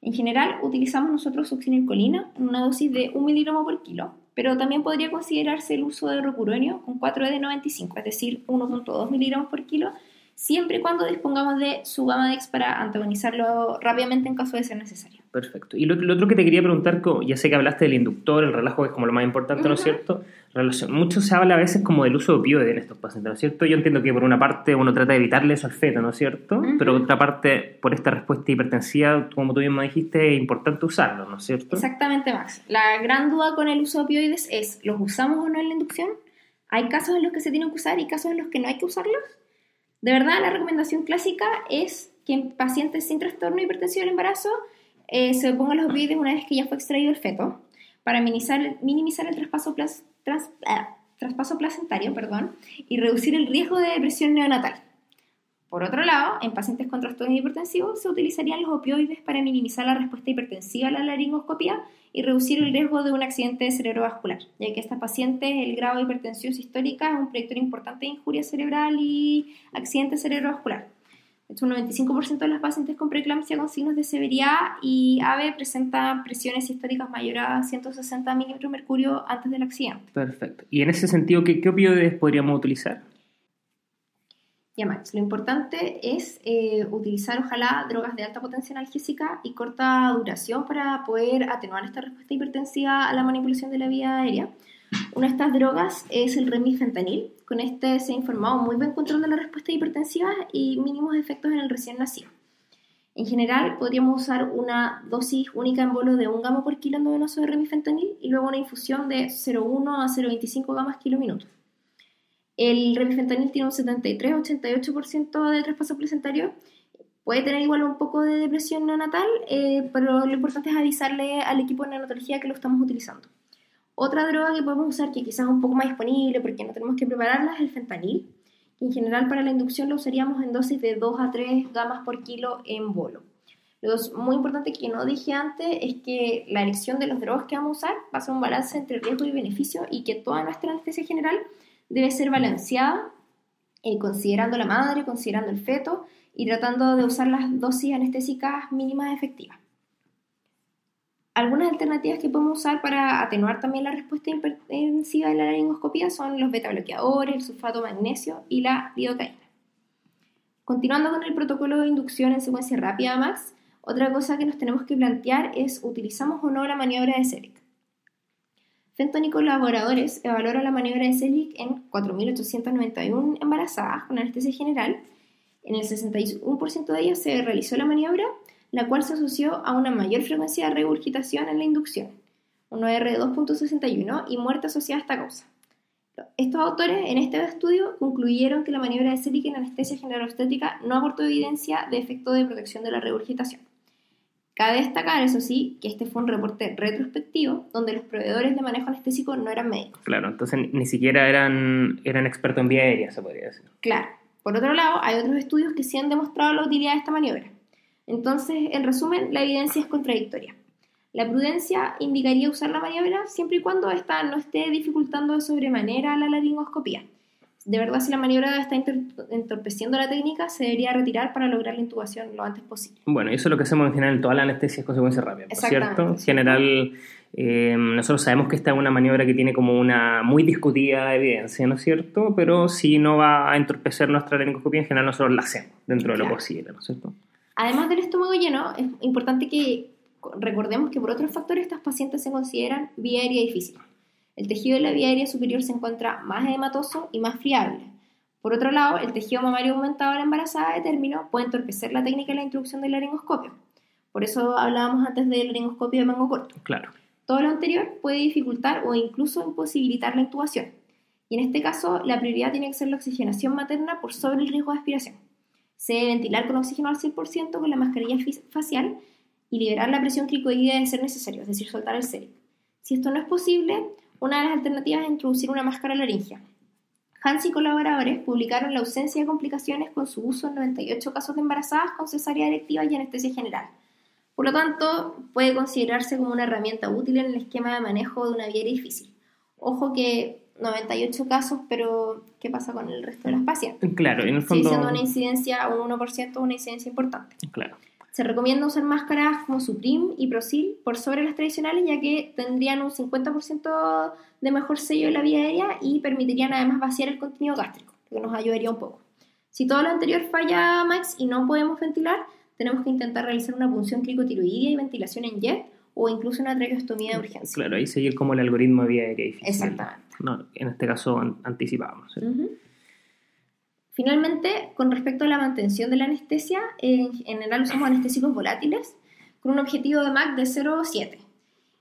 En 0.00 0.12
general, 0.12 0.58
utilizamos 0.62 1.10
nosotros 1.10 1.48
succinilcolina 1.48 2.30
en 2.36 2.48
una 2.48 2.60
dosis 2.60 2.92
de 2.92 3.10
1 3.12 3.20
miligramo 3.26 3.64
por 3.64 3.82
kilo, 3.82 4.12
pero 4.34 4.56
también 4.56 4.84
podría 4.84 5.10
considerarse 5.10 5.74
el 5.74 5.82
uso 5.82 6.06
de 6.06 6.22
rocuronio 6.22 6.82
con 6.82 7.00
4D95, 7.00 7.98
es 7.98 8.04
decir, 8.04 8.44
1.2 8.46 9.10
miligramos 9.10 9.48
por 9.48 9.64
kilo, 9.64 9.90
siempre 10.36 10.76
y 10.76 10.80
cuando 10.82 11.04
dispongamos 11.04 11.58
de 11.58 11.80
su 11.82 12.06
Dex 12.06 12.46
para 12.46 12.80
antagonizarlo 12.80 13.80
rápidamente 13.80 14.28
en 14.28 14.36
caso 14.36 14.56
de 14.56 14.62
ser 14.62 14.76
necesario. 14.76 15.17
Perfecto. 15.30 15.76
Y 15.76 15.84
lo, 15.84 15.94
lo 15.94 16.14
otro 16.14 16.26
que 16.26 16.34
te 16.34 16.44
quería 16.44 16.62
preguntar, 16.62 17.02
ya 17.26 17.36
sé 17.36 17.50
que 17.50 17.54
hablaste 17.56 17.84
del 17.84 17.94
inductor, 17.94 18.44
el 18.44 18.52
relajo, 18.52 18.82
que 18.82 18.88
es 18.88 18.94
como 18.94 19.06
lo 19.06 19.12
más 19.12 19.24
importante, 19.24 19.68
¿no 19.68 19.74
es 19.74 19.82
cierto? 19.82 20.24
Relación- 20.54 20.90
Mucho 20.90 21.20
se 21.20 21.34
habla 21.34 21.54
a 21.54 21.58
veces 21.58 21.82
como 21.82 22.04
del 22.04 22.16
uso 22.16 22.32
de 22.32 22.38
opioides 22.38 22.70
en 22.72 22.78
estos 22.78 22.96
pacientes, 22.96 23.28
¿no 23.28 23.34
es 23.34 23.40
cierto? 23.40 23.66
Yo 23.66 23.76
entiendo 23.76 24.02
que 24.02 24.12
por 24.14 24.24
una 24.24 24.38
parte 24.38 24.74
uno 24.74 24.94
trata 24.94 25.12
de 25.12 25.18
evitarle 25.18 25.52
eso 25.54 25.66
al 25.66 25.74
feto, 25.74 26.00
¿no 26.00 26.10
es 26.10 26.16
cierto? 26.16 26.62
Pero 26.78 26.94
por 26.94 27.02
otra 27.02 27.18
parte, 27.18 27.78
por 27.82 27.92
esta 27.92 28.10
respuesta 28.10 28.50
hipertensiva, 28.50 29.28
como 29.34 29.52
tú 29.52 29.60
mismo 29.60 29.82
dijiste, 29.82 30.32
es 30.34 30.40
importante 30.40 30.86
usarlo, 30.86 31.28
¿no 31.28 31.36
es 31.36 31.44
cierto? 31.44 31.76
Exactamente, 31.76 32.32
Max. 32.32 32.62
La 32.68 33.00
gran 33.02 33.30
duda 33.30 33.54
con 33.54 33.68
el 33.68 33.80
uso 33.82 33.98
de 33.98 34.04
opioides 34.04 34.48
es, 34.50 34.80
¿los 34.82 34.98
usamos 35.00 35.38
o 35.44 35.48
no 35.50 35.60
en 35.60 35.68
la 35.68 35.74
inducción? 35.74 36.08
¿Hay 36.70 36.88
casos 36.88 37.16
en 37.16 37.22
los 37.22 37.32
que 37.32 37.40
se 37.40 37.50
tienen 37.50 37.68
que 37.68 37.74
usar 37.76 37.98
y 38.00 38.06
casos 38.06 38.30
en 38.32 38.38
los 38.38 38.48
que 38.48 38.58
no 38.60 38.68
hay 38.68 38.78
que 38.78 38.84
usarlos? 38.86 39.14
De 40.00 40.12
verdad, 40.12 40.40
la 40.40 40.50
recomendación 40.50 41.02
clásica 41.02 41.44
es 41.70 42.12
que 42.24 42.32
en 42.34 42.52
pacientes 42.52 43.06
sin 43.08 43.18
trastorno 43.18 43.60
hipertensivo 43.60 44.02
del 44.02 44.10
embarazo 44.10 44.48
eh, 45.08 45.34
se 45.34 45.52
pongan 45.54 45.78
los 45.78 45.86
opioides 45.90 46.16
una 46.16 46.34
vez 46.34 46.44
que 46.44 46.56
ya 46.56 46.66
fue 46.66 46.76
extraído 46.76 47.10
el 47.10 47.16
feto 47.16 47.60
para 48.04 48.20
minimizar, 48.20 48.60
el 48.60 49.50
ah, 50.66 50.96
traspaso 51.18 51.58
placentario 51.58 52.14
perdón, 52.14 52.56
y 52.88 52.98
reducir 52.98 53.34
el 53.34 53.46
riesgo 53.46 53.78
de 53.78 53.88
depresión 53.88 54.34
neonatal. 54.34 54.82
Por 55.68 55.82
otro 55.82 56.02
lado, 56.02 56.38
en 56.40 56.52
pacientes 56.52 56.88
con 56.88 57.02
trastorno 57.02 57.34
hipertensivo 57.34 57.94
se 57.96 58.08
utilizarían 58.08 58.62
los 58.62 58.70
opioides 58.70 59.20
para 59.20 59.42
minimizar 59.42 59.84
la 59.84 59.94
respuesta 59.94 60.30
hipertensiva 60.30 60.88
a 60.88 60.90
la 60.90 61.04
laringoscopia 61.04 61.82
y 62.12 62.22
reducir 62.22 62.62
el 62.62 62.72
riesgo 62.72 63.02
de 63.02 63.12
un 63.12 63.22
accidente 63.22 63.70
cerebrovascular, 63.70 64.38
ya 64.58 64.72
que 64.72 64.80
esta 64.80 64.98
paciente 64.98 65.64
el 65.64 65.76
grado 65.76 65.96
de 65.96 66.04
hipertensión 66.04 66.54
sistólica 66.54 67.12
es 67.12 67.18
un 67.18 67.30
predictor 67.30 67.58
importante 67.58 68.06
de 68.06 68.12
injuria 68.12 68.42
cerebral 68.42 68.96
y 68.98 69.56
accidente 69.74 70.16
cerebrovascular. 70.16 70.88
Hecho, 71.48 71.64
un 71.64 71.72
95% 71.72 72.38
de 72.38 72.48
las 72.48 72.60
pacientes 72.60 72.94
con 72.96 73.08
preeclampsia 73.08 73.56
con 73.56 73.70
signos 73.70 73.96
de 73.96 74.04
severidad 74.04 74.76
y 74.82 75.18
AVE 75.24 75.54
presentan 75.54 76.22
presiones 76.22 76.66
sistólicas 76.66 77.08
mayores 77.08 77.42
a 77.46 77.62
160 77.62 78.34
milímetros 78.34 78.70
de 78.70 78.78
mercurio 78.78 79.24
antes 79.26 79.50
del 79.50 79.62
accidente. 79.62 80.12
Perfecto. 80.12 80.64
Y 80.68 80.82
en 80.82 80.90
ese 80.90 81.08
sentido, 81.08 81.44
¿qué, 81.44 81.62
qué 81.62 81.70
opioides 81.70 82.14
podríamos 82.14 82.58
utilizar? 82.58 83.02
Ya, 84.78 84.86
Max, 84.86 85.12
lo 85.12 85.18
importante 85.18 85.98
es 86.14 86.40
eh, 86.44 86.86
utilizar, 86.92 87.40
ojalá, 87.44 87.84
drogas 87.88 88.14
de 88.14 88.22
alta 88.22 88.40
potencia 88.40 88.76
analgésica 88.76 89.40
y 89.42 89.54
corta 89.54 90.14
duración 90.16 90.66
para 90.66 91.02
poder 91.04 91.50
atenuar 91.50 91.84
esta 91.84 92.00
respuesta 92.00 92.32
hipertensiva 92.32 93.08
a 93.08 93.12
la 93.12 93.24
manipulación 93.24 93.72
de 93.72 93.78
la 93.78 93.88
vía 93.88 94.20
aérea. 94.20 94.50
Una 95.14 95.26
de 95.26 95.32
estas 95.32 95.52
drogas 95.52 96.06
es 96.10 96.36
el 96.36 96.46
remifentanil. 96.46 97.32
Con 97.44 97.60
este 97.60 97.98
se 98.00 98.12
ha 98.12 98.16
informado 98.16 98.58
muy 98.58 98.76
buen 98.76 98.92
control 98.92 99.22
de 99.22 99.28
la 99.28 99.36
respuesta 99.36 99.72
hipertensiva 99.72 100.32
y 100.52 100.78
mínimos 100.78 101.16
efectos 101.16 101.50
en 101.52 101.58
el 101.58 101.68
recién 101.68 101.98
nacido. 101.98 102.30
En 103.14 103.26
general, 103.26 103.78
podríamos 103.78 104.22
usar 104.22 104.48
una 104.52 105.02
dosis 105.10 105.48
única 105.52 105.82
en 105.82 105.92
bolo 105.92 106.16
de 106.16 106.28
1 106.28 106.40
gamo 106.40 106.62
por 106.62 106.78
kilo 106.78 106.98
endovenoso 106.98 107.40
de 107.40 107.48
remifentanil 107.48 108.16
y 108.20 108.28
luego 108.28 108.46
una 108.46 108.58
infusión 108.58 109.08
de 109.08 109.24
0,1 109.24 110.04
a 110.04 110.06
0,25 110.06 110.72
gamas 110.72 110.98
kilo 110.98 111.18
minuto. 111.18 111.46
El 112.56 112.94
remifentanil 112.94 113.50
tiene 113.50 113.66
un 113.66 113.74
73-88% 113.74 115.50
de 115.50 115.62
traspaso 115.64 115.96
placentario. 115.96 116.52
Puede 117.24 117.42
tener 117.42 117.62
igual 117.62 117.82
un 117.82 117.98
poco 117.98 118.22
de 118.22 118.36
depresión 118.36 118.86
neonatal, 118.86 119.26
eh, 119.48 119.90
pero 119.92 120.24
lo 120.24 120.32
importante 120.32 120.70
es 120.70 120.76
avisarle 120.76 121.40
al 121.40 121.58
equipo 121.58 121.82
de 121.82 121.90
neonatología 121.90 122.38
que 122.38 122.46
lo 122.46 122.54
estamos 122.54 122.80
utilizando. 122.80 123.28
Otra 124.00 124.28
droga 124.28 124.54
que 124.54 124.62
podemos 124.62 124.86
usar, 124.86 125.10
que 125.10 125.24
quizás 125.24 125.40
es 125.40 125.50
un 125.50 125.60
poco 125.60 125.74
más 125.74 125.88
disponible 125.88 126.40
porque 126.40 126.62
no 126.62 126.72
tenemos 126.72 126.94
que 126.94 127.04
prepararla, 127.04 127.54
es 127.54 127.62
el 127.62 127.70
fentanil. 127.70 128.32
En 128.78 128.92
general, 128.92 129.26
para 129.26 129.42
la 129.42 129.50
inducción 129.50 129.88
lo 129.88 129.96
usaríamos 129.96 130.40
en 130.40 130.52
dosis 130.52 130.80
de 130.80 130.94
2 130.94 131.18
a 131.18 131.32
3 131.32 131.72
gamas 131.72 132.04
por 132.04 132.22
kilo 132.22 132.60
en 132.64 132.92
bolo. 132.92 133.24
Lo 133.80 133.96
muy 134.16 134.36
importante 134.36 134.72
que 134.72 134.88
no 134.88 135.04
dije 135.04 135.32
antes 135.32 135.66
es 135.82 135.96
que 136.04 136.46
la 136.48 136.62
elección 136.62 137.00
de 137.00 137.08
los 137.08 137.18
drogas 137.18 137.46
que 137.46 137.56
vamos 137.56 137.82
a 137.82 137.88
usar 137.88 137.96
va 138.14 138.24
a 138.24 138.30
un 138.32 138.40
balance 138.40 138.78
entre 138.78 139.00
riesgo 139.00 139.24
y 139.24 139.32
beneficio 139.32 139.84
y 139.90 140.04
que 140.04 140.14
toda 140.14 140.44
nuestra 140.44 140.70
anestesia 140.70 141.04
general 141.04 141.36
debe 141.88 142.12
ser 142.12 142.30
balanceada, 142.30 143.10
eh, 143.82 143.98
considerando 143.98 144.56
la 144.58 144.66
madre, 144.66 145.04
considerando 145.04 145.50
el 145.50 145.58
feto 145.58 146.06
y 146.36 146.46
tratando 146.46 146.94
de 146.94 147.04
usar 147.04 147.26
las 147.26 147.58
dosis 147.58 147.94
anestésicas 147.94 148.70
mínimas 148.70 149.12
efectivas. 149.12 149.58
Algunas 151.38 151.70
alternativas 151.70 152.18
que 152.18 152.28
podemos 152.28 152.58
usar 152.58 152.82
para 152.82 153.22
atenuar 153.22 153.60
también 153.60 153.84
la 153.84 153.92
respuesta 153.92 154.28
hipertensiva 154.28 155.28
de 155.28 155.36
la 155.36 155.44
laringoscopía 155.44 156.10
son 156.10 156.40
los 156.40 156.50
beta 156.50 156.68
bloqueadores, 156.72 157.32
el 157.32 157.42
sulfato 157.42 157.80
magnesio 157.80 158.42
y 158.48 158.62
la 158.62 158.92
lidocaína. 158.96 159.38
Continuando 160.64 161.10
con 161.10 161.22
el 161.22 161.34
protocolo 161.34 161.80
de 161.80 161.86
inducción 161.86 162.32
en 162.32 162.40
secuencia 162.40 162.76
rápida, 162.76 163.16
Max, 163.16 163.54
otra 163.82 164.12
cosa 164.12 164.36
que 164.36 164.46
nos 164.46 164.58
tenemos 164.58 164.82
que 164.82 164.96
plantear 164.96 165.52
es 165.54 165.78
¿utilizamos 165.84 166.42
o 166.42 166.50
no 166.50 166.66
la 166.66 166.74
maniobra 166.74 167.16
de 167.16 167.24
Selic? 167.24 167.62
Fenton 168.94 169.24
y 169.24 169.30
colaboradores 169.30 170.20
evaluaron 170.24 170.64
la 170.64 170.72
maniobra 170.72 171.04
de 171.04 171.12
Selic 171.12 171.52
en 171.54 171.88
4.891 171.88 173.38
embarazadas 173.40 174.02
con 174.08 174.18
anestesia 174.18 174.52
general. 174.52 175.04
En 175.62 175.76
el 175.76 175.82
61% 175.82 176.86
de 176.86 177.00
ellas 177.00 177.22
se 177.22 177.40
realizó 177.42 177.76
la 177.76 177.84
maniobra 177.84 178.24
la 178.70 178.86
cual 178.86 179.02
se 179.02 179.14
asoció 179.14 179.64
a 179.66 179.72
una 179.72 179.90
mayor 179.90 180.22
frecuencia 180.22 180.68
de 180.68 180.74
regurgitación 180.74 181.48
en 181.48 181.58
la 181.58 181.64
inducción, 181.64 182.08
un 182.70 182.84
R 182.84 183.10
de 183.10 183.18
2.61 183.18 184.24
y 184.28 184.36
muerte 184.36 184.66
asociada 184.66 185.00
a 185.00 185.02
esta 185.02 185.16
causa. 185.16 185.46
Estos 186.36 186.60
autores 186.60 186.98
en 187.06 187.18
este 187.18 187.42
estudio 187.42 187.96
concluyeron 187.98 188.64
que 188.64 188.72
la 188.72 188.80
maniobra 188.80 189.10
de 189.10 189.16
Selick 189.16 189.46
en 189.46 189.56
anestesia 189.56 189.98
general-obstétrica 189.98 190.80
no 190.84 190.96
aportó 190.96 191.22
evidencia 191.22 191.86
de 191.90 191.98
efecto 191.98 192.32
de 192.32 192.44
protección 192.44 192.82
de 192.82 192.90
la 192.90 193.00
regurgitación. 193.00 193.60
Cabe 194.54 194.78
destacar, 194.78 195.22
eso 195.22 195.40
sí, 195.40 195.78
que 195.80 195.86
este 195.86 196.04
fue 196.04 196.20
un 196.20 196.26
reporte 196.26 196.74
retrospectivo 196.76 197.68
donde 197.72 197.92
los 197.92 198.02
proveedores 198.02 198.56
de 198.56 198.62
manejo 198.62 198.88
anestésico 198.88 199.36
no 199.36 199.48
eran 199.50 199.68
médicos. 199.68 200.02
Claro, 200.02 200.28
entonces 200.28 200.58
ni 200.72 200.84
siquiera 200.84 201.28
eran, 201.28 202.00
eran 202.02 202.26
expertos 202.26 202.62
en 202.62 202.68
vía 202.68 202.82
aérea, 202.82 203.12
se 203.12 203.22
podría 203.22 203.46
decir. 203.46 203.62
Claro. 203.80 204.08
Por 204.42 204.56
otro 204.56 204.74
lado, 204.74 204.98
hay 205.02 205.20
otros 205.20 205.36
estudios 205.36 205.74
que 205.74 205.84
sí 205.84 205.96
han 205.96 206.08
demostrado 206.08 206.54
la 206.54 206.64
utilidad 206.64 206.94
de 206.94 206.98
esta 206.98 207.12
maniobra. 207.12 207.44
Entonces, 208.08 208.56
en 208.72 208.84
resumen, 208.84 209.32
la 209.32 209.42
evidencia 209.42 209.80
es 209.80 209.86
contradictoria. 209.86 210.54
La 211.12 211.28
prudencia 211.28 211.94
indicaría 212.00 212.50
usar 212.50 212.70
la 212.70 212.80
maniobra 212.80 213.26
siempre 213.26 213.58
y 213.58 213.60
cuando 213.60 213.90
esta 213.90 214.22
no 214.22 214.36
esté 214.36 214.70
dificultando 214.70 215.34
de 215.34 215.40
sobremanera 215.40 216.16
la 216.16 216.28
laringoscopía. 216.28 217.02
De 217.64 217.78
verdad, 217.78 218.00
si 218.00 218.10
la 218.10 218.16
maniobra 218.16 218.60
está 218.60 218.76
entorpeciendo 219.30 219.98
la 219.98 220.08
técnica, 220.08 220.48
se 220.48 220.64
debería 220.64 220.92
retirar 220.94 221.34
para 221.34 221.48
lograr 221.48 221.74
la 221.74 221.80
intubación 221.82 222.28
lo 222.34 222.42
antes 222.42 222.62
posible. 222.64 223.00
Bueno, 223.04 223.30
eso 223.30 223.48
es 223.48 223.50
lo 223.50 223.58
que 223.58 223.64
hacemos 223.64 223.88
en 223.88 223.94
general 223.94 224.14
en 224.14 224.20
toda 224.22 224.34
la 224.34 224.44
anestesia 224.44 224.80
es 224.80 224.86
consecuencia 224.86 225.20
rápida, 225.20 225.48
¿cierto? 225.52 226.08
En 226.08 226.18
general, 226.18 226.92
eh, 227.34 227.76
nosotros 227.76 228.22
sabemos 228.22 228.48
que 228.48 228.56
esta 228.56 228.70
es 228.70 228.78
una 228.78 228.90
maniobra 228.90 229.26
que 229.26 229.34
tiene 229.34 229.52
como 229.52 229.78
una 229.78 230.22
muy 230.22 230.44
discutida 230.44 231.14
evidencia, 231.14 231.66
¿no 231.66 231.74
es 231.74 231.82
cierto? 231.82 232.32
Pero 232.34 232.70
si 232.70 232.98
no 232.98 233.18
va 233.18 233.52
a 233.52 233.56
entorpecer 233.58 234.08
nuestra 234.08 234.38
laringoscopía, 234.38 234.80
en 234.80 234.86
general 234.86 235.06
nosotros 235.06 235.34
la 235.34 235.42
hacemos 235.42 235.72
dentro 235.86 236.12
de 236.12 236.18
lo 236.20 236.28
posible, 236.28 236.72
¿no 236.72 236.78
es 236.78 236.86
cierto? 236.86 237.12
Además 237.60 237.88
del 237.88 237.98
estómago 237.98 238.34
lleno, 238.34 238.72
es 238.76 238.86
importante 239.00 239.48
que 239.48 239.90
recordemos 240.38 240.90
que 240.90 241.00
por 241.00 241.10
otros 241.10 241.32
factores 241.32 241.64
estas 241.64 241.80
pacientes 241.80 242.22
se 242.22 242.30
consideran 242.30 242.92
vía 242.96 243.22
aérea 243.22 243.42
difícil. 243.42 243.76
El 244.36 244.46
tejido 244.46 244.76
de 244.76 244.82
la 244.84 244.92
vía 244.92 245.08
aérea 245.08 245.26
superior 245.26 245.60
se 245.64 245.72
encuentra 245.72 246.22
más 246.22 246.46
edematoso 246.46 247.08
y 247.10 247.18
más 247.18 247.40
friable. 247.40 247.80
Por 248.42 248.54
otro 248.54 248.70
lado, 248.70 248.98
el 248.98 249.12
tejido 249.12 249.42
mamario 249.42 249.74
aumentado 249.74 250.12
de 250.12 250.18
la 250.18 250.22
embarazada 250.22 250.76
de 250.76 250.82
término 250.82 251.30
puede 251.32 251.46
entorpecer 251.46 251.92
la 251.92 252.04
técnica 252.04 252.30
de 252.30 252.36
la 252.36 252.44
introducción 252.44 252.80
del 252.80 252.92
laringoscopio. 252.92 253.50
Por 254.12 254.22
eso 254.22 254.56
hablábamos 254.56 255.04
antes 255.04 255.28
del 255.28 255.48
laringoscopio 255.48 255.98
de 255.98 256.06
mango 256.06 256.28
corto. 256.28 256.54
Claro. 256.62 256.92
Todo 257.26 257.40
lo 257.40 257.48
anterior 257.48 257.98
puede 258.00 258.18
dificultar 258.18 258.86
o 258.86 258.94
incluso 258.94 259.44
imposibilitar 259.44 260.14
la 260.14 260.22
intubación. 260.22 260.66
Y 261.28 261.36
en 261.36 261.46
este 261.46 261.60
caso, 261.60 262.04
la 262.04 262.20
prioridad 262.20 262.52
tiene 262.52 262.68
que 262.68 262.74
ser 262.74 262.86
la 262.86 262.96
oxigenación 262.96 263.56
materna 263.56 264.00
por 264.00 264.14
sobre 264.14 264.42
el 264.42 264.48
riesgo 264.48 264.70
de 264.70 264.78
aspiración 264.78 265.27
se 265.78 265.94
debe 265.94 266.06
ventilar 266.08 266.46
con 266.46 266.56
oxígeno 266.56 266.88
al 266.88 266.98
100% 266.98 267.52
con 267.52 267.70
la 267.70 267.76
mascarilla 267.76 268.16
facial 268.50 268.98
y 269.48 269.58
liberar 269.60 269.88
la 269.88 270.00
presión 270.00 270.26
cricoidea 270.26 270.78
de 270.78 270.86
ser 270.86 271.00
necesario, 271.00 271.42
es 271.42 271.48
decir, 271.48 271.70
soltar 271.70 271.94
el 271.94 272.02
cérebro. 272.02 272.34
Si 272.82 272.94
esto 272.94 273.10
no 273.10 273.18
es 273.18 273.26
posible, 273.26 273.86
una 274.18 274.40
de 274.40 274.48
las 274.48 274.58
alternativas 274.58 275.04
es 275.04 275.10
introducir 275.10 275.50
una 275.50 275.62
máscara 275.62 275.94
laringea. 275.94 276.40
Hans 277.22 277.46
y 277.46 277.52
colaboradores 277.52 278.18
publicaron 278.20 278.74
la 278.74 278.80
ausencia 278.80 279.22
de 279.22 279.26
complicaciones 279.26 279.90
con 279.92 280.06
su 280.06 280.20
uso 280.20 280.48
en 280.48 280.56
98 280.56 281.12
casos 281.12 281.36
de 281.36 281.42
embarazadas 281.42 281.92
con 281.96 282.08
cesárea 282.08 282.46
directiva 282.46 282.84
y 282.84 282.94
anestesia 282.94 283.32
general. 283.32 283.66
Por 284.34 284.46
lo 284.46 284.52
tanto, 284.52 285.16
puede 285.32 285.54
considerarse 285.54 286.16
como 286.16 286.32
una 286.32 286.44
herramienta 286.44 286.90
útil 286.90 287.18
en 287.18 287.26
el 287.26 287.34
esquema 287.36 287.74
de 287.74 287.80
manejo 287.80 288.26
de 288.26 288.34
una 288.34 288.48
vía 288.48 288.64
difícil. 288.64 289.12
Ojo 289.58 289.92
que 289.92 290.37
98 290.60 291.28
casos, 291.28 291.60
pero 291.68 292.22
¿qué 292.40 292.50
pasa 292.50 292.72
con 292.72 292.88
el 292.90 293.02
resto 293.02 293.28
de 293.28 293.32
las 293.32 293.42
pacientes? 293.42 293.90
Claro, 293.94 294.24
en 294.24 294.36
el 294.36 294.42
fondo... 294.42 294.64
Sigue 294.64 294.68
siendo 294.68 294.88
una 294.88 295.00
incidencia, 295.00 295.68
un 295.68 295.90
1%, 295.90 296.36
una 296.38 296.52
incidencia 296.52 296.88
importante. 296.88 297.36
Claro. 297.52 297.76
Se 298.10 298.24
recomienda 298.24 298.66
usar 298.66 298.82
máscaras 298.82 299.44
como 299.46 299.60
Supreme 299.60 300.14
y 300.16 300.26
Procil 300.26 300.76
por 300.82 300.96
sobre 300.96 301.22
las 301.22 301.36
tradicionales, 301.36 301.84
ya 301.86 302.00
que 302.00 302.32
tendrían 302.34 302.82
un 302.82 302.90
50% 302.90 304.12
de 304.40 304.50
mejor 304.50 304.78
sello 304.78 305.06
de 305.06 305.12
la 305.12 305.22
vía 305.22 305.38
aérea 305.38 305.78
y 305.80 306.00
permitirían 306.00 306.52
además 306.52 306.80
vaciar 306.80 307.08
el 307.08 307.18
contenido 307.18 307.54
gástrico, 307.54 307.94
que 308.10 308.20
nos 308.20 308.34
ayudaría 308.34 308.70
un 308.70 308.78
poco. 308.78 309.00
Si 309.50 309.66
todo 309.66 309.82
lo 309.82 309.88
anterior 309.88 310.22
falla, 310.30 310.84
Max, 310.84 311.14
y 311.18 311.26
no 311.26 311.46
podemos 311.46 311.78
ventilar, 311.78 312.18
tenemos 312.56 312.82
que 312.82 312.90
intentar 312.90 313.24
realizar 313.24 313.54
una 313.54 313.70
punción 313.70 314.02
cricotiroidea 314.02 314.70
y 314.70 314.76
ventilación 314.76 315.24
en 315.24 315.40
jet 315.40 315.66
o 316.00 316.08
incluso 316.08 316.42
una 316.42 316.56
traqueostomía 316.56 317.14
de 317.14 317.18
urgencia. 317.18 317.54
Claro, 317.54 317.76
ahí 317.76 317.88
seguir 317.88 318.14
como 318.14 318.32
el 318.32 318.38
algoritmo 318.38 318.82
de 318.82 318.88
vía 318.88 319.02
aérea 319.02 319.34
Exactamente. 319.42 320.16
No, 320.20 320.46
en 320.54 320.68
este 320.68 320.86
caso 320.86 321.18
anticipábamos. 321.42 322.14
Finalmente, 323.92 324.70
con 324.76 324.92
respecto 324.92 325.24
a 325.24 325.28
la 325.28 325.38
mantención 325.38 325.90
de 325.90 325.96
la 325.96 326.04
anestesia, 326.04 326.60
en 326.78 327.12
general 327.14 327.62
usamos 327.62 327.88
anestésicos 327.88 328.32
volátiles 328.32 328.94
con 329.40 329.52
un 329.52 329.58
objetivo 329.58 330.02
de 330.04 330.12
MAC 330.12 330.36
de 330.36 330.44
0,7. 330.44 331.18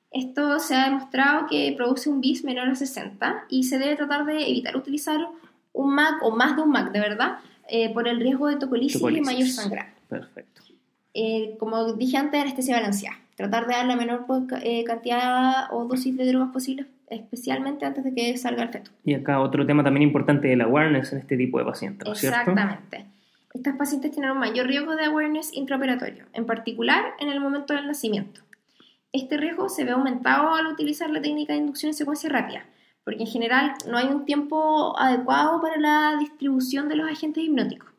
Esto 0.09 0.59
se 0.59 0.74
ha 0.74 0.86
demostrado 0.86 1.45
que 1.47 1.76
produce 1.78 2.09
un 2.09 2.20
BIS 2.20 2.43
menor 2.43 2.70
a 2.70 2.76
60 2.76 3.45
y 3.49 3.65
se 3.65 3.78
debe 3.78 3.95
tratar 3.95 4.26
de 4.26 4.49
evitar 4.49 4.76
utilizar 4.76 5.20
un 5.74 5.93
MAC 5.93 6.24
o 6.24 6.36
más 6.36 6.55
de 6.55 6.63
un 6.63 6.72
MAC, 6.72 6.91
de 6.91 6.99
verdad, 6.99 7.38
eh, 7.70 7.93
por 7.93 8.07
el 8.07 8.20
riesgo 8.20 8.47
de 8.47 8.55
tocolisis, 8.55 8.99
y 8.99 9.22
mayor 9.22 9.47
sangrado. 9.47 9.91
Perfecto. 10.09 10.63
Eh, 11.13 11.55
como 11.59 11.93
dije 11.93 12.18
antes, 12.18 12.41
anestesia 12.41 12.78
balanceada. 12.78 13.26
Tratar 13.38 13.67
de 13.67 13.73
dar 13.75 13.85
la 13.85 13.95
menor 13.95 14.25
eh, 14.63 14.83
cantidad 14.83 15.71
o 15.71 15.85
dosis 15.85 16.17
de 16.17 16.25
drogas 16.25 16.49
posibles 16.49 16.88
especialmente 17.09 17.85
antes 17.85 18.03
de 18.03 18.13
que 18.13 18.38
salga 18.38 18.63
el 18.63 18.69
feto. 18.69 18.91
Y 19.03 19.13
acá 19.13 19.39
otro 19.39 19.65
tema 19.65 19.83
también 19.83 20.03
importante 20.03 20.51
el 20.51 20.61
awareness 20.61 21.13
en 21.13 21.19
este 21.19 21.38
tipo 21.38 21.57
de 21.59 21.65
pacientes, 21.65 22.05
¿no 22.05 22.13
Exactamente. 22.13 23.05
Estas 23.53 23.75
pacientes 23.75 24.11
tienen 24.11 24.31
un 24.31 24.39
mayor 24.39 24.67
riesgo 24.67 24.95
de 24.95 25.05
awareness 25.05 25.53
intraoperatorio, 25.53 26.25
en 26.33 26.45
particular 26.45 27.03
en 27.19 27.29
el 27.29 27.39
momento 27.39 27.73
del 27.73 27.88
nacimiento. 27.88 28.41
Este 29.13 29.38
riesgo 29.38 29.69
se 29.69 29.85
ve 29.85 29.91
aumentado 29.91 30.53
al 30.53 30.67
utilizar 30.67 31.09
la 31.09 31.21
técnica 31.21 31.53
de 31.53 31.59
inducción 31.59 31.89
en 31.91 31.93
secuencia 31.93 32.29
rápida, 32.29 32.65
porque 33.03 33.21
en 33.21 33.27
general 33.27 33.73
no 33.89 33.97
hay 33.97 34.07
un 34.07 34.25
tiempo 34.25 34.99
adecuado 34.99 35.61
para 35.61 35.77
la 35.77 36.17
distribución 36.19 36.89
de 36.89 36.97
los 36.97 37.09
agentes 37.09 37.43
hipnóticos. 37.43 37.89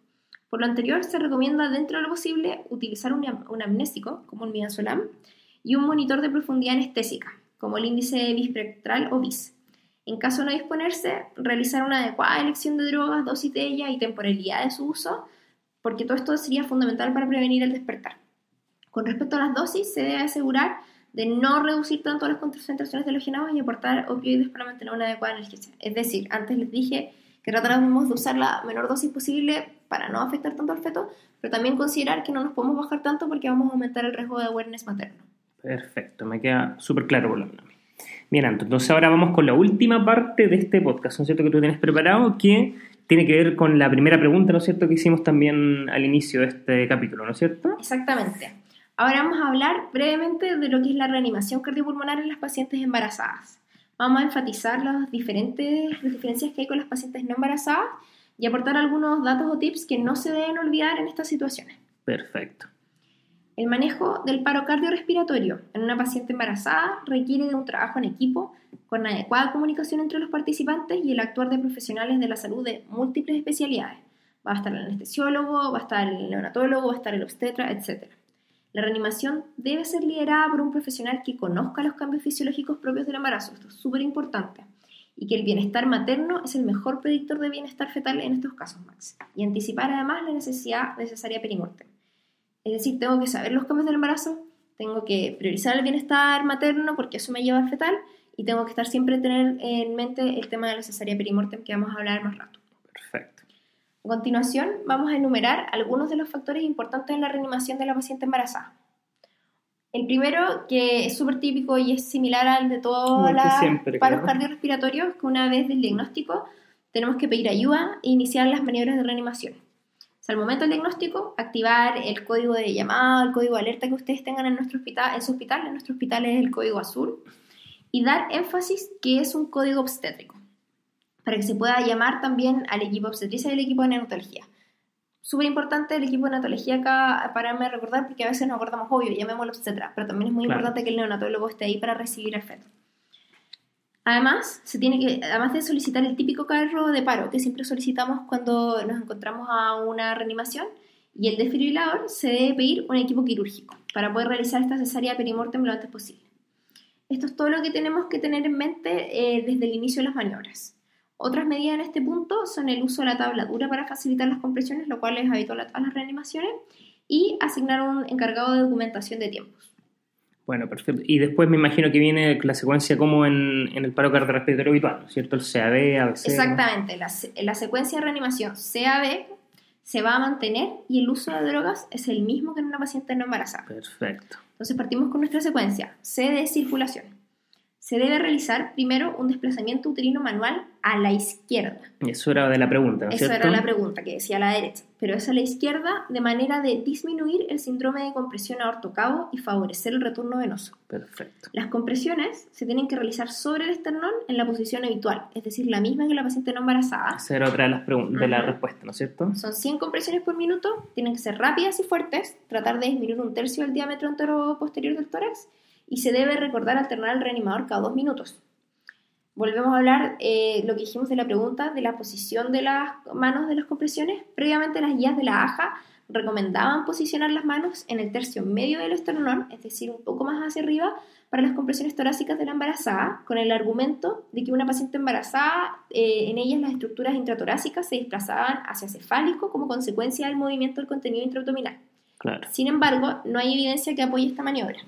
Por 0.51 0.61
lo 0.61 0.67
anterior, 0.67 1.05
se 1.05 1.19
recomienda 1.19 1.69
dentro 1.69 1.99
de 1.99 2.03
lo 2.05 2.09
posible 2.09 2.65
utilizar 2.71 3.13
un, 3.13 3.25
un 3.49 3.63
amnésico, 3.63 4.23
como 4.27 4.45
el 4.45 4.53
midazolam, 4.53 5.03
y 5.63 5.75
un 5.75 5.85
monitor 5.85 6.21
de 6.21 6.31
profundidad 6.31 6.75
anestésica, 6.75 7.33
como 7.59 7.77
el 7.77 7.85
índice 7.85 8.33
bispectral 8.35 9.13
o 9.13 9.21
BIS. 9.21 9.55
En 10.07 10.17
caso 10.17 10.41
de 10.41 10.47
no 10.47 10.53
disponerse, 10.53 11.27
realizar 11.37 11.83
una 11.83 12.03
adecuada 12.03 12.41
elección 12.41 12.79
de 12.79 12.87
drogas, 12.87 13.27
dosis 13.27 13.53
de 13.53 13.61
ella 13.61 13.91
y 13.91 13.99
temporalidad 13.99 14.65
de 14.65 14.71
su 14.71 14.87
uso, 14.87 15.27
porque 15.83 16.05
todo 16.05 16.17
esto 16.17 16.37
sería 16.39 16.65
fundamental 16.65 17.13
para 17.13 17.29
prevenir 17.29 17.63
el 17.63 17.73
despertar. 17.73 18.17
Con 18.91 19.05
respecto 19.05 19.37
a 19.37 19.41
las 19.41 19.55
dosis, 19.55 19.93
se 19.93 20.03
debe 20.03 20.17
asegurar 20.17 20.79
de 21.13 21.27
no 21.27 21.63
reducir 21.63 22.03
tanto 22.03 22.27
las 22.27 22.39
concentraciones 22.39 23.05
de 23.05 23.13
los 23.13 23.25
genomas 23.25 23.55
y 23.55 23.61
aportar 23.61 24.11
opioides 24.11 24.49
para 24.49 24.65
mantener 24.65 24.95
una 24.95 25.07
adecuada 25.07 25.35
analgesia. 25.35 25.75
Es 25.79 25.95
decir, 25.95 26.27
antes 26.31 26.57
les 26.57 26.71
dije 26.71 27.13
que 27.49 27.53
tratáramos 27.53 28.09
de 28.09 28.13
usar 28.13 28.37
la 28.37 28.63
menor 28.67 28.89
dosis 28.89 29.11
posible 29.11 29.71
para 29.89 30.11
no 30.11 30.21
afectar 30.21 30.55
tanto 30.55 30.71
al 30.71 30.81
feto, 30.81 31.09
pero 31.41 31.51
también 31.51 31.79
considerar 31.79 32.23
que 32.23 32.31
no 32.31 32.45
nos 32.45 32.53
podemos 32.53 32.77
bajar 32.77 33.03
tanto 33.03 33.27
porque 33.27 33.49
vamos 33.49 33.71
a 33.71 33.73
aumentar 33.73 34.05
el 34.05 34.13
riesgo 34.13 34.39
de 34.39 34.45
awareness 34.45 34.85
materno. 34.87 35.25
Perfecto, 35.63 36.27
me 36.27 36.43
queda 36.43 36.75
súper 36.77 37.07
claro 37.07 37.31
por 37.31 37.39
lo 37.39 37.47
menos. 37.47 37.65
Bien, 38.31 38.45
Anto, 38.45 38.65
entonces 38.65 38.91
ahora 38.91 39.09
vamos 39.09 39.35
con 39.35 39.47
la 39.47 39.55
última 39.55 40.05
parte 40.05 40.47
de 40.47 40.57
este 40.57 40.83
podcast, 40.83 41.19
¿no 41.19 41.23
es 41.23 41.29
cierto? 41.29 41.43
Que 41.43 41.51
tú 41.51 41.59
tienes 41.59 41.79
preparado, 41.79 42.37
que 42.37 42.77
tiene 43.07 43.27
que 43.27 43.33
ver 43.33 43.57
con 43.57 43.79
la 43.79 43.89
primera 43.89 44.19
pregunta, 44.19 44.53
¿no 44.53 44.59
es 44.59 44.65
cierto? 44.65 44.87
Que 44.87 44.95
hicimos 44.95 45.23
también 45.23 45.89
al 45.89 46.05
inicio 46.05 46.43
de 46.43 46.49
este 46.49 46.87
capítulo, 46.87 47.25
¿no 47.25 47.31
es 47.31 47.39
cierto? 47.39 47.77
Exactamente. 47.79 48.53
Ahora 48.99 49.23
vamos 49.23 49.39
a 49.41 49.49
hablar 49.49 49.75
brevemente 49.95 50.59
de 50.59 50.69
lo 50.69 50.83
que 50.83 50.91
es 50.91 50.97
la 50.97 51.07
reanimación 51.07 51.63
cardiopulmonar 51.63 52.21
en 52.21 52.29
las 52.29 52.37
pacientes 52.37 52.83
embarazadas. 52.83 53.58
Vamos 53.99 54.21
a 54.21 54.25
enfatizar 54.25 54.85
las 54.85 55.11
diferentes 55.11 56.01
diferencias 56.03 56.53
que 56.55 56.63
hay 56.63 56.67
con 56.67 56.79
las 56.79 56.87
pacientes 56.87 57.25
no 57.25 57.35
embarazadas 57.35 57.89
y 58.39 58.47
aportar 58.47 58.77
algunos 58.77 59.25
datos 59.25 59.51
o 59.51 59.59
tips 59.59 59.85
que 59.85 59.99
no 59.99 60.15
se 60.17 60.33
deben 60.33 60.59
olvidar 60.59 60.99
en 60.99 61.09
estas 61.09 61.29
situaciones. 61.29 61.77
Perfecto. 62.05 62.67
El 63.57 63.67
manejo 63.67 64.23
del 64.25 64.45
paro 64.45 64.65
cardiorrespiratorio 64.65 65.61
en 65.75 65.83
una 65.83 65.97
paciente 65.97 66.33
embarazada 66.33 67.01
requiere 67.07 67.49
de 67.49 67.57
un 67.57 67.65
trabajo 67.65 67.99
en 67.99 68.05
equipo 68.05 68.55
con 68.87 69.05
adecuada 69.05 69.51
comunicación 69.51 70.01
entre 70.01 70.21
los 70.21 70.31
participantes 70.31 71.05
y 71.05 71.11
el 71.11 71.19
actuar 71.19 71.51
de 71.51 71.59
profesionales 71.59 72.21
de 72.21 72.29
la 72.29 72.37
salud 72.37 72.65
de 72.65 72.85
múltiples 72.89 73.37
especialidades. 73.37 73.99
Va 74.47 74.53
a 74.53 74.57
estar 74.59 74.73
el 74.73 74.85
anestesiólogo, 74.85 75.73
va 75.73 75.79
a 75.79 75.83
estar 75.83 76.07
el 76.07 76.31
neonatólogo, 76.31 76.87
va 76.87 76.95
a 76.95 76.97
estar 76.97 77.15
el 77.15 77.23
obstetra, 77.25 77.73
etc. 77.73 78.05
La 78.79 78.85
reanimación 78.85 79.43
debe 79.57 79.85
ser 79.85 80.05
liderada 80.05 80.53
por 80.53 80.61
un 80.61 80.71
profesional 80.71 81.23
que 81.25 81.37
conozca 81.37 81.83
los 81.83 81.95
cambios 81.95 82.23
fisiológicos 82.23 82.79
propios 82.79 83.07
del 83.07 83.17
embarazo. 83.17 83.53
Esto 83.53 83.67
es 83.67 83.75
súper 83.75 84.03
importante. 84.03 84.65
Y 85.17 85.27
que 85.27 85.35
el 85.35 85.43
bienestar 85.43 85.87
materno 85.87 86.45
es 86.45 86.55
el 86.55 86.63
mejor 86.63 87.01
predictor 87.01 87.41
de 87.41 87.51
bienestar 87.51 87.91
fetal 87.91 88.21
en 88.21 88.35
estos 88.35 88.53
casos, 88.53 88.81
Max. 88.87 89.17
Y 89.35 89.43
anticipar 89.43 89.91
además 89.91 90.23
la 90.23 90.33
necesidad 90.33 90.97
necesaria 90.97 91.43
perimorte. 91.43 91.87
Es 92.63 92.73
decir, 92.73 93.01
tengo 93.01 93.19
que 93.19 93.27
saber 93.27 93.51
los 93.51 93.65
cambios 93.65 93.87
del 93.87 93.97
embarazo, 93.97 94.47
tengo 94.77 95.05
que 95.05 95.35
priorizar 95.37 95.77
el 95.77 95.83
bienestar 95.83 96.45
materno 96.45 96.95
porque 96.95 97.17
eso 97.17 97.33
me 97.33 97.43
lleva 97.43 97.59
al 97.59 97.69
fetal 97.69 97.97
y 98.37 98.45
tengo 98.45 98.65
que 98.65 98.71
estar 98.71 98.87
siempre 98.87 99.19
tener 99.19 99.57
en 99.59 99.97
mente 99.97 100.39
el 100.39 100.49
tema 100.49 100.69
de 100.69 100.77
la 100.77 100.83
cesárea 100.85 101.17
perimortem 101.17 101.65
que 101.65 101.75
vamos 101.75 101.91
a 101.91 101.99
hablar 101.99 102.23
más 102.23 102.39
rato. 102.39 102.61
Perfecto. 102.93 103.38
A 104.05 104.09
continuación, 104.09 104.69
vamos 104.87 105.11
a 105.11 105.17
enumerar 105.17 105.67
algunos 105.73 106.09
de 106.09 106.17
los 106.17 106.29
factores 106.29 106.63
importantes 106.63 107.15
en 107.15 107.21
la 107.21 107.29
reanimación 107.29 107.79
de 107.79 107.87
la 107.87 107.95
paciente 107.95 108.25
embarazada. 108.25 108.75
El 109.93 110.07
primero, 110.07 110.67
que 110.69 111.07
es 111.07 111.17
súper 111.17 111.41
típico 111.41 111.79
y 111.79 111.93
es 111.93 112.09
similar 112.09 112.47
al 112.47 112.69
de 112.69 112.79
todos 112.79 113.33
los 113.33 113.99
paros 113.99 114.23
cardiorrespiratorios, 114.25 115.15
que 115.17 115.27
una 115.27 115.49
vez 115.49 115.67
del 115.69 115.81
diagnóstico 115.81 116.45
tenemos 116.93 117.17
que 117.17 117.29
pedir 117.29 117.49
ayuda 117.49 117.99
e 118.03 118.11
iniciar 118.11 118.47
las 118.47 118.63
maniobras 118.63 118.97
de 118.97 119.03
reanimación. 119.03 119.55
Al 120.29 120.37
momento 120.37 120.65
del 120.65 120.73
diagnóstico, 120.73 121.35
activar 121.39 121.97
el 122.05 122.23
código 122.23 122.53
de 122.53 122.75
llamada, 122.75 123.25
el 123.25 123.33
código 123.33 123.55
de 123.55 123.63
alerta 123.63 123.89
que 123.89 123.95
ustedes 123.95 124.23
tengan 124.23 124.45
en 124.45 124.57
nuestro 124.57 124.79
hospital, 124.79 125.15
en 125.15 125.23
su 125.23 125.33
hospital, 125.33 125.65
en 125.65 125.73
nuestro 125.73 125.95
hospital 125.95 126.27
es 126.27 126.39
el 126.39 126.51
código 126.51 126.79
azul, 126.79 127.25
y 127.91 128.05
dar 128.05 128.29
énfasis 128.31 128.91
que 129.01 129.21
es 129.21 129.35
un 129.35 129.51
código 129.51 129.81
obstétrico, 129.81 130.38
para 131.29 131.37
que 131.37 131.43
se 131.43 131.55
pueda 131.55 131.79
llamar 131.83 132.23
también 132.23 132.65
al 132.71 132.81
equipo 132.81 133.07
obstetricia 133.07 133.51
y 133.51 133.53
al 133.53 133.61
equipo 133.61 133.83
de 133.83 133.89
neonatología. 133.89 134.49
Súper 135.21 135.47
importante 135.47 135.95
el 135.95 136.05
equipo 136.05 136.25
de 136.25 136.31
neonatología 136.31 136.77
acá, 136.77 137.33
para 137.35 137.53
recordar, 137.69 138.07
porque 138.07 138.25
a 138.25 138.29
veces 138.29 138.49
nos 138.49 138.57
acordamos, 138.57 138.89
obvio, 138.91 139.15
llamémoslo 139.15 139.53
obstetra, 139.53 139.93
pero 139.95 140.07
también 140.07 140.29
es 140.29 140.35
muy 140.35 140.45
importante 140.45 140.83
que 140.83 140.89
el 140.89 140.97
neonatólogo 140.97 141.51
esté 141.51 141.67
ahí 141.67 141.77
para 141.77 141.93
recibir 141.93 142.35
al 142.35 142.45
feto. 142.45 142.67
Además, 144.05 144.63
se 144.65 144.79
tiene 144.79 144.99
que, 144.99 145.23
además 145.23 145.53
de 145.53 145.61
solicitar 145.61 146.03
el 146.03 146.17
típico 146.17 146.47
carro 146.47 146.87
de 146.87 147.03
paro 147.03 147.29
que 147.29 147.41
siempre 147.41 147.63
solicitamos 147.65 148.21
cuando 148.27 148.83
nos 148.87 149.03
encontramos 149.03 149.49
a 149.51 149.77
una 149.85 150.15
reanimación, 150.15 150.67
y 151.15 151.29
el 151.29 151.37
desfibrilador, 151.37 152.09
se 152.09 152.29
debe 152.29 152.55
pedir 152.55 152.87
un 152.89 152.97
equipo 152.97 153.23
quirúrgico 153.23 153.77
para 153.93 154.15
poder 154.15 154.29
realizar 154.29 154.63
esta 154.63 154.79
cesárea 154.79 155.19
perimortem 155.19 155.63
lo 155.63 155.73
antes 155.73 155.91
posible. 155.91 156.25
Esto 157.11 157.27
es 157.27 157.37
todo 157.37 157.51
lo 157.51 157.61
que 157.61 157.71
tenemos 157.71 158.07
que 158.07 158.19
tener 158.19 158.47
en 158.47 158.57
mente 158.57 159.09
eh, 159.13 159.45
desde 159.47 159.67
el 159.67 159.75
inicio 159.75 160.01
de 160.01 160.09
las 160.09 160.15
maniobras. 160.15 160.78
Otras 161.21 161.47
medidas 161.47 161.75
en 161.75 161.81
este 161.81 162.01
punto 162.01 162.47
son 162.47 162.69
el 162.69 162.81
uso 162.81 163.03
de 163.03 163.09
la 163.09 163.19
tabla 163.19 163.45
dura 163.45 163.69
para 163.69 163.89
facilitar 163.89 164.29
las 164.29 164.39
compresiones, 164.39 164.87
lo 164.87 165.01
cual 165.01 165.19
es 165.19 165.29
habitual 165.29 165.67
a 165.73 165.81
las 165.81 165.93
reanimaciones, 165.93 166.51
y 167.09 167.37
asignar 167.41 167.83
un 167.83 168.09
encargado 168.09 168.55
de 168.55 168.61
documentación 168.61 169.19
de 169.19 169.29
tiempos. 169.29 169.73
Bueno, 170.47 170.69
perfecto. 170.69 171.03
Y 171.05 171.19
después 171.19 171.49
me 171.49 171.57
imagino 171.57 171.91
que 171.91 171.99
viene 171.99 172.39
la 172.41 172.55
secuencia 172.55 172.97
como 172.97 173.27
en, 173.27 173.69
el 173.75 173.93
paro 173.93 174.13
cardiorrespiratorio 174.13 174.71
habitual, 174.71 175.01
¿no 175.01 175.07
es 175.09 175.13
cierto? 175.13 175.35
El 175.35 175.43
CAB, 175.43 176.09
ABC. 176.09 176.29
Exactamente. 176.29 176.97
La, 176.97 177.09
la 177.43 177.55
secuencia 177.55 177.99
de 177.99 178.05
reanimación 178.05 178.53
CAB 178.53 179.27
se 179.83 180.03
va 180.03 180.15
a 180.15 180.19
mantener 180.21 180.69
y 180.89 181.01
el 181.01 181.11
uso 181.11 181.33
de 181.33 181.43
drogas 181.43 181.89
es 181.91 182.07
el 182.07 182.23
mismo 182.23 182.55
que 182.55 182.61
en 182.61 182.67
una 182.67 182.79
paciente 182.79 183.17
no 183.17 183.25
embarazada. 183.25 183.67
Perfecto. 183.67 184.39
Entonces 184.53 184.77
partimos 184.77 185.11
con 185.11 185.21
nuestra 185.21 185.41
secuencia. 185.41 185.97
C 186.01 186.31
de 186.31 186.47
circulación 186.47 187.19
se 187.89 187.97
debe 187.97 188.19
realizar 188.19 188.75
primero 188.75 189.17
un 189.17 189.29
desplazamiento 189.29 189.89
uterino 189.89 190.21
manual 190.21 190.67
a 190.89 190.97
la 190.99 191.13
izquierda. 191.13 191.81
Eso 192.01 192.31
era 192.31 192.49
de 192.49 192.57
la 192.57 192.69
pregunta, 192.69 193.07
¿no 193.07 193.11
Eso 193.11 193.31
era 193.31 193.51
la 193.51 193.61
pregunta 193.61 194.03
que 194.03 194.15
decía 194.15 194.37
a 194.37 194.41
la 194.41 194.53
derecha, 194.53 194.85
pero 194.99 195.15
es 195.15 195.29
a 195.29 195.35
la 195.35 195.41
izquierda 195.41 196.07
de 196.09 196.21
manera 196.21 196.63
de 196.63 196.81
disminuir 196.83 197.47
el 197.51 197.59
síndrome 197.59 198.05
de 198.05 198.13
compresión 198.15 198.63
aortocavo 198.63 199.29
y 199.31 199.39
favorecer 199.39 199.93
el 199.93 200.01
retorno 200.01 200.39
venoso. 200.39 200.79
Perfecto. 200.87 201.51
Las 201.53 201.67
compresiones 201.67 202.49
se 202.53 202.65
tienen 202.65 202.89
que 202.89 202.97
realizar 202.97 203.31
sobre 203.31 203.65
el 203.65 203.71
esternón 203.71 204.13
en 204.29 204.39
la 204.39 204.47
posición 204.47 204.85
habitual, 204.87 205.27
es 205.35 205.45
decir, 205.45 205.67
la 205.67 205.81
misma 205.81 206.09
que 206.09 206.15
la 206.15 206.23
paciente 206.23 206.55
no 206.55 206.61
embarazada. 206.61 207.17
Esa 207.17 207.37
era 207.37 207.49
otra 207.49 207.65
de 207.65 207.71
las 207.71 207.87
de 207.87 208.29
la 208.29 208.41
respuesta, 208.41 208.85
¿no 208.85 208.93
es 208.93 208.97
cierto? 208.97 209.35
Son 209.35 209.53
100 209.53 209.79
compresiones 209.79 210.23
por 210.23 210.37
minuto, 210.37 210.89
tienen 210.95 211.13
que 211.13 211.19
ser 211.19 211.37
rápidas 211.37 211.79
y 211.81 211.83
fuertes, 211.83 212.39
tratar 212.49 212.81
de 212.81 212.87
disminuir 212.87 213.21
un 213.21 213.35
tercio 213.35 213.63
del 213.65 213.75
diámetro 213.75 214.09
entero 214.09 214.57
posterior 214.59 214.97
del 214.97 215.09
tórax 215.09 215.49
y 215.87 215.99
se 215.99 216.13
debe 216.13 216.37
recordar 216.37 216.79
alternar 216.79 217.17
el 217.17 217.23
reanimador 217.23 217.67
cada 217.67 217.83
dos 217.83 217.95
minutos. 217.95 218.41
Volvemos 219.39 219.73
a 219.73 219.77
hablar 219.77 220.17
eh, 220.19 220.65
lo 220.67 220.75
que 220.75 220.81
dijimos 220.81 221.09
de 221.09 221.15
la 221.15 221.25
pregunta 221.25 221.71
de 221.71 221.81
la 221.81 221.97
posición 221.97 222.51
de 222.51 222.61
las 222.61 222.91
manos 223.15 223.47
de 223.47 223.55
las 223.55 223.67
compresiones. 223.67 224.25
Previamente 224.35 224.81
las 224.81 224.97
guías 224.97 225.17
de 225.17 225.23
la 225.23 225.45
AJA 225.45 225.77
recomendaban 226.09 226.85
posicionar 226.85 227.31
las 227.31 227.45
manos 227.45 227.85
en 227.87 228.01
el 228.01 228.11
tercio 228.11 228.45
medio 228.45 228.81
del 228.81 228.91
esternón, 228.91 229.47
es 229.53 229.63
decir, 229.63 229.93
un 229.93 230.03
poco 230.03 230.25
más 230.25 230.43
hacia 230.43 230.61
arriba, 230.61 230.93
para 231.31 231.45
las 231.45 231.53
compresiones 231.53 231.95
torácicas 231.95 232.37
de 232.37 232.47
la 232.47 232.51
embarazada, 232.51 233.23
con 233.27 233.39
el 233.39 233.53
argumento 233.53 234.27
de 234.33 234.43
que 234.43 234.51
una 234.51 234.67
paciente 234.67 234.97
embarazada, 234.97 235.83
eh, 235.91 236.31
en 236.31 236.39
ellas 236.39 236.61
las 236.61 236.73
estructuras 236.73 237.15
intratorácicas 237.15 237.89
se 237.89 237.95
desplazaban 237.95 238.65
hacia 238.67 238.89
cefálico 238.89 239.53
como 239.53 239.69
consecuencia 239.69 240.27
del 240.27 240.35
movimiento 240.35 240.81
del 240.81 240.89
contenido 240.89 241.23
intraabdominal. 241.23 241.79
Claro. 242.19 242.49
Sin 242.51 242.67
embargo, 242.67 243.21
no 243.25 243.39
hay 243.39 243.53
evidencia 243.53 243.95
que 243.95 244.03
apoye 244.03 244.27
esta 244.27 244.43
maniobra. 244.43 244.81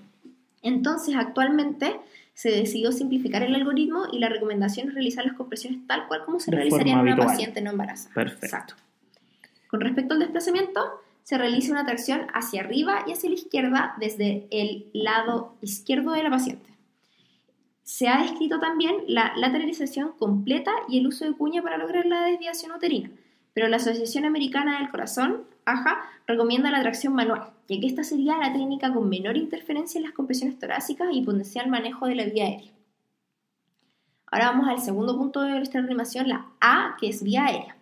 Entonces, 0.61 1.15
actualmente 1.15 2.01
se 2.35 2.51
decidió 2.51 2.93
simplificar 2.93 3.43
el 3.43 3.55
algoritmo 3.55 4.05
y 4.13 4.19
la 4.19 4.29
recomendación 4.29 4.89
es 4.89 4.95
realizar 4.95 5.25
las 5.25 5.35
compresiones 5.35 5.87
tal 5.87 6.09
cual 6.09 6.25
como 6.25 6.41
se 6.41 6.51
realizaría 6.51 6.95
en 6.95 7.01
una 7.01 7.17
paciente 7.17 7.61
no 7.61 7.71
embarazada. 7.71 8.15
Perfecto. 8.15 8.75
Con 9.69 9.81
respecto 9.81 10.15
al 10.15 10.21
desplazamiento, 10.21 10.81
se 11.23 11.39
realiza 11.39 11.73
una 11.73 11.87
tracción 11.87 12.27
hacia 12.35 12.63
arriba 12.63 13.05
y 13.07 13.13
hacia 13.13 13.29
la 13.29 13.37
izquierda 13.37 13.95
desde 14.01 14.49
el 14.51 14.91
lado 14.93 15.55
izquierdo 15.61 16.13
de 16.13 16.23
la 16.25 16.31
paciente. 16.31 16.71
Se 17.85 18.09
ha 18.09 18.23
descrito 18.23 18.59
también 18.59 18.97
la 19.07 19.33
lateralización 19.37 20.13
completa 20.19 20.73
y 20.89 20.99
el 20.99 21.07
uso 21.07 21.25
de 21.25 21.35
cuña 21.35 21.63
para 21.63 21.79
lograr 21.79 22.07
la 22.07 22.23
desviación 22.23 22.73
uterina, 22.73 23.11
pero 23.55 23.69
la 23.69 23.77
Asociación 23.77 24.25
Americana 24.25 24.79
del 24.79 24.91
Corazón, 24.91 25.43
AJA, 25.65 25.99
recomienda 26.27 26.71
la 26.71 26.83
tracción 26.83 27.15
manual, 27.15 27.51
ya 27.69 27.81
que 27.81 27.87
esta 27.87 28.05
sería 28.05 28.39
la 28.39 28.53
técnica 28.53 28.93
con 28.93 29.09
menor 29.09 29.37
interferencia 29.37 29.99
en 29.99 30.05
las 30.05 30.13
compresiones 30.13 30.59
torácicas 30.59 31.09
y 31.13 31.23
potencial 31.23 31.69
manejo 31.69 32.07
de 32.07 32.15
la 32.15 32.25
vía 32.25 32.45
aérea. 32.45 32.73
Ahora 34.31 34.51
vamos 34.51 34.69
al 34.69 34.81
segundo 34.81 35.17
punto 35.17 35.43
de 35.43 35.51
nuestra 35.51 35.81
animación, 35.81 36.29
la 36.29 36.47
A, 36.61 36.97
que 37.01 37.09
es 37.09 37.23
vía 37.23 37.47
aérea. 37.47 37.77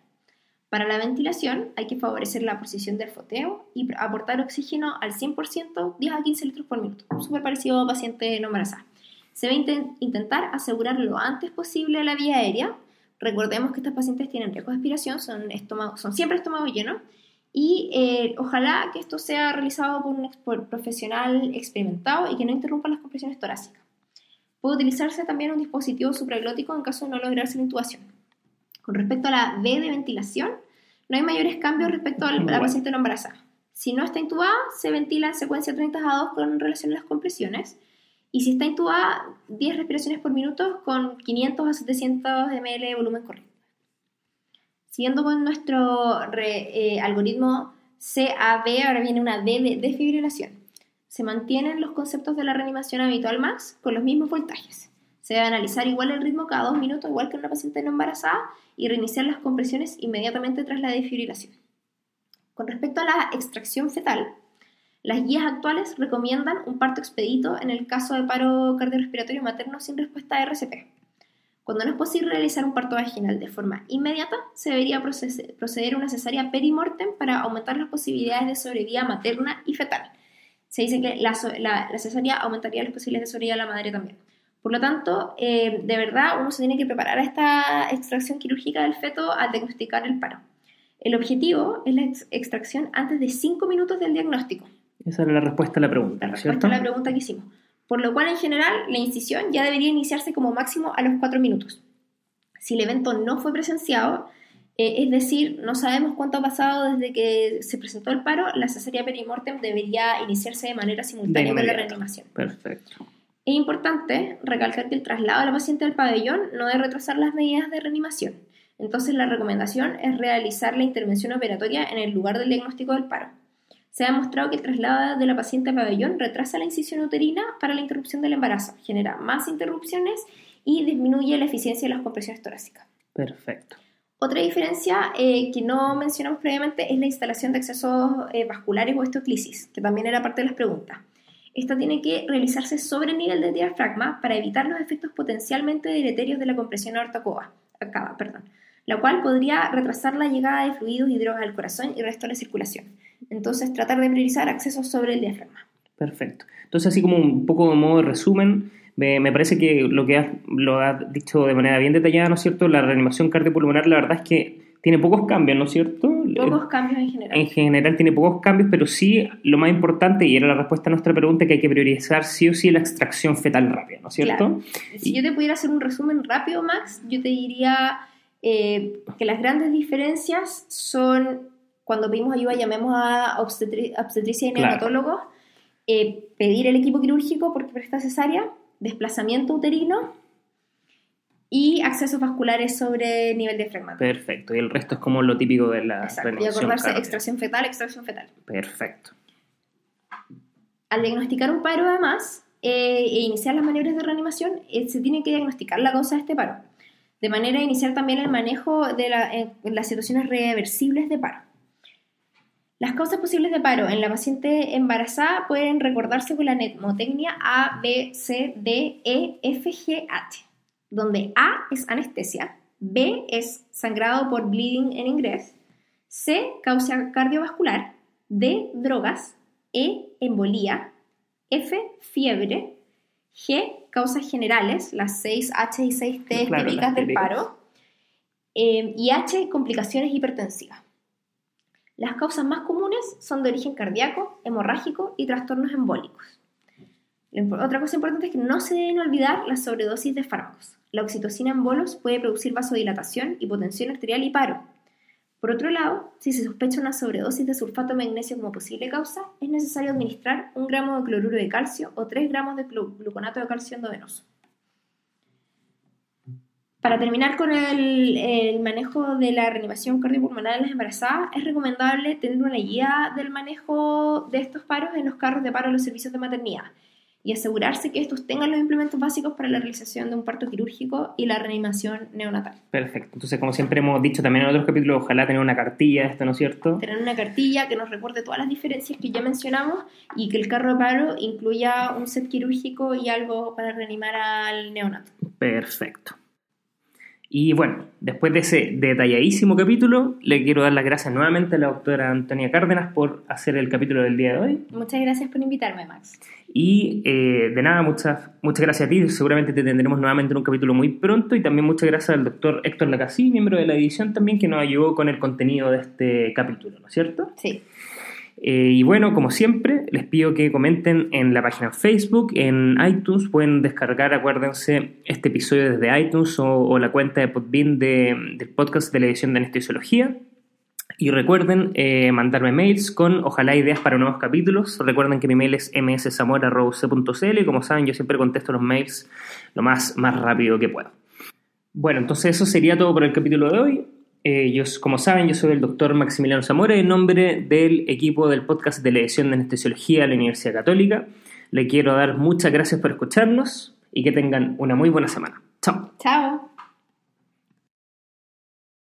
Para 0.70 0.86
la 0.86 0.98
ventilación 0.98 1.70
hay 1.76 1.86
que 1.86 1.96
favorecer 1.96 2.42
la 2.42 2.58
posición 2.58 2.98
del 2.98 3.10
foteo 3.10 3.66
y 3.74 3.88
aportar 3.96 4.40
oxígeno 4.40 4.94
al 5.00 5.12
100%, 5.12 5.96
10 5.98 6.12
a 6.12 6.22
15 6.22 6.44
litros 6.46 6.66
por 6.66 6.80
minuto, 6.80 7.04
súper 7.20 7.42
parecido 7.42 7.80
a 7.80 7.86
paciente 7.86 8.38
no 8.40 8.48
embarazada. 8.48 8.84
Se 9.32 9.46
debe 9.46 9.86
intentar 10.00 10.50
asegurar 10.52 10.98
lo 10.98 11.16
antes 11.16 11.50
posible 11.50 12.02
la 12.04 12.16
vía 12.16 12.38
aérea. 12.38 12.74
Recordemos 13.20 13.72
que 13.72 13.80
estos 13.80 13.92
pacientes 13.92 14.28
tienen 14.30 14.52
riesgo 14.52 14.70
de 14.70 14.76
aspiración, 14.76 15.20
son, 15.20 15.50
estómago, 15.50 15.96
son 15.96 16.12
siempre 16.12 16.38
estómago 16.38 16.66
lleno 16.66 17.00
y 17.52 17.90
eh, 17.92 18.34
ojalá 18.38 18.90
que 18.92 19.00
esto 19.00 19.18
sea 19.18 19.52
realizado 19.52 20.02
por 20.44 20.60
un 20.60 20.66
profesional 20.66 21.54
experimentado 21.54 22.30
y 22.30 22.36
que 22.36 22.44
no 22.44 22.52
interrumpa 22.52 22.88
las 22.88 23.00
compresiones 23.00 23.38
torácicas. 23.38 23.82
Puede 24.60 24.76
utilizarse 24.76 25.24
también 25.24 25.52
un 25.52 25.58
dispositivo 25.58 26.12
supraglótico 26.12 26.74
en 26.74 26.82
caso 26.82 27.04
de 27.04 27.12
no 27.12 27.18
lograrse 27.18 27.58
la 27.58 27.64
intubación. 27.64 28.02
Con 28.82 28.94
respecto 28.94 29.28
a 29.28 29.30
la 29.30 29.58
B 29.62 29.80
de 29.80 29.90
ventilación, 29.90 30.52
no 31.08 31.16
hay 31.16 31.22
mayores 31.22 31.56
cambios 31.56 31.90
respecto 31.90 32.26
a 32.26 32.32
la 32.32 32.60
paciente 32.60 32.90
no 32.90 32.98
embarazada. 32.98 33.44
Si 33.72 33.92
no 33.92 34.04
está 34.04 34.18
intubada, 34.18 34.54
se 34.76 34.90
ventila 34.90 35.28
en 35.28 35.34
secuencia 35.34 35.74
30 35.74 35.98
a 35.98 36.16
2 36.24 36.28
con 36.34 36.58
relación 36.60 36.92
a 36.92 36.96
las 36.96 37.04
compresiones. 37.04 37.78
Y 38.30 38.42
si 38.42 38.52
está 38.52 38.66
intubada, 38.66 39.24
10 39.48 39.76
respiraciones 39.76 40.20
por 40.20 40.32
minuto 40.32 40.82
con 40.84 41.16
500 41.18 41.68
a 41.68 41.72
700 41.72 42.52
ml 42.52 42.80
de 42.80 42.94
volumen 42.94 43.22
corriente. 43.22 43.48
Siguiendo 44.90 45.22
con 45.24 45.44
nuestro 45.44 46.20
eh, 46.32 47.00
algoritmo 47.00 47.72
CAB, 47.98 48.86
ahora 48.86 49.00
viene 49.00 49.20
una 49.20 49.38
D 49.38 49.60
de. 49.60 50.52
Se 51.06 51.22
mantienen 51.24 51.80
los 51.80 51.92
conceptos 51.92 52.36
de 52.36 52.44
la 52.44 52.52
reanimación 52.52 53.00
habitual 53.00 53.38
más 53.38 53.78
con 53.82 53.94
los 53.94 54.02
mismos 54.02 54.28
voltajes. 54.28 54.90
Se 55.22 55.34
debe 55.34 55.46
analizar 55.46 55.86
igual 55.86 56.10
el 56.10 56.22
ritmo 56.22 56.46
cada 56.46 56.70
dos 56.70 56.78
minutos, 56.78 57.10
igual 57.10 57.28
que 57.28 57.36
en 57.36 57.40
una 57.40 57.48
paciente 57.48 57.82
no 57.82 57.90
embarazada, 57.90 58.50
y 58.76 58.88
reiniciar 58.88 59.26
las 59.26 59.38
compresiones 59.38 59.96
inmediatamente 60.00 60.64
tras 60.64 60.80
la 60.80 60.90
desfibrilación. 60.90 61.52
Con 62.54 62.66
respecto 62.66 63.00
a 63.00 63.04
la 63.04 63.30
extracción 63.32 63.90
fetal, 63.90 64.34
las 65.08 65.24
guías 65.24 65.44
actuales 65.44 65.94
recomiendan 65.96 66.58
un 66.66 66.78
parto 66.78 67.00
expedito 67.00 67.58
en 67.58 67.70
el 67.70 67.86
caso 67.86 68.12
de 68.12 68.24
paro 68.24 68.76
cardiorrespiratorio 68.78 69.42
materno 69.42 69.80
sin 69.80 69.96
respuesta 69.96 70.36
a 70.36 70.42
RCP. 70.42 70.86
Cuando 71.64 71.86
no 71.86 71.92
es 71.92 71.96
posible 71.96 72.28
realizar 72.28 72.62
un 72.62 72.74
parto 72.74 72.96
vaginal 72.96 73.40
de 73.40 73.48
forma 73.48 73.86
inmediata, 73.88 74.36
se 74.52 74.68
debería 74.68 75.02
proceder 75.02 75.94
a 75.94 75.96
una 75.96 76.10
cesárea 76.10 76.50
perimortem 76.50 77.16
para 77.18 77.40
aumentar 77.40 77.78
las 77.78 77.88
posibilidades 77.88 78.48
de 78.48 78.54
sobrevida 78.56 79.04
materna 79.04 79.62
y 79.64 79.72
fetal. 79.72 80.12
Se 80.68 80.82
dice 80.82 81.00
que 81.00 81.16
la, 81.16 81.32
cesárea 81.34 82.36
aumentaría 82.36 82.84
las 82.84 82.92
posibilidades 82.92 83.30
de 83.30 83.32
sobrevida 83.32 83.54
de 83.54 83.62
la 83.62 83.66
madre 83.66 83.90
también. 83.90 84.18
Por 84.60 84.72
lo 84.72 84.80
tanto, 84.80 85.34
eh, 85.38 85.80
de 85.84 85.96
verdad 85.96 86.38
uno 86.38 86.50
se 86.50 86.58
tiene 86.58 86.76
que 86.76 86.84
preparar 86.84 87.18
a 87.18 87.22
esta 87.22 87.88
extracción 87.92 88.38
quirúrgica 88.38 88.82
del 88.82 88.94
feto 88.94 89.32
al 89.32 89.52
diagnosticar 89.52 90.06
el 90.06 90.18
paro. 90.18 90.38
El 91.00 91.14
objetivo 91.14 91.82
es 91.86 91.94
la 91.94 92.02
extracción 92.30 92.90
antes 92.92 93.18
de 93.20 93.30
5 93.30 93.66
minutos 93.66 93.98
del 94.00 94.12
diagnóstico. 94.12 94.66
Esa 95.04 95.22
era 95.22 95.32
la 95.32 95.40
respuesta 95.40 95.80
a 95.80 95.82
la 95.82 95.90
pregunta. 95.90 96.26
La 96.26 96.32
respuesta 96.32 96.66
a 96.66 96.70
la 96.70 96.80
pregunta 96.80 97.10
que 97.10 97.18
hicimos. 97.18 97.44
Por 97.86 98.00
lo 98.00 98.12
cual, 98.12 98.28
en 98.28 98.36
general, 98.36 98.72
la 98.88 98.98
incisión 98.98 99.52
ya 99.52 99.64
debería 99.64 99.88
iniciarse 99.88 100.32
como 100.32 100.52
máximo 100.52 100.92
a 100.94 101.02
los 101.02 101.14
4 101.20 101.40
minutos. 101.40 101.82
Si 102.60 102.74
el 102.74 102.82
evento 102.82 103.14
no 103.14 103.38
fue 103.38 103.52
presenciado, 103.52 104.28
eh, 104.76 105.02
es 105.02 105.10
decir, 105.10 105.60
no 105.64 105.74
sabemos 105.74 106.14
cuánto 106.14 106.38
ha 106.38 106.42
pasado 106.42 106.92
desde 106.92 107.12
que 107.12 107.62
se 107.62 107.78
presentó 107.78 108.10
el 108.10 108.22
paro, 108.22 108.46
la 108.54 108.68
cesárea 108.68 109.04
perimortem 109.04 109.60
debería 109.60 110.22
iniciarse 110.22 110.68
de 110.68 110.74
manera 110.74 111.02
simultánea 111.02 111.54
con 111.54 111.66
la 111.66 111.72
reanimación. 111.72 112.26
Perfecto. 112.32 113.06
Es 113.44 113.54
importante 113.54 114.38
recalcar 114.44 114.90
que 114.90 114.94
el 114.94 115.02
traslado 115.02 115.40
de 115.40 115.46
la 115.46 115.52
paciente 115.52 115.84
al 115.86 115.94
pabellón 115.94 116.42
no 116.52 116.66
debe 116.66 116.84
retrasar 116.84 117.16
las 117.16 117.34
medidas 117.34 117.70
de 117.70 117.80
reanimación. 117.80 118.34
Entonces, 118.78 119.14
la 119.14 119.26
recomendación 119.26 119.98
es 120.00 120.18
realizar 120.18 120.76
la 120.76 120.84
intervención 120.84 121.32
operatoria 121.32 121.84
en 121.84 121.98
el 121.98 122.10
lugar 122.12 122.38
del 122.38 122.50
diagnóstico 122.50 122.92
del 122.92 123.04
paro. 123.04 123.30
Se 123.98 124.04
ha 124.04 124.12
demostrado 124.12 124.48
que 124.48 124.54
el 124.54 124.62
traslado 124.62 125.18
de 125.18 125.26
la 125.26 125.34
paciente 125.34 125.70
al 125.70 125.74
pabellón 125.74 126.20
retrasa 126.20 126.56
la 126.56 126.62
incisión 126.62 127.00
uterina 127.00 127.42
para 127.60 127.74
la 127.74 127.80
interrupción 127.80 128.22
del 128.22 128.34
embarazo, 128.34 128.76
genera 128.84 129.16
más 129.16 129.48
interrupciones 129.48 130.24
y 130.64 130.84
disminuye 130.84 131.36
la 131.36 131.46
eficiencia 131.46 131.88
de 131.88 131.96
las 131.96 132.04
compresiones 132.04 132.40
torácicas. 132.40 132.86
Perfecto. 133.12 133.74
Otra 134.20 134.40
diferencia 134.40 135.12
eh, 135.18 135.50
que 135.52 135.62
no 135.62 135.96
mencionamos 135.96 136.38
previamente 136.38 136.92
es 136.92 136.96
la 136.96 137.06
instalación 137.06 137.50
de 137.50 137.58
accesos 137.58 138.12
eh, 138.32 138.44
vasculares 138.44 138.94
o 138.96 139.02
estoclisis, 139.02 139.66
que 139.74 139.80
también 139.80 140.06
era 140.06 140.22
parte 140.22 140.42
de 140.42 140.46
las 140.46 140.54
preguntas. 140.54 140.98
Esta 141.52 141.76
tiene 141.76 142.00
que 142.00 142.24
realizarse 142.28 142.78
sobre 142.78 143.10
el 143.10 143.18
nivel 143.18 143.40
del 143.40 143.52
diafragma 143.52 144.20
para 144.22 144.36
evitar 144.36 144.66
los 144.66 144.80
efectos 144.80 145.10
potencialmente 145.10 145.88
deleterios 145.88 146.38
de 146.38 146.46
la 146.46 146.54
compresión 146.54 146.96
aorta 146.96 147.24
perdón, 148.16 148.44
la 148.86 149.00
cual 149.00 149.22
podría 149.22 149.68
retrasar 149.72 150.14
la 150.14 150.28
llegada 150.28 150.66
de 150.66 150.74
fluidos 150.74 151.10
y 151.10 151.18
drogas 151.18 151.42
al 151.42 151.56
corazón 151.56 151.94
y 151.96 152.02
resto 152.02 152.28
de 152.28 152.34
la 152.34 152.34
circulación. 152.36 152.96
Entonces, 153.30 153.72
tratar 153.72 154.00
de 154.00 154.10
priorizar 154.10 154.48
accesos 154.48 154.90
sobre 154.90 155.14
el 155.14 155.20
diafragma. 155.20 155.66
Perfecto. 155.96 156.46
Entonces, 156.64 156.92
así 156.92 157.02
como 157.02 157.16
un 157.16 157.46
poco 157.46 157.70
de 157.70 157.76
modo 157.76 157.98
de 157.98 158.02
resumen, 158.04 158.70
me, 158.96 159.32
parece 159.32 159.58
que 159.58 159.82
lo 159.82 160.06
que 160.06 160.16
has, 160.16 160.26
lo 160.48 160.80
has 160.80 161.12
dicho 161.12 161.46
de 161.46 161.54
manera 161.54 161.78
bien 161.78 161.92
detallada, 161.92 162.28
¿no 162.28 162.34
es 162.34 162.40
cierto? 162.40 162.66
La 162.68 162.82
reanimación 162.82 163.30
cardiopulmonar, 163.30 163.86
la 163.86 163.96
verdad 163.96 164.18
es 164.18 164.28
que 164.28 164.68
tiene 164.82 164.98
pocos 164.98 165.26
cambios, 165.26 165.56
¿no 165.56 165.64
es 165.64 165.70
cierto? 165.70 166.10
Pocos 166.36 166.66
cambios 166.66 167.00
en 167.00 167.10
general. 167.10 167.38
En 167.38 167.46
general 167.46 167.96
tiene 167.96 168.12
pocos 168.12 168.40
cambios, 168.40 168.68
pero 168.70 168.86
sí 168.86 169.28
lo 169.42 169.58
más 169.58 169.70
importante, 169.70 170.26
y 170.26 170.36
era 170.36 170.48
la 170.48 170.54
respuesta 170.54 170.90
a 170.90 170.92
nuestra 170.92 171.14
pregunta, 171.14 171.46
que 171.46 171.54
hay 171.54 171.60
que 171.60 171.68
priorizar 171.68 172.24
sí 172.24 172.48
o 172.48 172.54
sí 172.54 172.70
la 172.70 172.80
extracción 172.80 173.36
fetal 173.36 173.70
rápida, 173.70 174.00
¿no 174.02 174.08
es 174.08 174.14
cierto? 174.14 174.60
Si 174.96 175.14
yo 175.14 175.22
te 175.22 175.32
pudiera 175.32 175.54
hacer 175.54 175.70
un 175.70 175.80
resumen 175.80 176.24
rápido, 176.24 176.62
Max, 176.62 177.02
yo 177.08 177.22
te 177.22 177.28
diría 177.28 178.00
eh, 178.42 179.00
que 179.18 179.24
las 179.24 179.38
grandes 179.40 179.72
diferencias 179.72 180.66
son 180.68 181.40
cuando 181.88 182.10
pedimos 182.10 182.34
ayuda, 182.34 182.52
llamemos 182.52 182.92
a 182.94 183.40
obstetricia 183.40 184.48
y 184.48 184.52
neonatólogos, 184.52 185.22
eh, 185.86 186.28
pedir 186.36 186.66
el 186.66 186.76
equipo 186.76 187.00
quirúrgico 187.00 187.54
porque 187.54 187.72
presta 187.72 187.98
cesárea, 187.98 188.50
desplazamiento 188.78 189.54
uterino 189.54 190.12
y 191.48 191.80
accesos 191.80 192.20
vasculares 192.20 192.76
sobre 192.76 193.34
nivel 193.34 193.56
diafragmático. 193.56 194.00
Perfecto, 194.00 194.54
y 194.54 194.58
el 194.58 194.68
resto 194.68 194.96
es 194.96 195.00
como 195.00 195.22
lo 195.22 195.38
típico 195.38 195.70
de 195.70 195.86
la 195.86 196.02
Exacto, 196.02 196.44
y 196.44 196.46
acordarse 196.46 196.90
extracción 196.90 197.38
fetal, 197.38 197.64
extracción 197.64 198.04
fetal. 198.04 198.28
Perfecto. 198.44 199.12
Al 200.90 201.00
diagnosticar 201.00 201.50
un 201.50 201.62
paro, 201.62 201.88
además, 201.88 202.44
eh, 202.60 202.98
e 202.98 203.20
iniciar 203.20 203.54
las 203.54 203.64
maniobras 203.64 203.96
de 203.96 204.02
reanimación, 204.02 204.60
eh, 204.68 204.90
se 204.90 205.00
tiene 205.00 205.22
que 205.22 205.30
diagnosticar 205.30 205.80
la 205.80 205.92
causa 205.92 206.16
de 206.16 206.20
este 206.20 206.36
paro, 206.36 206.56
de 207.22 207.28
manera 207.30 207.60
a 207.60 207.62
iniciar 207.62 207.94
también 207.94 208.18
el 208.18 208.28
manejo 208.28 208.92
de 208.92 209.08
las 209.62 209.88
situaciones 209.88 210.28
reversibles 210.28 211.08
de 211.08 211.18
paro. 211.18 211.47
Las 212.80 212.92
causas 212.92 213.18
posibles 213.18 213.50
de 213.50 213.58
paro 213.58 213.88
en 213.88 214.00
la 214.00 214.08
paciente 214.08 214.76
embarazada 214.76 215.46
pueden 215.48 215.80
recordarse 215.80 216.36
con 216.36 216.44
la 216.44 216.54
mnemotecnia 216.54 217.36
A, 217.40 217.80
B, 217.82 218.12
C, 218.14 218.54
D, 218.56 219.00
E, 219.04 219.40
F, 219.42 219.68
G, 219.70 220.06
H, 220.08 220.44
donde 220.88 221.32
A 221.34 221.66
es 221.72 221.88
anestesia, 221.88 222.56
B 222.78 223.24
es 223.30 223.64
sangrado 223.72 224.30
por 224.30 224.48
bleeding 224.48 224.92
en 224.92 225.08
inglés, 225.08 225.54
C 226.06 226.46
causa 226.62 227.10
cardiovascular, 227.10 227.94
D 228.28 228.70
drogas, 228.74 229.34
E 229.72 230.06
embolía, 230.20 230.92
F 231.50 231.76
fiebre, 232.00 232.74
G 233.34 233.74
causas 233.90 234.30
generales, 234.30 234.92
las 234.92 235.24
6H 235.24 235.80
y 235.80 235.90
6T 235.90 236.64
típicas 236.64 236.94
del 236.94 237.12
paro, 237.12 237.58
eh, 238.54 238.94
y 238.96 239.10
H 239.10 239.48
complicaciones 239.48 240.14
hipertensivas. 240.14 240.87
Las 241.98 242.14
causas 242.14 242.44
más 242.44 242.60
comunes 242.60 243.16
son 243.18 243.42
de 243.42 243.50
origen 243.50 243.74
cardíaco, 243.74 244.40
hemorrágico 244.44 245.14
y 245.16 245.26
trastornos 245.26 245.72
embólicos. 245.72 246.38
Otra 247.60 247.80
cosa 247.80 247.96
importante 247.96 248.26
es 248.26 248.32
que 248.32 248.38
no 248.38 248.60
se 248.60 248.76
deben 248.76 249.00
olvidar 249.00 249.48
las 249.48 249.64
sobredosis 249.64 250.14
de 250.14 250.22
fármacos. 250.22 250.78
La 250.92 251.02
oxitocina 251.02 251.50
en 251.50 251.64
bolos 251.64 251.96
puede 251.96 252.20
producir 252.20 252.52
vasodilatación, 252.52 253.36
hipotensión 253.40 253.90
arterial 253.90 254.22
y 254.22 254.30
paro. 254.30 254.62
Por 255.40 255.50
otro 255.50 255.70
lado, 255.70 256.12
si 256.20 256.32
se 256.32 256.44
sospecha 256.44 256.80
una 256.80 256.92
sobredosis 256.92 257.44
de 257.44 257.54
sulfato 257.54 257.88
de 257.88 258.04
magnesio 258.04 258.36
como 258.36 258.52
posible 258.52 258.88
causa, 258.88 259.22
es 259.40 259.48
necesario 259.48 259.90
administrar 259.90 260.52
un 260.54 260.68
gramo 260.68 260.98
de 260.98 261.04
cloruro 261.04 261.36
de 261.36 261.48
calcio 261.48 261.90
o 261.96 262.06
3 262.06 262.28
gramos 262.28 262.54
de 262.56 262.62
gluconato 262.62 263.40
de 263.40 263.48
calcio 263.48 263.76
endovenoso. 263.76 264.22
Para 266.80 266.98
terminar 266.98 267.36
con 267.36 267.52
el, 267.52 268.60
manejo 268.60 269.16
de 269.16 269.32
la 269.32 269.50
reanimación 269.50 270.00
cardiopulmonar 270.00 270.56
en 270.56 270.62
las 270.62 270.70
embarazadas, 270.70 271.30
es 271.36 271.44
recomendable 271.44 272.14
tener 272.14 272.40
una 272.40 272.54
guía 272.54 273.12
del 273.16 273.30
manejo 273.30 274.28
de 274.30 274.38
estos 274.38 274.62
paros 274.62 274.90
en 274.94 275.06
los 275.06 275.16
carros 275.16 275.42
de 275.42 275.50
paro 275.50 275.66
de 275.66 275.72
los 275.72 275.82
servicios 275.82 276.12
de 276.12 276.18
maternidad 276.18 276.64
y 277.24 277.32
asegurarse 277.32 277.90
que 277.90 278.00
estos 278.00 278.26
tengan 278.26 278.52
los 278.52 278.60
implementos 278.60 278.98
básicos 278.98 279.34
para 279.34 279.48
la 279.48 279.58
realización 279.58 280.08
de 280.08 280.16
un 280.16 280.24
parto 280.24 280.48
quirúrgico 280.48 281.14
y 281.16 281.26
la 281.26 281.38
reanimación 281.38 282.08
neonatal. 282.14 282.54
Perfecto. 282.70 283.10
Entonces, 283.14 283.40
como 283.40 283.52
siempre 283.52 283.80
hemos 283.80 284.00
dicho 284.00 284.22
también 284.22 284.44
en 284.44 284.50
otros 284.50 284.64
capítulos, 284.64 285.02
ojalá 285.02 285.26
tener 285.26 285.42
una 285.42 285.56
cartilla 285.56 286.06
esto, 286.06 286.24
¿no 286.24 286.30
es 286.30 286.38
cierto? 286.38 286.78
Tener 286.78 286.96
una 286.96 287.16
cartilla 287.16 287.68
que 287.68 287.76
nos 287.76 287.90
recuerde 287.90 288.22
todas 288.22 288.38
las 288.38 288.48
diferencias 288.48 288.98
que 289.00 289.10
ya 289.10 289.20
mencionamos 289.20 289.84
y 290.16 290.28
que 290.28 290.38
el 290.38 290.46
carro 290.48 290.74
de 290.74 290.78
paro 290.78 291.16
incluya 291.18 291.90
un 291.98 292.06
set 292.06 292.28
quirúrgico 292.28 292.94
y 292.94 293.08
algo 293.08 293.56
para 293.56 293.72
reanimar 293.72 294.14
al 294.14 294.72
neonato. 294.72 295.10
Perfecto. 295.38 296.14
Y 297.30 297.52
bueno, 297.52 297.84
después 298.00 298.32
de 298.32 298.38
ese 298.38 298.70
detalladísimo 298.72 299.54
capítulo, 299.54 300.14
le 300.22 300.42
quiero 300.44 300.62
dar 300.62 300.72
las 300.72 300.84
gracias 300.84 301.12
nuevamente 301.12 301.56
a 301.56 301.58
la 301.58 301.66
doctora 301.66 302.10
Antonia 302.10 302.50
Cárdenas 302.50 302.94
por 302.94 303.22
hacer 303.28 303.58
el 303.58 303.68
capítulo 303.68 304.02
del 304.02 304.16
día 304.16 304.32
de 304.32 304.38
hoy. 304.38 304.66
Muchas 304.70 304.98
gracias 305.02 305.28
por 305.28 305.42
invitarme, 305.42 305.84
Max. 305.84 306.18
Y 306.54 307.02
eh, 307.04 307.52
de 307.54 307.62
nada, 307.62 307.82
muchas, 307.82 308.30
muchas 308.40 308.62
gracias 308.62 308.86
a 308.86 308.90
ti. 308.90 309.06
Seguramente 309.10 309.52
te 309.52 309.62
tendremos 309.62 309.98
nuevamente 309.98 310.32
en 310.32 310.38
un 310.38 310.42
capítulo 310.42 310.72
muy 310.72 310.88
pronto. 310.88 311.36
Y 311.36 311.42
también 311.42 311.66
muchas 311.66 311.86
gracias 311.90 312.16
al 312.16 312.24
doctor 312.24 312.62
Héctor 312.64 312.88
Lacasí, 312.88 313.30
miembro 313.30 313.58
de 313.58 313.66
la 313.66 313.74
edición 313.74 314.14
también, 314.14 314.38
que 314.38 314.48
nos 314.48 314.60
ayudó 314.60 314.94
con 314.94 315.10
el 315.10 315.18
contenido 315.18 315.70
de 315.70 315.80
este 315.80 316.32
capítulo, 316.32 316.80
¿no 316.80 316.86
es 316.86 316.94
cierto? 316.94 317.30
Sí. 317.36 317.62
Eh, 318.40 318.70
y 318.72 318.82
bueno, 318.84 319.14
como 319.14 319.30
siempre, 319.30 319.86
les 319.90 320.04
pido 320.04 320.34
que 320.34 320.52
comenten 320.52 321.08
en 321.12 321.34
la 321.34 321.42
página 321.42 321.72
Facebook, 321.72 322.32
en 322.34 322.76
iTunes, 322.86 323.28
pueden 323.28 323.62
descargar, 323.62 324.14
acuérdense, 324.14 324.96
este 325.04 325.28
episodio 325.28 325.72
desde 325.72 326.00
iTunes 326.00 326.38
o, 326.38 326.78
la 326.78 326.92
cuenta 326.92 327.20
de 327.20 327.28
Podbean 327.28 327.78
del 327.78 328.48
podcast 328.54 328.92
de 328.92 329.00
la 329.00 329.06
edición 329.06 329.32
de 329.32 329.40
anestesiología. 329.40 330.16
Y 330.96 331.10
recuerden 331.10 331.70
eh, 331.74 332.10
mandarme 332.12 332.50
mails 332.50 332.90
con 332.90 333.22
ojalá 333.22 333.54
ideas 333.54 333.78
para 333.80 333.98
nuevos 333.98 334.18
capítulos. 334.18 334.78
Recuerden 334.84 335.20
que 335.20 335.28
mi 335.28 335.34
mail 335.34 335.54
es 335.54 335.70
mszamora.c.cl 335.74 337.38
y 337.38 337.44
como 337.44 337.62
saben 337.62 337.86
yo 337.86 337.94
siempre 337.94 338.18
contesto 338.18 338.52
los 338.52 338.62
mails 338.62 339.08
lo 339.54 339.62
más, 339.62 339.96
más 339.96 340.20
rápido 340.20 340.58
que 340.58 340.68
puedo. 340.68 340.90
Bueno, 341.72 342.00
entonces 342.00 342.34
eso 342.34 342.46
sería 342.46 342.76
todo 342.76 342.92
por 342.94 343.04
el 343.04 343.12
capítulo 343.12 343.50
de 343.50 343.58
hoy. 343.58 343.86
Eh, 344.30 344.52
yo, 344.52 344.62
como 344.82 344.98
saben, 344.98 345.26
yo 345.26 345.34
soy 345.34 345.52
el 345.52 345.62
doctor 345.62 345.94
Maximiliano 345.94 346.42
Zamora 346.42 346.74
en 346.74 346.86
nombre 346.86 347.40
del 347.40 347.86
equipo 347.88 348.28
del 348.28 348.44
podcast 348.44 348.82
de 348.82 348.92
la 348.92 348.98
edición 348.98 349.28
de 349.28 349.36
anestesiología 349.36 350.02
de 350.02 350.08
la 350.08 350.14
Universidad 350.16 350.52
Católica. 350.52 351.06
Le 351.50 351.66
quiero 351.66 351.94
dar 351.94 352.18
muchas 352.18 352.52
gracias 352.52 352.78
por 352.78 352.90
escucharnos 352.90 353.74
y 353.90 354.04
que 354.04 354.12
tengan 354.12 354.54
una 354.58 354.74
muy 354.74 354.90
buena 354.90 355.08
semana. 355.08 355.40
Chao. 355.62 355.92
Chao. 355.98 356.47